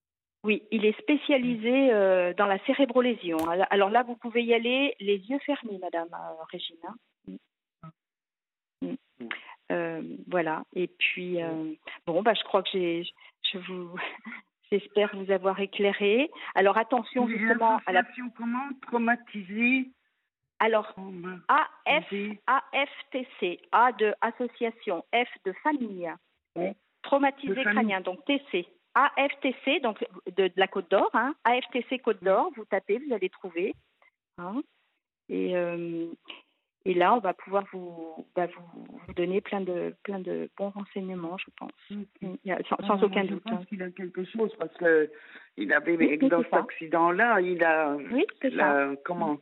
Oui, 0.44 0.62
il 0.70 0.84
est 0.84 0.98
spécialisé 1.00 1.90
euh, 1.92 2.34
dans 2.34 2.44
la 2.46 2.58
cérébrolésion. 2.66 3.38
Alors 3.48 3.66
alors 3.70 3.90
là, 3.90 4.02
vous 4.02 4.16
pouvez 4.16 4.42
y 4.44 4.52
aller 4.52 4.94
les 5.00 5.16
yeux 5.16 5.38
fermés, 5.46 5.78
Madame 5.80 6.08
euh, 6.12 6.44
Régine. 6.52 6.76
hein. 6.86 6.94
Mm. 8.82 8.88
Mm. 8.88 9.28
Euh, 9.72 10.02
voilà. 10.28 10.64
Et 10.74 10.88
puis, 10.88 11.42
euh, 11.42 11.72
bon, 12.06 12.22
bah, 12.22 12.34
je 12.34 12.44
crois 12.44 12.62
que 12.62 12.68
j'ai, 12.72 13.06
je 13.52 13.58
vous, 13.58 13.96
j'espère 14.70 15.16
vous 15.16 15.30
avoir 15.30 15.58
éclairé. 15.60 16.30
Alors 16.54 16.76
attention 16.76 17.26
justement 17.26 17.80
à 17.86 17.92
la. 17.92 18.02
Comment 18.36 18.68
Traumatisée 18.82 19.88
Alors 20.64 20.94
AF. 21.86 22.12
AFTC, 22.46 23.60
A 23.72 23.92
de 23.92 24.14
association, 24.20 25.04
F 25.14 25.28
de 25.44 25.52
famille, 25.62 26.10
traumatisé 27.02 27.54
famille. 27.54 27.72
crânien, 27.74 28.00
donc 28.00 28.24
TC. 28.24 28.66
AFTC, 28.94 29.80
donc 29.82 30.04
de, 30.36 30.46
de 30.48 30.52
la 30.56 30.68
Côte 30.68 30.88
d'Or, 30.90 31.10
hein, 31.14 31.34
AFTC 31.44 31.98
Côte 32.00 32.22
d'Or, 32.22 32.50
vous 32.56 32.64
tapez, 32.64 32.98
vous 32.98 33.12
allez 33.12 33.28
trouver. 33.28 33.74
hein. 34.38 34.62
et, 35.28 35.56
euh, 35.56 36.06
et 36.86 36.94
là, 36.94 37.14
on 37.14 37.18
va 37.18 37.32
pouvoir 37.34 37.64
vous, 37.72 38.26
bah, 38.36 38.46
vous, 38.46 38.84
vous 39.06 39.12
donner 39.14 39.40
plein 39.40 39.62
de, 39.62 39.94
plein 40.04 40.20
de 40.20 40.48
bons 40.56 40.68
renseignements, 40.70 41.36
je 41.38 41.46
pense. 41.58 41.72
Y 42.44 42.52
a- 42.52 42.62
sans, 42.68 42.76
sans 42.86 43.00
Ah, 43.02 43.04
aucun 43.04 43.20
moi, 43.22 43.24
je 43.24 43.34
doute. 43.34 43.42
pense 43.44 43.52
hein. 43.62 43.64
qu'il 43.68 43.82
a 43.82 43.90
quelque 43.90 44.24
chose 44.24 44.54
parce 44.58 44.74
que 44.76 45.10
il 45.56 45.72
avait 45.72 45.96
Oui, 45.96 46.18
dans 46.28 46.42
cet 46.44 46.52
accident-là, 46.54 47.40
il 47.40 47.64
a 47.64 47.96
Oui, 48.12 48.24
c'est 48.42 48.54
ça. 48.54 48.90
comment 49.04 49.38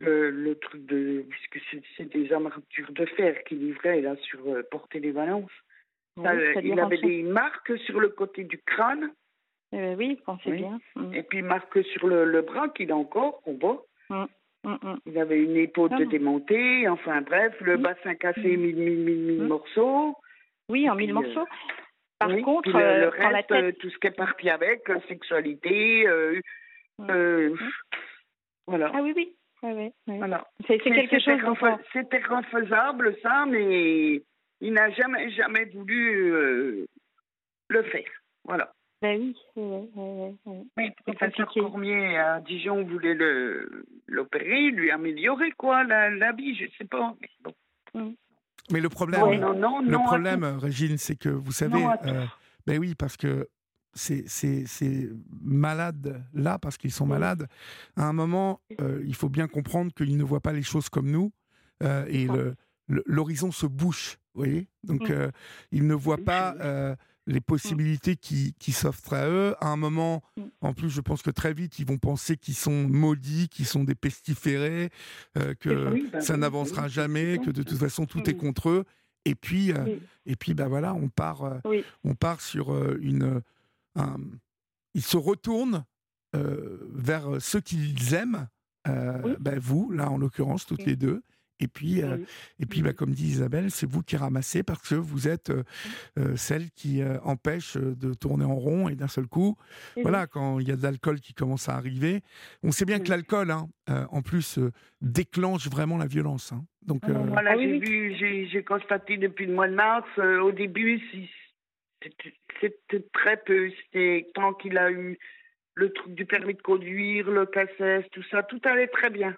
le, 0.00 0.30
le 0.30 0.54
truc 0.56 0.84
de 0.86 1.24
puisque 1.30 1.60
c'est- 1.70 1.82
c'est 1.96 2.12
des 2.12 2.32
armatures 2.32 2.90
de 2.92 3.04
fer 3.06 3.42
qu'il 3.44 3.58
livrait 3.60 4.00
là 4.00 4.16
sur 4.16 4.40
euh, 4.48 4.62
Portée 4.70 5.00
des 5.00 5.12
Valences. 5.12 5.50
Oui, 6.16 6.26
euh, 6.26 6.54
il 6.62 6.78
avait 6.78 6.98
des 6.98 7.22
marques 7.22 7.76
sur 7.86 7.98
le 8.00 8.08
côté 8.08 8.44
du 8.44 8.58
crâne 8.58 9.12
Euh, 9.74 9.96
oui, 9.96 10.20
pensez 10.24 10.50
Oui. 10.50 10.58
bien. 10.58 10.78
Mm, 10.94 11.14
et 11.14 11.22
puis 11.24 11.42
marques 11.42 11.82
sur 11.84 12.06
le, 12.06 12.24
le 12.24 12.42
bras 12.42 12.68
qu'il 12.68 12.92
a 12.92 12.96
encore 12.96 13.40
qu'on 13.42 13.54
voit. 13.58 13.84
mm, 14.10 14.24
mm. 14.64 14.96
Il 15.06 15.18
avait 15.18 15.42
une 15.42 15.56
épaule 15.56 15.90
Ah. 15.92 15.98
de 15.98 16.04
démontée, 16.04 16.86
enfin 16.88 17.20
bref, 17.22 17.54
le 17.60 17.76
bassin 17.76 18.14
cassé, 18.14 18.56
mille, 18.56 18.76
mille, 18.76 18.98
mille, 19.00 19.18
mille 19.22 19.42
morceaux. 19.42 20.14
Oui, 20.68 20.88
en 20.88 20.94
puis, 20.96 21.06
mille 21.06 21.16
euh, 21.16 21.20
morceaux. 21.20 21.46
Par 22.20 22.28
Oui, 22.30 22.42
contre, 22.42 22.70
puis 22.70 22.72
le, 22.78 22.84
euh, 22.84 23.10
le 23.10 23.18
la 23.18 23.28
reste, 23.30 23.48
tête. 23.48 23.64
euh, 23.64 23.72
tout 23.80 23.90
ce 23.90 23.98
qui 23.98 24.06
est 24.06 24.12
parti 24.16 24.48
avec, 24.48 24.88
euh, 24.88 25.00
sexualité, 25.08 26.06
euh, 26.06 26.40
euh, 27.10 27.56
voilà. 28.68 28.92
Ah 28.94 29.00
oui, 29.02 29.12
oui. 29.16 29.34
Ouais, 29.64 29.72
ouais, 29.72 29.92
ouais. 30.08 30.18
voilà. 30.18 30.46
C'est 30.66 30.78
quelque 30.78 31.18
c'était 31.18 31.38
chose 31.38 31.56
C'était 31.92 32.22
refaisable, 32.22 33.16
ça, 33.22 33.46
mais 33.48 34.22
il 34.60 34.72
n'a 34.72 34.90
jamais, 34.90 35.30
jamais 35.30 35.64
voulu 35.66 36.32
euh, 36.32 36.86
le 37.70 37.82
faire. 37.84 38.10
Voilà. 38.44 38.72
Ben 39.02 39.18
oui, 39.20 39.36
ouais, 39.56 39.62
ouais, 39.64 39.88
ouais, 39.96 40.34
ouais. 40.46 40.62
Mais 40.76 40.94
professeur 41.04 41.46
compliqué. 41.46 41.60
Cormier 41.60 42.16
à 42.18 42.40
Dijon 42.40 42.84
voulait 42.84 43.14
le- 43.14 43.84
l'opérer, 44.06 44.70
lui 44.70 44.90
améliorer, 44.90 45.50
quoi, 45.52 45.84
la, 45.84 46.10
la 46.10 46.32
vie, 46.32 46.54
je 46.56 46.64
sais 46.78 46.84
pas. 46.84 47.14
Mais 47.20 47.28
bon. 47.94 48.14
Mais 48.70 48.80
le 48.80 48.88
problème, 48.88 49.20
Non, 49.20 49.34
non, 49.36 49.54
non, 49.54 49.80
le 49.80 49.90
non 49.90 50.04
problème. 50.04 50.44
Régine, 50.44 50.96
c'est 50.98 51.16
que 51.16 51.28
vous 51.28 51.52
savez, 51.52 51.84
euh, 52.06 52.24
ben 52.66 52.78
oui, 52.78 52.94
parce 52.94 53.16
que 53.16 53.46
ces, 53.94 54.24
ces, 54.28 54.66
ces 54.66 55.10
malades-là, 55.42 56.58
parce 56.58 56.76
qu'ils 56.76 56.92
sont 56.92 57.06
malades, 57.06 57.46
à 57.96 58.06
un 58.08 58.12
moment, 58.12 58.60
euh, 58.80 59.02
il 59.06 59.14
faut 59.14 59.28
bien 59.28 59.46
comprendre 59.48 59.92
qu'ils 59.94 60.16
ne 60.16 60.24
voient 60.24 60.40
pas 60.40 60.52
les 60.52 60.62
choses 60.62 60.88
comme 60.88 61.10
nous, 61.10 61.32
euh, 61.82 62.04
et 62.08 62.26
l'horizon 62.88 63.50
se 63.52 63.66
bouche, 63.66 64.18
vous 64.34 64.40
voyez 64.42 64.68
Donc, 64.82 65.08
Mm. 65.08 65.12
euh, 65.12 65.30
ils 65.72 65.86
ne 65.86 65.94
voient 65.94 66.18
pas 66.24 66.54
les 67.26 67.40
possibilités 67.40 68.16
qui, 68.16 68.52
qui 68.58 68.72
s'offrent 68.72 69.14
à 69.14 69.26
eux. 69.30 69.54
À 69.60 69.68
un 69.68 69.76
moment, 69.76 70.22
Mm. 70.36 70.42
en 70.60 70.74
plus, 70.74 70.90
je 70.90 71.00
pense 71.00 71.22
que 71.22 71.30
très 71.30 71.54
vite, 71.54 71.78
ils 71.78 71.86
vont 71.86 71.96
penser 71.96 72.36
qu'ils 72.36 72.54
sont 72.54 72.86
maudits, 72.86 73.48
qu'ils 73.48 73.64
sont 73.66 73.82
des 73.84 73.94
pestiférés, 73.94 74.90
que 75.60 75.90
Oui, 75.90 76.08
bah 76.12 76.20
ça 76.20 76.34
oui, 76.34 76.40
n'avancera 76.40 76.82
oui, 76.84 76.90
jamais, 76.90 77.38
que 77.38 77.50
de 77.50 77.62
toute 77.62 77.78
façon, 77.78 78.04
tout 78.04 78.28
est 78.28 78.34
Mm. 78.34 78.38
contre 78.38 78.68
eux. 78.68 78.84
Et 79.24 79.34
puis, 79.34 79.72
et 80.26 80.36
puis, 80.36 80.52
bah 80.52 80.68
voilà, 80.68 80.92
on 80.92 81.08
part, 81.08 81.60
on 82.04 82.14
part 82.14 82.42
sur 82.42 82.74
une, 82.98 83.40
un- 83.96 84.16
ils 84.94 85.02
se 85.04 85.16
retournent 85.16 85.84
euh, 86.34 86.78
vers 86.92 87.40
ceux 87.40 87.60
qu'ils 87.60 88.14
aiment. 88.14 88.48
euh, 88.86 89.20
Oui. 89.24 89.36
bah, 89.40 89.52
vous, 89.58 89.90
là 89.92 90.10
en 90.10 90.18
l'occurrence, 90.18 90.66
toutes 90.66 90.80
Oui. 90.80 90.86
les 90.88 90.96
deux. 90.96 91.22
Et 91.60 91.68
puis, 91.68 92.02
euh, 92.02 92.16
Oui. 92.18 92.26
et 92.58 92.66
puis, 92.66 92.82
bah, 92.82 92.92
comme 92.92 93.12
dit 93.12 93.28
Isabelle, 93.28 93.70
c'est 93.70 93.88
vous 93.88 94.02
qui 94.02 94.16
ramassez 94.16 94.62
parce 94.64 94.86
que 94.88 94.96
vous 94.96 95.28
êtes 95.28 95.50
euh, 95.50 95.62
euh, 96.18 96.36
celle 96.36 96.70
qui 96.72 97.00
euh, 97.00 97.18
empêche 97.22 97.76
euh, 97.76 97.94
de 97.94 98.12
tourner 98.12 98.44
en 98.44 98.56
rond 98.56 98.88
et 98.88 98.96
d'un 98.96 99.06
seul 99.08 99.26
coup, 99.28 99.56
Oui. 99.96 100.02
voilà, 100.02 100.26
quand 100.26 100.58
il 100.58 100.68
y 100.68 100.72
a 100.72 100.76
de 100.76 100.82
l'alcool 100.82 101.20
qui 101.20 101.32
commence 101.32 101.68
à 101.68 101.76
arriver, 101.76 102.22
on 102.64 102.72
sait 102.72 102.84
bien 102.84 102.98
que 102.98 103.08
l'alcool, 103.08 103.52
hein, 103.52 103.68
euh, 103.88 104.04
en 104.10 104.20
plus, 104.20 104.58
euh, 104.58 104.72
déclenche 105.00 105.68
vraiment 105.70 105.96
la 105.96 106.06
violence. 106.06 106.52
hein. 106.52 106.64
Donc, 106.82 107.08
euh, 107.08 107.12
Voilà, 107.28 107.52
Ah 107.52 107.56
oui, 107.56 107.64
j'ai 107.66 107.72
oui. 107.78 107.88
vu, 107.88 108.14
j'ai 108.18 108.46
j'ai 108.48 108.64
constaté 108.64 109.16
depuis 109.16 109.46
le 109.46 109.54
mois 109.54 109.68
de 109.68 109.74
mars, 109.74 110.06
euh, 110.18 110.40
au 110.40 110.50
début, 110.52 111.00
si- 111.12 111.30
c'était 112.60 113.04
très 113.12 113.36
peu. 113.36 113.70
C'était 113.70 114.28
tant 114.34 114.52
qu'il 114.54 114.78
a 114.78 114.90
eu 114.90 115.18
le 115.74 115.92
truc 115.92 116.14
du 116.14 116.24
permis 116.26 116.54
de 116.54 116.62
conduire, 116.62 117.28
le 117.30 117.46
cassesse, 117.46 118.04
tout 118.12 118.22
ça, 118.30 118.42
tout 118.42 118.60
allait 118.64 118.86
très 118.88 119.10
bien. 119.10 119.34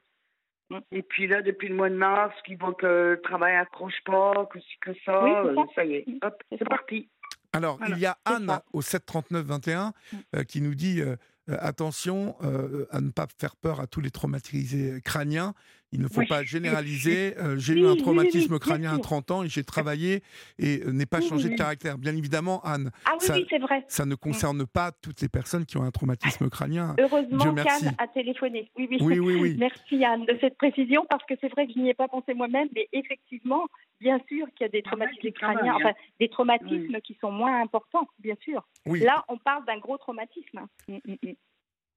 Mm. 0.71 0.79
Et 0.93 1.03
puis 1.03 1.27
là, 1.27 1.43
depuis 1.43 1.69
le 1.69 1.75
mois 1.75 1.89
de 1.91 1.95
mars, 1.97 2.35
qu'il 2.45 2.59
voit 2.59 2.75
que 2.75 2.87
le 3.15 3.21
travail 3.23 3.55
accroche 3.57 4.01
pas, 4.05 4.47
que 4.53 4.59
ci, 4.61 4.77
que 4.81 4.91
ça, 5.05 5.23
Oui, 5.25 5.31
c'est 5.33 5.49
euh, 5.49 5.55
ça. 5.55 5.63
ça 5.77 5.85
y 5.85 5.95
est, 5.95 6.05
Mm. 6.07 6.19
hop, 6.23 6.43
C'est 6.59 6.69
parti. 6.69 7.09
Alors, 7.53 7.79
Voilà, 7.79 7.97
il 7.97 8.01
y 8.03 8.07
a 8.07 8.19
Anne 8.27 8.49
ça. 8.49 8.63
au 8.73 8.83
739-21 8.83 9.93
Mm. 10.13 10.17
euh, 10.37 10.43
qui 10.45 10.61
nous 10.61 10.75
dit 10.75 11.01
euh, 11.01 11.17
euh, 11.49 11.57
attention 11.61 12.37
euh, 12.43 12.87
à 12.91 13.01
ne 13.01 13.11
pas 13.11 13.27
faire 13.39 13.57
peur 13.57 13.81
à 13.81 13.87
tous 13.87 14.01
les 14.01 14.11
traumatisés 14.11 15.01
crâniens. 15.03 15.55
Il 15.93 16.01
ne 16.03 16.09
faut 16.09 16.21
Oui. 16.21 16.27
pas 16.27 16.43
généraliser. 16.43 17.37
Euh, 17.39 17.57
j'ai 17.59 17.75
Oui, 17.75 17.81
eu 17.81 17.85
un 17.85 17.91
oui, 17.91 17.95
oui, 17.97 18.03
traumatisme 18.03 18.49
bien 18.49 18.59
crânien 18.59 18.91
à 18.91 18.95
sûr. 18.95 19.03
30 19.05 19.31
ans 19.31 19.43
et 19.45 19.49
j'ai 19.49 19.63
travaillé 19.63 20.23
et 20.59 20.83
euh, 20.85 20.91
n'ai 20.93 21.07
pas 21.07 21.21
Oui, 21.21 21.29
changé 21.29 21.49
de 21.49 21.55
caractère. 21.55 21.97
Bien 21.97 22.15
évidemment, 22.17 22.61
Anne, 22.65 22.91
Ah 23.05 23.13
oui, 23.21 23.27
ça- 23.27 23.35
oui, 23.37 23.47
c'est 23.49 23.59
vrai. 23.59 23.85
ça 23.89 24.05
ne 24.05 24.15
concerne 24.17 24.67
pas 24.67 24.91
toutes 24.91 25.21
les 25.21 25.29
personnes 25.29 25.65
qui 25.65 25.77
ont 25.77 25.85
un 25.85 25.91
traumatisme 25.93 26.51
crânien. 26.51 26.97
Heureusement 26.99 27.39
Dieu 27.39 27.53
merci. 27.53 27.85
qu'Anne 27.85 27.95
a 27.99 28.09
téléphoné. 28.09 28.71
Oui, 28.77 28.89
oui. 28.91 28.99
Oui, 29.01 29.19
oui, 29.21 29.35
oui. 29.41 29.57
Merci 29.59 30.05
Anne 30.05 30.25
de 30.27 30.37
cette 30.41 30.57
précision 30.59 31.07
parce 31.09 31.25
que 31.25 31.35
c'est 31.41 31.49
vrai 31.49 31.67
que 31.67 31.73
je 31.75 31.79
n'y 31.79 31.89
ai 31.91 31.95
pas 31.95 32.09
pensé 32.09 32.35
moi-même, 32.35 32.69
mais 32.75 32.89
effectivement, 32.93 33.65
bien 34.01 34.19
sûr 34.29 34.47
qu'il 34.57 34.63
y 34.63 34.65
a 34.65 34.69
des 34.69 34.83
traumatismes 34.83 35.31
crâniens, 35.33 35.75
hein. 35.75 35.77
enfin 35.77 35.93
des 36.21 36.29
traumatismes 36.29 37.01
qui 37.03 37.17
sont 37.21 37.31
moins 37.31 37.63
importants, 37.63 38.09
bien 38.19 38.35
sûr. 38.43 38.67
Oui. 38.87 39.01
Là, 39.01 39.25
on 39.29 39.39
parle 39.39 39.65
d'un 39.67 39.79
gros 39.79 39.97
traumatisme. 39.99 40.67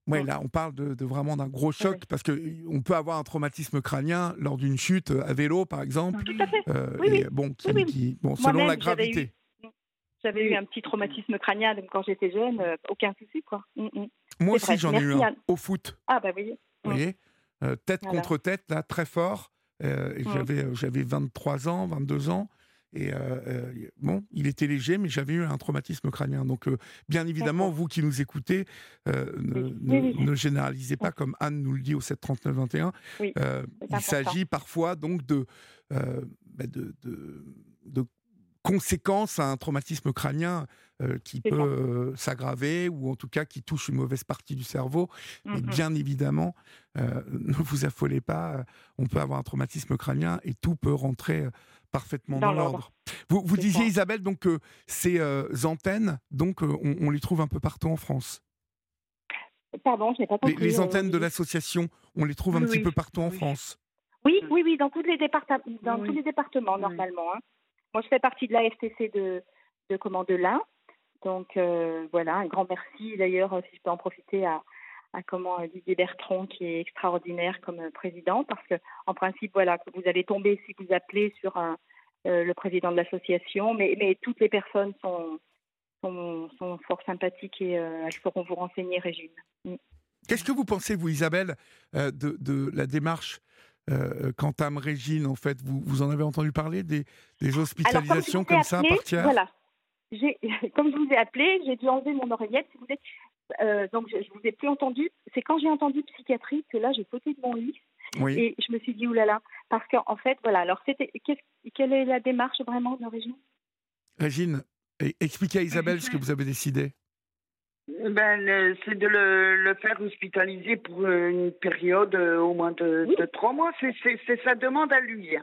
Ouais, 0.10 0.24
là, 0.24 0.40
on 0.44 0.48
parle 0.48 0.74
de, 0.74 0.94
de 0.94 1.06
vraiment 1.06 1.38
d'un 1.38 1.48
gros 1.48 1.72
choc 1.72 2.06
parce 2.08 2.24
que 2.24 2.32
euh, 2.32 2.64
on 2.70 2.82
peut 2.82 2.96
avoir 2.96 3.18
un 3.18 3.24
traumatisme 3.24 3.82
crânien 3.82 4.34
lors 4.38 4.58
d'une 4.58 4.78
chute 4.78 5.12
euh, 5.12 5.24
à 5.28 5.34
vélo, 5.34 5.66
par 5.66 5.82
exemple. 5.82 6.24
Tout 6.24 6.36
à 6.40 6.48
fait. 6.48 6.62
euh, 6.70 6.98
Oui, 7.00 7.08
et 7.08 7.12
oui. 7.12 7.26
bon, 7.32 7.54
qui, 7.54 7.68
Oui, 7.68 7.74
oui. 7.76 7.86
qui- 7.86 8.18
bon, 8.22 8.36
selon 8.36 8.66
la 8.66 8.78
j'avais 8.80 9.08
eu- 9.10 9.12
gravité. 9.14 9.34
J'avais 10.24 10.50
eu 10.50 10.56
un 10.56 10.66
petit 10.66 10.82
traumatisme 10.82 11.38
crânien 11.38 11.76
donc, 11.76 11.86
quand 11.92 12.02
j'étais 12.04 12.30
jeune, 12.32 12.60
euh, 12.60 12.76
aucun 12.90 13.14
souci 13.20 13.42
quoi. 13.44 13.64
Mm, 13.78 13.88
mm. 13.94 14.08
Moi 14.42 14.56
aussi, 14.56 14.78
j'en 14.78 14.94
ai 14.94 15.00
eu 15.02 15.14
un 15.14 15.34
au 15.48 15.56
foot. 15.56 15.98
Ah 16.08 16.20
bah. 16.22 16.32
Vous 16.36 16.92
voyez 16.92 17.16
Euh, 17.64 17.76
Tête 17.76 18.02
Voilà. 18.04 18.20
contre 18.20 18.38
tête, 18.38 18.64
là, 18.70 18.84
très 18.84 19.06
fort. 19.06 19.52
J'avais, 19.82 20.74
j'avais 20.76 21.04
23 21.04 21.68
ans, 21.70 21.88
22 21.88 22.30
ans. 22.30 22.50
Et 22.94 23.12
bon, 23.98 24.24
il 24.32 24.48
était 24.48 24.68
léger, 24.68 24.98
mais 24.98 25.10
j'avais 25.10 25.34
eu 25.34 25.44
un 25.44 25.58
traumatisme 25.58 26.10
crânien. 26.10 26.46
Donc, 26.46 26.68
bien 27.08 27.28
évidemment, 27.28 27.70
vous 27.70 27.86
qui 27.86 28.02
nous 28.02 28.22
écoutez, 28.22 28.66
ne, 29.06 30.24
ne, 30.26 30.36
généralisez 30.36 30.98
pas 30.98 31.12
comme 31.12 31.36
Anne 31.40 31.62
nous 31.62 31.74
le 31.74 31.82
dit 31.82 31.94
au 31.94 32.02
739-21. 32.02 32.92
il 33.20 34.02
s'agit 34.02 34.46
parfois 34.46 34.96
donc 34.96 35.26
de, 35.26 35.46
bah, 35.92 36.68
de, 36.68 36.96
de, 37.04 37.46
de 37.86 38.06
conséquence 38.62 39.40
à 39.40 39.50
un 39.50 39.58
traumatisme 39.58 40.12
crânien 40.14 40.68
euh, 41.02 41.18
qui 41.24 41.40
peut 41.42 41.56
euh, 41.56 42.16
s'aggraver 42.16 42.90
ou 42.90 43.10
en 43.10 43.16
tout 43.16 43.30
cas 43.30 43.46
qui 43.46 43.64
touche 43.64 43.88
une 43.88 43.96
mauvaise 43.96 44.24
partie 44.24 44.56
du 44.56 44.64
cerveau. 44.64 45.10
Mais 45.46 45.62
bien 45.62 45.96
évidemment, 45.96 46.56
euh, 46.98 47.22
ne 47.32 47.54
vous 47.54 47.86
affolez 47.86 48.22
pas, 48.22 48.66
on 48.98 49.06
peut 49.06 49.22
avoir 49.22 49.40
un 49.40 49.44
traumatisme 49.44 49.96
crânien 49.96 50.40
et 50.44 50.54
tout 50.54 50.76
peut 50.76 50.94
rentrer 50.94 51.48
parfaitement 51.92 52.40
dans, 52.40 52.52
l'ordre. 52.52 52.92
Vous, 53.30 53.42
vous 53.44 53.58
disiez 53.58 53.86
Isabelle 53.86 54.22
donc 54.22 54.40
que 54.40 54.60
ces 54.88 55.20
antennes, 55.66 56.20
donc 56.32 56.62
on, 56.62 57.10
les 57.10 57.20
trouve 57.20 57.42
un 57.42 57.48
peu 57.48 57.60
partout 57.60 57.90
en 57.90 57.98
France. 57.98 58.42
Pardon, 59.84 60.14
je 60.16 60.22
n'ai 60.22 60.28
pas 60.28 60.38
compris. 60.38 60.56
Les, 60.56 60.66
les 60.66 60.80
antennes 60.80 61.12
de 61.12 61.18
l'association, 61.18 61.90
on 62.16 62.26
les 62.26 62.36
trouve 62.36 62.56
un 62.56 62.62
petit 62.62 62.82
peu 62.82 62.92
partout 62.92 63.22
en 63.22 63.30
France. 63.32 63.80
Oui, 64.26 64.42
oui, 64.50 64.62
oui, 64.64 64.78
dans, 64.78 64.90
toutes 64.90 65.08
les 65.08 65.18
départements, 65.18 65.60
dans 65.84 65.98
tous 65.98 66.12
les 66.12 66.24
départements 66.24 66.78
normalement. 66.78 67.34
Hein. 67.34 67.40
Moi, 67.94 68.02
je 68.04 68.08
fais 68.08 68.20
partie 68.20 68.48
de 68.48 68.54
la 68.54 68.70
FTC 68.70 69.10
de, 69.14 69.44
de, 69.90 69.98
comment, 69.98 70.24
de 70.24 70.36
l'Ain. 70.36 70.62
Donc, 71.24 71.58
euh, 71.58 72.08
voilà, 72.12 72.36
un 72.36 72.46
grand 72.46 72.68
merci 72.70 73.18
d'ailleurs, 73.18 73.62
si 73.70 73.78
je 73.78 73.82
peux 73.82 73.90
en 73.90 73.98
profiter, 73.98 74.46
à, 74.46 74.62
à 75.14 75.24
comment 75.24 75.58
Didier 75.66 75.96
Bertrand, 75.96 76.46
qui 76.46 76.66
est 76.66 76.82
extraordinaire 76.82 77.60
comme 77.62 77.82
président, 77.92 78.44
parce 78.44 78.66
que 78.68 78.76
en 79.08 79.14
principe, 79.14 79.52
voilà, 79.54 79.78
vous 79.94 80.04
allez 80.06 80.24
tomber 80.24 80.62
si 80.66 80.76
vous 80.78 80.94
appelez 80.94 81.34
sur 81.40 81.58
un, 81.58 81.78
euh, 82.28 82.44
le 82.44 82.54
président 82.54 82.92
de 82.92 82.98
l'association, 82.98 83.74
mais, 83.74 83.96
mais 83.98 84.18
toutes 84.22 84.40
les 84.40 84.50
personnes 84.50 84.94
sont, 85.02 85.40
sont, 86.04 86.50
sont 86.58 86.78
fort 86.88 87.02
sympathiques 87.06 87.62
et 87.62 87.80
euh, 87.80 88.04
elles 88.06 88.14
sauront 88.22 88.44
vous 88.44 88.56
renseigner, 88.56 89.00
Régine. 89.00 89.32
Mm. 89.66 89.76
Qu'est-ce 90.28 90.44
que 90.44 90.52
vous 90.52 90.66
pensez, 90.66 90.96
vous, 90.96 91.10
Isabelle, 91.10 91.56
de, 91.94 92.12
de 92.12 92.70
la 92.76 92.86
démarche 92.86 93.40
euh, 93.90 94.32
à 94.38 94.70
Régine, 94.80 95.26
en 95.26 95.36
fait, 95.36 95.62
vous, 95.64 95.82
vous 95.84 96.02
en 96.02 96.10
avez 96.12 96.24
entendu 96.24 96.52
parler 96.52 96.84
des, 96.84 97.06
des 97.42 97.58
hospitalisations 97.58 98.44
comme, 98.44 98.64
ça 98.64 98.82
par 98.88 99.04
tiers 99.04 99.24
Voilà. 99.24 99.50
Comme 100.76 100.92
je 100.92 100.98
vous 100.98 101.12
ai 101.12 101.18
appelé, 101.18 101.62
j'ai 101.66 101.76
dû 101.76 101.88
enlever 101.88 102.14
mon 102.14 102.30
oreillette. 102.32 102.68
vous 102.80 102.88
euh, 103.62 103.88
donc, 103.92 104.08
je, 104.10 104.18
ne 104.18 104.24
vous 104.34 104.42
ai 104.44 104.52
plus 104.52 104.68
entendu. 104.68 105.10
C'est 105.34 105.42
quand 105.42 105.60
j'ai 105.60 105.70
entendu 105.70 106.04
psychiatrie 106.04 106.66
que 106.72 106.78
là, 106.78 106.92
j'ai 106.94 107.06
sauté 107.12 107.34
de 107.34 107.42
mon 107.42 107.54
lit. 107.54 107.80
Et 108.28 108.56
je 108.58 108.74
me 108.74 108.80
suis 108.80 108.96
dit, 108.96 109.08
oulala. 109.08 109.42
Parce 109.70 109.88
qu'en 109.88 110.16
fait, 110.18 110.38
voilà. 110.44 110.60
Alors, 110.60 110.82
c'était, 110.86 111.12
quelle 111.76 111.94
est 111.94 112.06
la 112.06 112.20
démarche 112.20 112.60
vraiment 112.66 112.96
de 112.96 113.06
Régine? 113.06 113.36
Régine, 114.18 114.64
expliquez 115.20 115.60
à 115.60 115.62
Isabelle 115.62 116.02
ce 116.02 116.10
que 116.10 116.18
vous 116.18 116.32
avez 116.32 116.44
décidé. 116.44 116.92
Ben, 117.88 118.76
c'est 118.86 118.96
de 118.96 119.08
le, 119.08 119.56
le, 119.64 119.74
faire 119.76 120.00
hospitaliser 120.00 120.78
pour 120.78 121.08
une 121.08 121.52
période 121.52 122.14
euh, 122.14 122.38
au 122.38 122.54
moins 122.54 122.72
de, 122.72 123.08
de 123.18 123.26
trois 123.26 123.52
mois. 123.52 123.72
C'est 123.82 124.44
sa 124.44 124.56
demande 124.56 124.94
à 124.94 125.00
lui. 125.00 125.36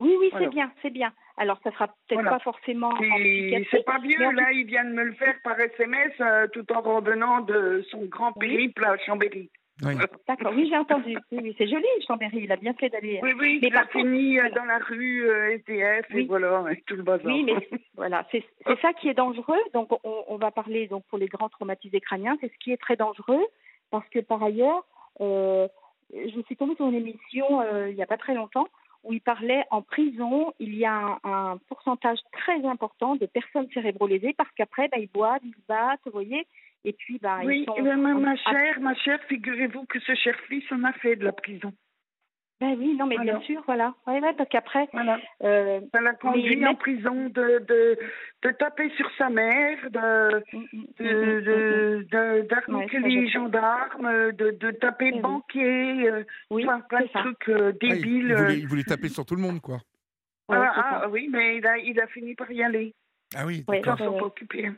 Oui, 0.00 0.16
oui, 0.18 0.30
c'est 0.36 0.48
bien, 0.48 0.72
c'est 0.80 0.90
bien. 0.90 1.12
Alors, 1.36 1.58
ça 1.64 1.70
sera 1.72 1.88
peut-être 2.08 2.24
pas 2.24 2.38
forcément. 2.40 2.92
C'est 2.98 3.84
pas 3.84 3.98
vieux, 3.98 4.30
là, 4.32 4.52
il 4.52 4.66
vient 4.66 4.84
de 4.84 4.92
me 4.92 5.04
le 5.04 5.14
faire 5.14 5.34
par 5.42 5.58
SMS 5.58 6.12
euh, 6.20 6.46
tout 6.48 6.70
en 6.72 6.80
revenant 6.80 7.40
de 7.40 7.84
son 7.90 8.04
grand 8.04 8.32
périple 8.32 8.84
à 8.84 8.96
Chambéry. 8.98 9.50
Oui. 9.82 9.94
D'accord, 10.28 10.52
oui, 10.54 10.68
j'ai 10.68 10.76
entendu. 10.76 11.16
Oui, 11.32 11.54
c'est 11.56 11.66
joli, 11.66 11.86
Chambéry, 12.06 12.40
il 12.44 12.52
a 12.52 12.56
bien 12.56 12.74
fait 12.74 12.90
d'aller. 12.90 13.18
Oui, 13.22 13.32
oui, 13.38 13.58
mais 13.62 13.68
il 13.68 13.76
a 13.76 13.86
fini 13.86 14.38
euh, 14.38 14.50
dans 14.50 14.64
la 14.64 14.78
rue 14.78 15.28
euh, 15.28 15.56
SDF 15.56 16.06
et 16.14 16.24
voilà, 16.24 16.64
tout 16.86 16.96
le 16.96 17.02
bazar. 17.02 17.26
Oui, 17.26 17.42
mais 17.44 17.68
voilà, 17.96 18.26
c'est 18.30 18.44
ça 18.80 18.92
qui 18.92 19.08
est 19.08 19.14
dangereux. 19.14 19.60
Donc, 19.72 19.92
on, 20.04 20.24
on, 20.28 20.36
va 20.36 20.50
parler 20.50 20.86
donc 20.86 21.04
pour 21.08 21.18
les 21.18 21.26
grands 21.26 21.48
traumatisés 21.48 22.00
crâniens, 22.00 22.36
c'est 22.40 22.52
ce 22.52 22.58
qui 22.58 22.72
est 22.72 22.80
très 22.80 22.96
dangereux 22.96 23.44
parce 23.92 24.08
que 24.08 24.18
par 24.18 24.42
ailleurs, 24.42 24.84
euh, 25.20 25.68
je 26.12 26.40
suis 26.42 26.56
tombée 26.56 26.74
sur 26.74 26.88
une 26.88 26.94
émission 26.94 27.60
euh, 27.60 27.90
il 27.90 27.94
n'y 27.94 28.02
a 28.02 28.06
pas 28.06 28.16
très 28.16 28.34
longtemps 28.34 28.66
où 29.04 29.12
il 29.12 29.20
parlait 29.20 29.64
en 29.70 29.82
prison, 29.82 30.52
il 30.58 30.74
y 30.74 30.84
a 30.84 31.18
un, 31.24 31.58
pourcentage 31.68 32.18
très 32.32 32.64
important 32.64 33.16
de 33.16 33.26
personnes 33.26 33.68
cérébrolésées 33.74 34.34
parce 34.36 34.50
qu'après, 34.56 34.88
bah, 34.88 34.98
ils 34.98 35.10
boivent, 35.10 35.40
ils 35.44 35.54
se 35.54 35.66
battent, 35.68 36.00
vous 36.06 36.12
voyez, 36.12 36.46
et 36.84 36.92
puis, 36.92 37.18
bah, 37.18 37.40
oui, 37.44 37.60
ils 37.60 37.64
sont... 37.66 37.80
Ma, 37.82 38.14
ma 38.14 38.36
chère, 38.36 38.80
ma 38.80 38.94
chère, 38.94 39.20
figurez-vous 39.28 39.84
que 39.86 40.00
ce 40.00 40.14
cher 40.14 40.36
fils 40.48 40.64
en 40.72 40.82
a 40.84 40.92
fait 40.94 41.16
de 41.16 41.24
la 41.24 41.32
prison. 41.32 41.72
Ben 42.62 42.76
oui, 42.78 42.94
non, 42.94 43.06
mais 43.06 43.18
bien 43.18 43.40
sûr, 43.40 43.60
voilà. 43.66 43.92
Ouais, 44.06 44.20
ouais, 44.20 44.34
parce 44.34 44.48
qu'après. 44.48 44.88
Voilà. 44.92 45.18
Euh, 45.42 45.80
ça 45.92 46.00
l'a 46.00 46.12
conduit 46.12 46.64
en 46.64 46.76
prison 46.76 47.28
de, 47.28 47.58
de, 47.58 47.98
de, 48.42 48.50
taper 48.52 48.88
sur 48.90 49.10
sa 49.18 49.30
mère, 49.30 49.78
de, 49.90 50.44
de, 51.00 52.06
de, 52.08 52.46
d'arnaquer 52.48 53.00
les 53.00 53.28
gendarmes, 53.28 54.30
de, 54.30 54.52
de 54.52 54.70
taper 54.70 55.10
le 55.10 55.20
banquier, 55.20 56.08
euh, 56.08 56.24
oui, 56.50 56.64
plein 56.88 57.00
de 57.00 57.08
trucs 57.08 57.48
euh, 57.48 57.72
débiles. 57.80 58.28
il, 58.28 58.34
voulait, 58.36 58.58
il, 58.58 58.68
voulait, 58.68 58.84
taper 58.84 59.08
sur 59.08 59.26
tout 59.26 59.34
le 59.34 59.42
monde, 59.42 59.60
quoi. 59.60 59.78
Ah, 60.48 61.00
ah 61.04 61.08
oui, 61.08 61.28
mais 61.32 61.56
il 61.56 61.66
a, 61.66 61.78
il 61.78 61.98
a 61.98 62.06
fini 62.08 62.34
par 62.34 62.50
y 62.52 62.62
aller. 62.62 62.94
Ah 63.34 63.46
oui, 63.46 63.64
d'accord. 63.66 63.96
Ils 63.98 64.04
s'en 64.04 64.12
sont 64.12 64.18
pas 64.18 64.26
occupés. 64.26 64.70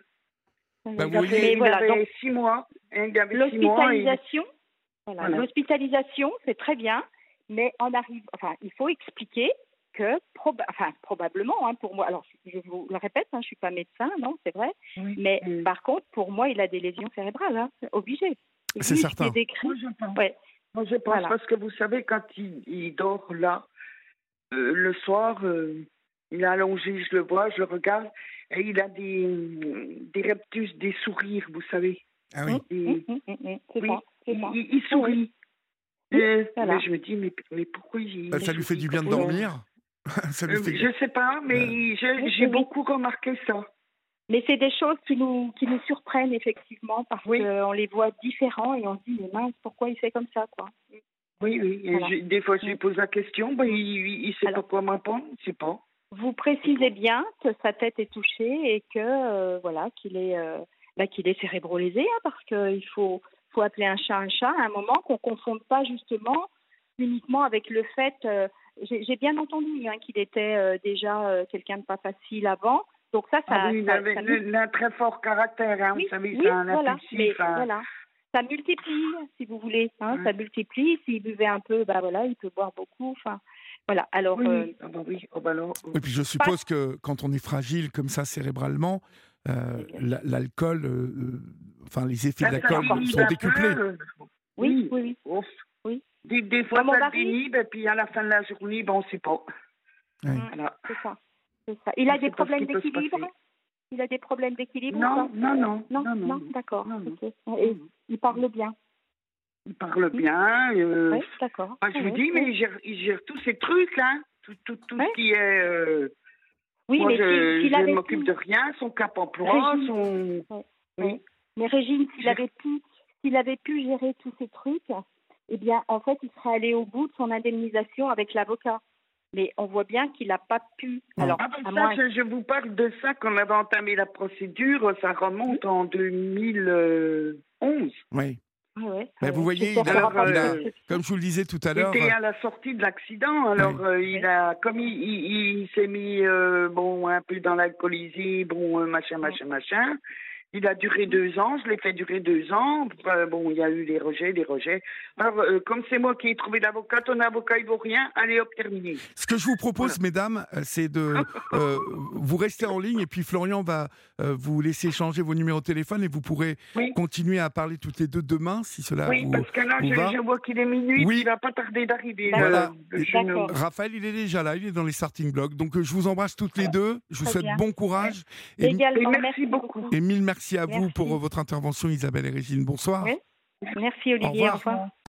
Bah, 0.85 1.05
il, 1.07 1.17
avait, 1.17 1.53
il 1.53 1.59
voilà, 1.59 1.79
avait 1.79 2.09
six 2.21 2.31
mois. 2.31 2.69
L'hospitalisation, 2.93 4.45
voilà, 5.07 5.29
l'hospitalisation, 5.37 6.33
c'est 6.45 6.57
très 6.57 6.77
bien, 6.77 7.03
mais 7.49 7.73
on 7.81 7.93
arrive, 7.93 8.23
enfin, 8.33 8.55
il 8.63 8.73
faut 8.73 8.89
expliquer 8.89 9.51
que, 9.93 10.19
enfin, 10.69 10.93
probablement, 11.03 11.69
hein, 11.69 11.75
pour 11.75 11.95
moi, 11.95 12.07
alors 12.07 12.25
je 12.47 12.59
vous 12.67 12.87
le 12.91 12.97
répète, 12.97 13.29
hein, 13.33 13.41
je 13.41 13.47
suis 13.47 13.57
pas 13.57 13.71
médecin, 13.71 14.11
non, 14.21 14.37
c'est 14.45 14.55
vrai, 14.55 14.73
mais 14.97 15.41
par 15.65 15.83
contre, 15.83 16.07
pour 16.13 16.33
moi, 16.33 16.49
il 16.49 16.61
a 16.61 16.67
des 16.67 16.81
lésions 16.81 17.09
cérébrales, 17.15 17.57
hein, 17.57 17.71
obligé. 17.93 18.37
C'est 18.81 18.97
certain. 18.97 19.31
Décrit, 19.31 19.69
moi, 19.69 19.77
je 19.81 19.87
pense. 19.97 20.17
Ouais. 20.19 20.37
Moi, 20.75 20.85
je 20.91 20.97
pense 20.97 21.23
parce 21.29 21.47
que 21.47 21.55
vous 21.55 21.71
savez, 21.71 22.03
quand 22.03 22.23
il, 22.37 22.63
il 22.67 22.95
dort 22.97 23.33
là, 23.33 23.65
euh, 24.53 24.73
le 24.73 24.93
soir, 24.95 25.39
euh, 25.45 25.87
il 26.33 26.41
est 26.41 26.47
allongé, 26.47 27.05
je 27.05 27.17
le 27.17 27.23
vois, 27.23 27.49
je 27.51 27.59
le 27.59 27.65
regarde, 27.65 28.11
et 28.51 28.61
il 28.61 28.81
a 28.81 28.89
des, 28.89 30.09
des 30.13 30.23
reptus, 30.23 30.75
des 30.77 30.95
sourires, 31.05 31.47
vous 31.53 31.63
savez. 31.71 32.03
Ah 32.35 32.45
oui. 32.47 32.59
Des, 32.71 33.05
mmh, 33.07 33.21
mmh, 33.29 33.49
mmh, 33.51 33.57
oui, 33.77 33.89
ça, 33.89 34.01
il, 34.27 34.69
il, 34.73 34.83
sourit. 34.89 35.31
Euh, 36.15 36.45
voilà. 36.57 36.79
je 36.79 36.91
me 36.91 36.99
dis, 36.99 37.17
mais, 37.17 37.33
mais 37.51 37.65
pourquoi 37.65 38.01
il. 38.01 38.31
Bah, 38.31 38.41
ça 38.41 38.53
lui 38.53 38.63
fait 38.63 38.77
du 38.77 38.89
bien 38.89 39.03
de 39.03 39.09
dormir 39.09 39.65
ça 40.33 40.47
lui 40.47 40.63
fait... 40.63 40.77
Je 40.77 40.93
sais 40.99 41.09
pas, 41.09 41.41
mais 41.43 41.97
j'ai 41.97 42.47
beaucoup 42.47 42.83
remarqué 42.83 43.33
ça. 43.47 43.65
Mais 44.29 44.43
c'est 44.47 44.57
des 44.57 44.71
choses 44.71 44.97
qui 45.07 45.17
nous, 45.17 45.53
qui 45.59 45.67
nous 45.67 45.81
surprennent 45.87 46.33
effectivement 46.33 47.05
parce 47.05 47.25
oui. 47.27 47.41
qu'on 47.41 47.73
les 47.73 47.87
voit 47.87 48.11
différents 48.23 48.75
et 48.75 48.87
on 48.87 48.97
se 48.97 49.03
dit, 49.07 49.19
mais 49.21 49.31
mince, 49.33 49.53
pourquoi 49.63 49.91
il 49.91 49.99
fait 49.99 50.11
comme 50.11 50.27
ça 50.33 50.47
quoi? 50.51 50.69
Oui, 51.43 51.61
oui. 51.61 51.83
Voilà. 51.85 52.21
Des 52.23 52.41
fois, 52.41 52.57
je 52.57 52.67
lui 52.67 52.77
pose 52.77 52.97
la 52.97 53.07
question, 53.07 53.53
ben, 53.53 53.65
il 53.65 54.29
ne 54.29 54.33
sait 54.33 54.47
Alors, 54.47 54.63
pas 54.63 54.69
quoi 54.69 54.83
m'apprendre, 54.83 55.25
il 55.29 55.33
ne 55.33 55.45
sait 55.45 55.53
pas. 55.53 55.79
Vous 56.11 56.33
précisez 56.33 56.91
bien 56.91 57.25
que 57.43 57.49
sa 57.63 57.73
tête 57.73 57.99
est 57.99 58.11
touchée 58.11 58.75
et 58.75 58.81
que 58.95 58.99
euh, 58.99 59.59
voilà 59.63 59.91
qu'il 59.97 60.17
est, 60.17 60.39
euh, 60.39 60.59
bah, 60.97 61.07
qu'il 61.07 61.29
est 61.29 61.39
cérébrolésé 61.41 62.01
hein, 62.01 62.21
parce 62.23 62.43
qu'il 62.45 62.87
faut, 62.95 63.21
faut 63.55 63.63
appeler 63.63 63.87
un 63.87 63.97
chat 63.97 64.19
un 64.19 64.29
chat 64.29 64.51
à 64.51 64.67
un 64.67 64.69
moment 64.69 64.95
qu'on 65.05 65.15
ne 65.15 65.19
confonde 65.19 65.63
pas 65.69 65.85
justement 65.85 66.49
uniquement 66.99 67.43
avec 67.43 67.71
le 67.71 67.85
fait. 67.95 68.15
Euh, 68.25 68.49
j'ai 68.83 69.17
bien 69.17 69.37
entendu 69.39 69.87
hein, 69.87 69.99
qu'il 70.01 70.19
était 70.19 70.57
euh, 70.57 70.79
déjà 70.83 71.29
euh, 71.29 71.45
quelqu'un 71.51 71.79
de 71.79 71.85
pas 71.85 71.97
facile 71.97 72.47
avant. 72.47 72.83
Donc 73.13 73.27
ça, 73.31 73.39
ça. 73.49 73.55
Ah 73.55 73.69
oui, 73.71 73.81
il 73.81 73.87
ça, 73.87 73.95
avait 73.95 74.15
ça, 74.15 74.61
un 74.61 74.69
très 74.69 74.91
fort 74.91 75.21
caractère, 75.21 75.81
hein, 75.81 75.93
oui, 75.97 76.05
vous 76.05 76.09
savez, 76.09 76.31
oui, 76.31 76.41
c'est 76.43 76.51
un 76.51 76.65
voilà, 76.65 76.97
mais, 77.13 77.31
hein. 77.39 77.55
voilà. 77.55 77.83
Ça 78.35 78.43
multiplie, 78.43 79.05
si 79.37 79.45
vous 79.45 79.61
voulez. 79.61 79.93
Hein. 80.01 80.19
Ça 80.25 80.33
multiplie. 80.33 80.99
S'il 81.05 81.23
buvait 81.23 81.47
un 81.47 81.61
peu, 81.61 81.85
bah 81.85 82.01
voilà, 82.01 82.27
il 82.27 82.35
peut 82.35 82.51
boire 82.55 82.73
beaucoup. 82.77 83.13
Enfin, 83.13 83.39
voilà. 83.87 84.09
Alors. 84.11 84.39
Oui, 84.39 84.47
euh, 84.49 84.67
ah 84.81 84.89
bah 84.89 85.05
oui. 85.07 85.25
Oh 85.31 85.41
bah 85.41 85.53
alors, 85.53 85.73
Et 85.95 86.01
puis 86.01 86.11
je 86.11 86.25
suppose 86.25 86.65
pas... 86.65 86.75
que 86.75 86.97
quand 86.97 87.23
on 87.23 87.33
est 87.33 87.43
fragile 87.43 87.93
comme 87.93 88.09
ça 88.09 88.25
cérébralement, 88.25 89.01
euh, 89.49 89.85
l'alcool, 90.01 90.85
euh, 90.85 91.41
enfin 91.95 92.07
les 92.07 92.27
effets 92.27 92.47
de 92.47 92.53
l'alcool 92.53 93.07
sont 93.07 93.27
décuplés. 93.27 93.75
Peu, 93.75 93.97
oui, 94.57 94.89
oui, 94.91 95.17
oui. 95.25 95.41
oui. 95.85 96.03
Des, 96.25 96.43
des 96.43 96.65
fois, 96.65 96.85
ça 96.99 97.11
dénibe, 97.11 97.55
et 97.57 97.65
puis 97.65 97.87
à 97.87 97.95
la 97.95 98.07
fin 98.07 98.23
de 98.23 98.29
la 98.29 98.43
journée, 98.43 98.83
ben, 98.83 98.95
on 98.95 98.99
ne 98.99 99.05
sait 99.05 99.19
pas. 99.19 99.45
Oui. 100.25 100.31
Voilà. 100.55 100.77
C'est 100.87 100.97
ça. 101.03 101.17
ça. 101.85 101.93
Il 101.97 102.09
a 102.09 102.19
des 102.19 102.31
problèmes 102.31 102.65
d'équilibre 102.65 103.29
Il 103.91 104.01
a 104.01 104.07
des 104.07 104.19
problèmes 104.19 104.55
d'équilibre 104.55 104.99
non, 104.99 105.29
non, 105.35 105.55
non, 105.55 105.85
non, 105.91 106.03
non, 106.05 106.15
non, 106.15 106.43
d'accord. 106.53 106.87
Il 108.09 108.19
parle 108.19 108.49
bien. 108.49 108.75
Il 109.67 109.75
parle 109.75 110.11
bien. 110.11 110.73
Euh, 110.75 111.13
oui, 111.13 111.25
d'accord. 111.41 111.77
Je 111.83 112.03
vous 112.03 112.11
dis, 112.11 112.31
mais 112.33 112.51
il 112.51 112.57
gère, 112.57 112.79
il 112.85 112.99
gère 112.99 113.19
tous 113.27 113.39
ces 113.41 113.57
trucs, 113.57 113.99
hein. 113.99 114.23
Tout, 114.43 114.55
tout, 114.67 114.77
tout 114.89 114.99
ce 114.99 115.15
qui 115.15 115.33
est. 115.33 115.61
Euh, 115.63 116.09
oui, 116.91 116.99
moi, 116.99 117.09
mais 117.09 117.17
je, 117.17 117.69
je 117.69 117.87
ne 117.87 117.95
m'occupe 117.95 118.25
de 118.25 118.33
rien, 118.33 118.73
son 118.79 118.91
cap 118.91 119.17
emploi, 119.17 119.75
son. 119.87 120.45
Oui. 120.99 121.23
Mais 121.57 121.67
Régine, 121.67 122.07
s'il 122.17 122.29
avait 122.29 122.51
pu, 122.59 122.83
s'il 123.21 123.37
avait 123.37 123.57
pu 123.57 123.83
gérer 123.83 124.15
tous 124.21 124.33
ces 124.39 124.49
trucs, 124.49 124.83
eh 125.49 125.57
bien, 125.57 125.83
en 125.89 126.01
fait, 126.01 126.19
il 126.23 126.31
serait 126.37 126.57
allé 126.57 126.75
au 126.75 126.85
bout 126.85 127.07
de 127.07 127.13
son 127.17 127.31
indemnisation 127.31 128.09
avec 128.09 128.35
l'avocat. 128.35 128.81
mais 129.37 129.53
on 129.57 129.67
voit 129.67 129.83
bien 129.83 130.07
qu'il 130.11 130.29
n'a 130.29 130.39
pas 130.39 130.61
pu. 130.79 131.03
Alors, 131.19 131.37
Ah, 131.41 131.49
ben 131.49 131.65
ça, 131.65 131.71
moins- 131.73 131.97
je, 131.97 132.09
je 132.11 132.21
vous 132.23 132.43
parle 132.43 132.73
de 132.77 132.93
ça 133.03 133.15
quand 133.15 133.33
on 133.33 133.37
avait 133.37 133.53
entamé 133.53 133.97
la 133.97 134.07
procédure, 134.07 134.95
ça 135.01 135.13
remonte 135.13 135.65
en 135.65 135.85
2011. 135.87 137.93
Oui. 138.13 138.39
Ouais, 138.77 138.91
ouais. 138.91 139.09
Mais 139.23 139.31
vous 139.31 139.43
voyez, 139.43 139.73
il 139.73 139.79
a- 139.79 139.83
il 140.29 140.37
a-. 140.37 140.55
Comme 140.89 141.03
je 141.03 141.09
vous 141.09 141.15
le 141.17 141.21
disais 141.21 141.45
tout 141.45 141.61
à 141.65 141.71
Il 141.71 141.77
l'heure, 141.79 141.95
était 141.95 142.11
à 142.11 142.21
la 142.21 142.39
sortie 142.41 142.75
de 142.75 142.83
l'accident, 142.83 143.49
alors 143.51 143.81
euh, 143.85 144.03
il 144.03 144.25
a, 144.27 144.55
comme 144.57 144.79
il, 144.81 145.03
il, 145.03 145.59
il 145.63 145.69
s'est 145.75 145.87
mis 145.87 146.21
euh, 146.25 146.69
bon 146.69 147.07
un 147.09 147.21
peu 147.23 147.39
dans 147.41 147.55
l'alcoolisé, 147.55 148.45
bon 148.45 148.81
euh, 148.81 148.87
machin 148.87 149.19
machin 149.19 149.47
machin. 149.47 149.97
Il 150.57 150.67
a 150.69 150.75
duré 150.75 151.07
deux 151.07 151.37
ans, 151.39 151.59
je 151.65 151.69
l'ai 151.69 151.77
fait 151.79 151.93
durer 151.93 152.21
deux 152.21 152.51
ans. 152.53 152.89
Enfin, 153.01 153.27
bon, 153.27 153.51
il 153.51 153.57
y 153.57 153.63
a 153.63 153.69
eu 153.71 153.85
des 153.87 153.99
rejets, 153.99 154.33
des 154.33 154.45
rejets. 154.45 154.83
Alors, 155.19 155.41
euh, 155.41 155.59
comme 155.67 155.83
c'est 155.91 155.99
moi 155.99 156.15
qui 156.15 156.29
ai 156.29 156.37
trouvé 156.37 156.61
l'avocat, 156.61 157.01
ton 157.01 157.19
avocat 157.21 157.59
il 157.59 157.67
vaut 157.67 157.77
rien, 157.77 158.09
allez 158.15 158.39
hop, 158.41 158.49
terminé. 158.57 158.97
ce 159.17 159.27
que 159.27 159.37
je 159.37 159.47
vous 159.47 159.57
propose, 159.57 159.99
mesdames, 160.01 160.47
euh, 160.55 160.61
c'est 160.63 160.89
de 160.89 161.15
euh, 161.55 161.77
vous 162.13 162.37
rester 162.37 162.67
en 162.67 162.79
ligne 162.79 163.01
et 163.01 163.07
puis 163.07 163.23
Florian 163.25 163.63
va 163.65 163.89
euh, 164.21 164.35
vous 164.39 164.61
laisser 164.61 164.93
changer 164.93 165.23
vos 165.23 165.35
numéros 165.35 165.59
de 165.61 165.65
téléphone 165.65 166.05
et 166.05 166.09
vous 166.09 166.21
pourrez 166.21 166.57
Oui. 166.77 166.93
continuer 166.95 167.41
à 167.41 167.51
parler 167.51 167.77
toutes 167.77 167.99
les 167.99 168.07
deux 168.07 168.23
demain 168.23 168.63
si 168.63 168.83
cela 168.83 169.09
oui, 169.09 169.25
vous. 169.25 169.33
parce 169.33 169.51
que 169.51 169.61
là, 169.61 169.79
je, 169.83 169.93
va 169.95 170.13
je 170.13 170.19
vois 170.19 170.39
qu'il 170.39 170.59
est 170.59 170.65
minuit, 170.65 171.05
Oui. 171.05 171.19
il 171.21 171.25
va 171.25 171.37
pas 171.37 171.51
tarder 171.51 171.85
d'arriver. 171.87 172.31
Voilà. 172.33 172.71
Raphaël, 173.51 173.93
il 173.95 174.05
est 174.05 174.13
déjà 174.13 174.43
là, 174.45 174.55
il 174.57 174.67
est 174.67 174.73
dans 174.73 174.85
les 174.85 174.93
starting 174.93 175.33
blocks. 175.33 175.55
Donc 175.55 175.77
euh, 175.77 175.83
je 175.83 175.93
vous 175.93 176.07
embrasse 176.07 176.37
toutes 176.37 176.57
les 176.59 176.69
deux. 176.69 177.01
Je 177.11 177.19
vous 177.21 177.27
souhaite 177.27 177.43
bien. 177.45 177.57
bon 177.57 177.73
courage 177.73 178.23
et, 178.59 178.67
Également, 178.67 179.13
Et 179.13 179.19
merci 179.21 179.47
beaucoup. 179.47 179.89
et 179.93 180.01
mille 180.01 180.23
merci 180.23 180.44
à 180.53 180.67
vous 180.67 180.81
Merci. 180.81 180.93
pour 180.93 181.15
euh, 181.15 181.19
votre 181.19 181.39
intervention, 181.39 181.89
Isabelle 181.89 182.27
et 182.27 182.31
Régine. 182.31 182.65
Bonsoir. 182.65 183.05
Oui. 183.05 183.19
Merci 183.77 184.13
Olivier, 184.15 184.51
revoir. 184.51 184.55
au 184.55 184.59
revoir. 184.59 184.89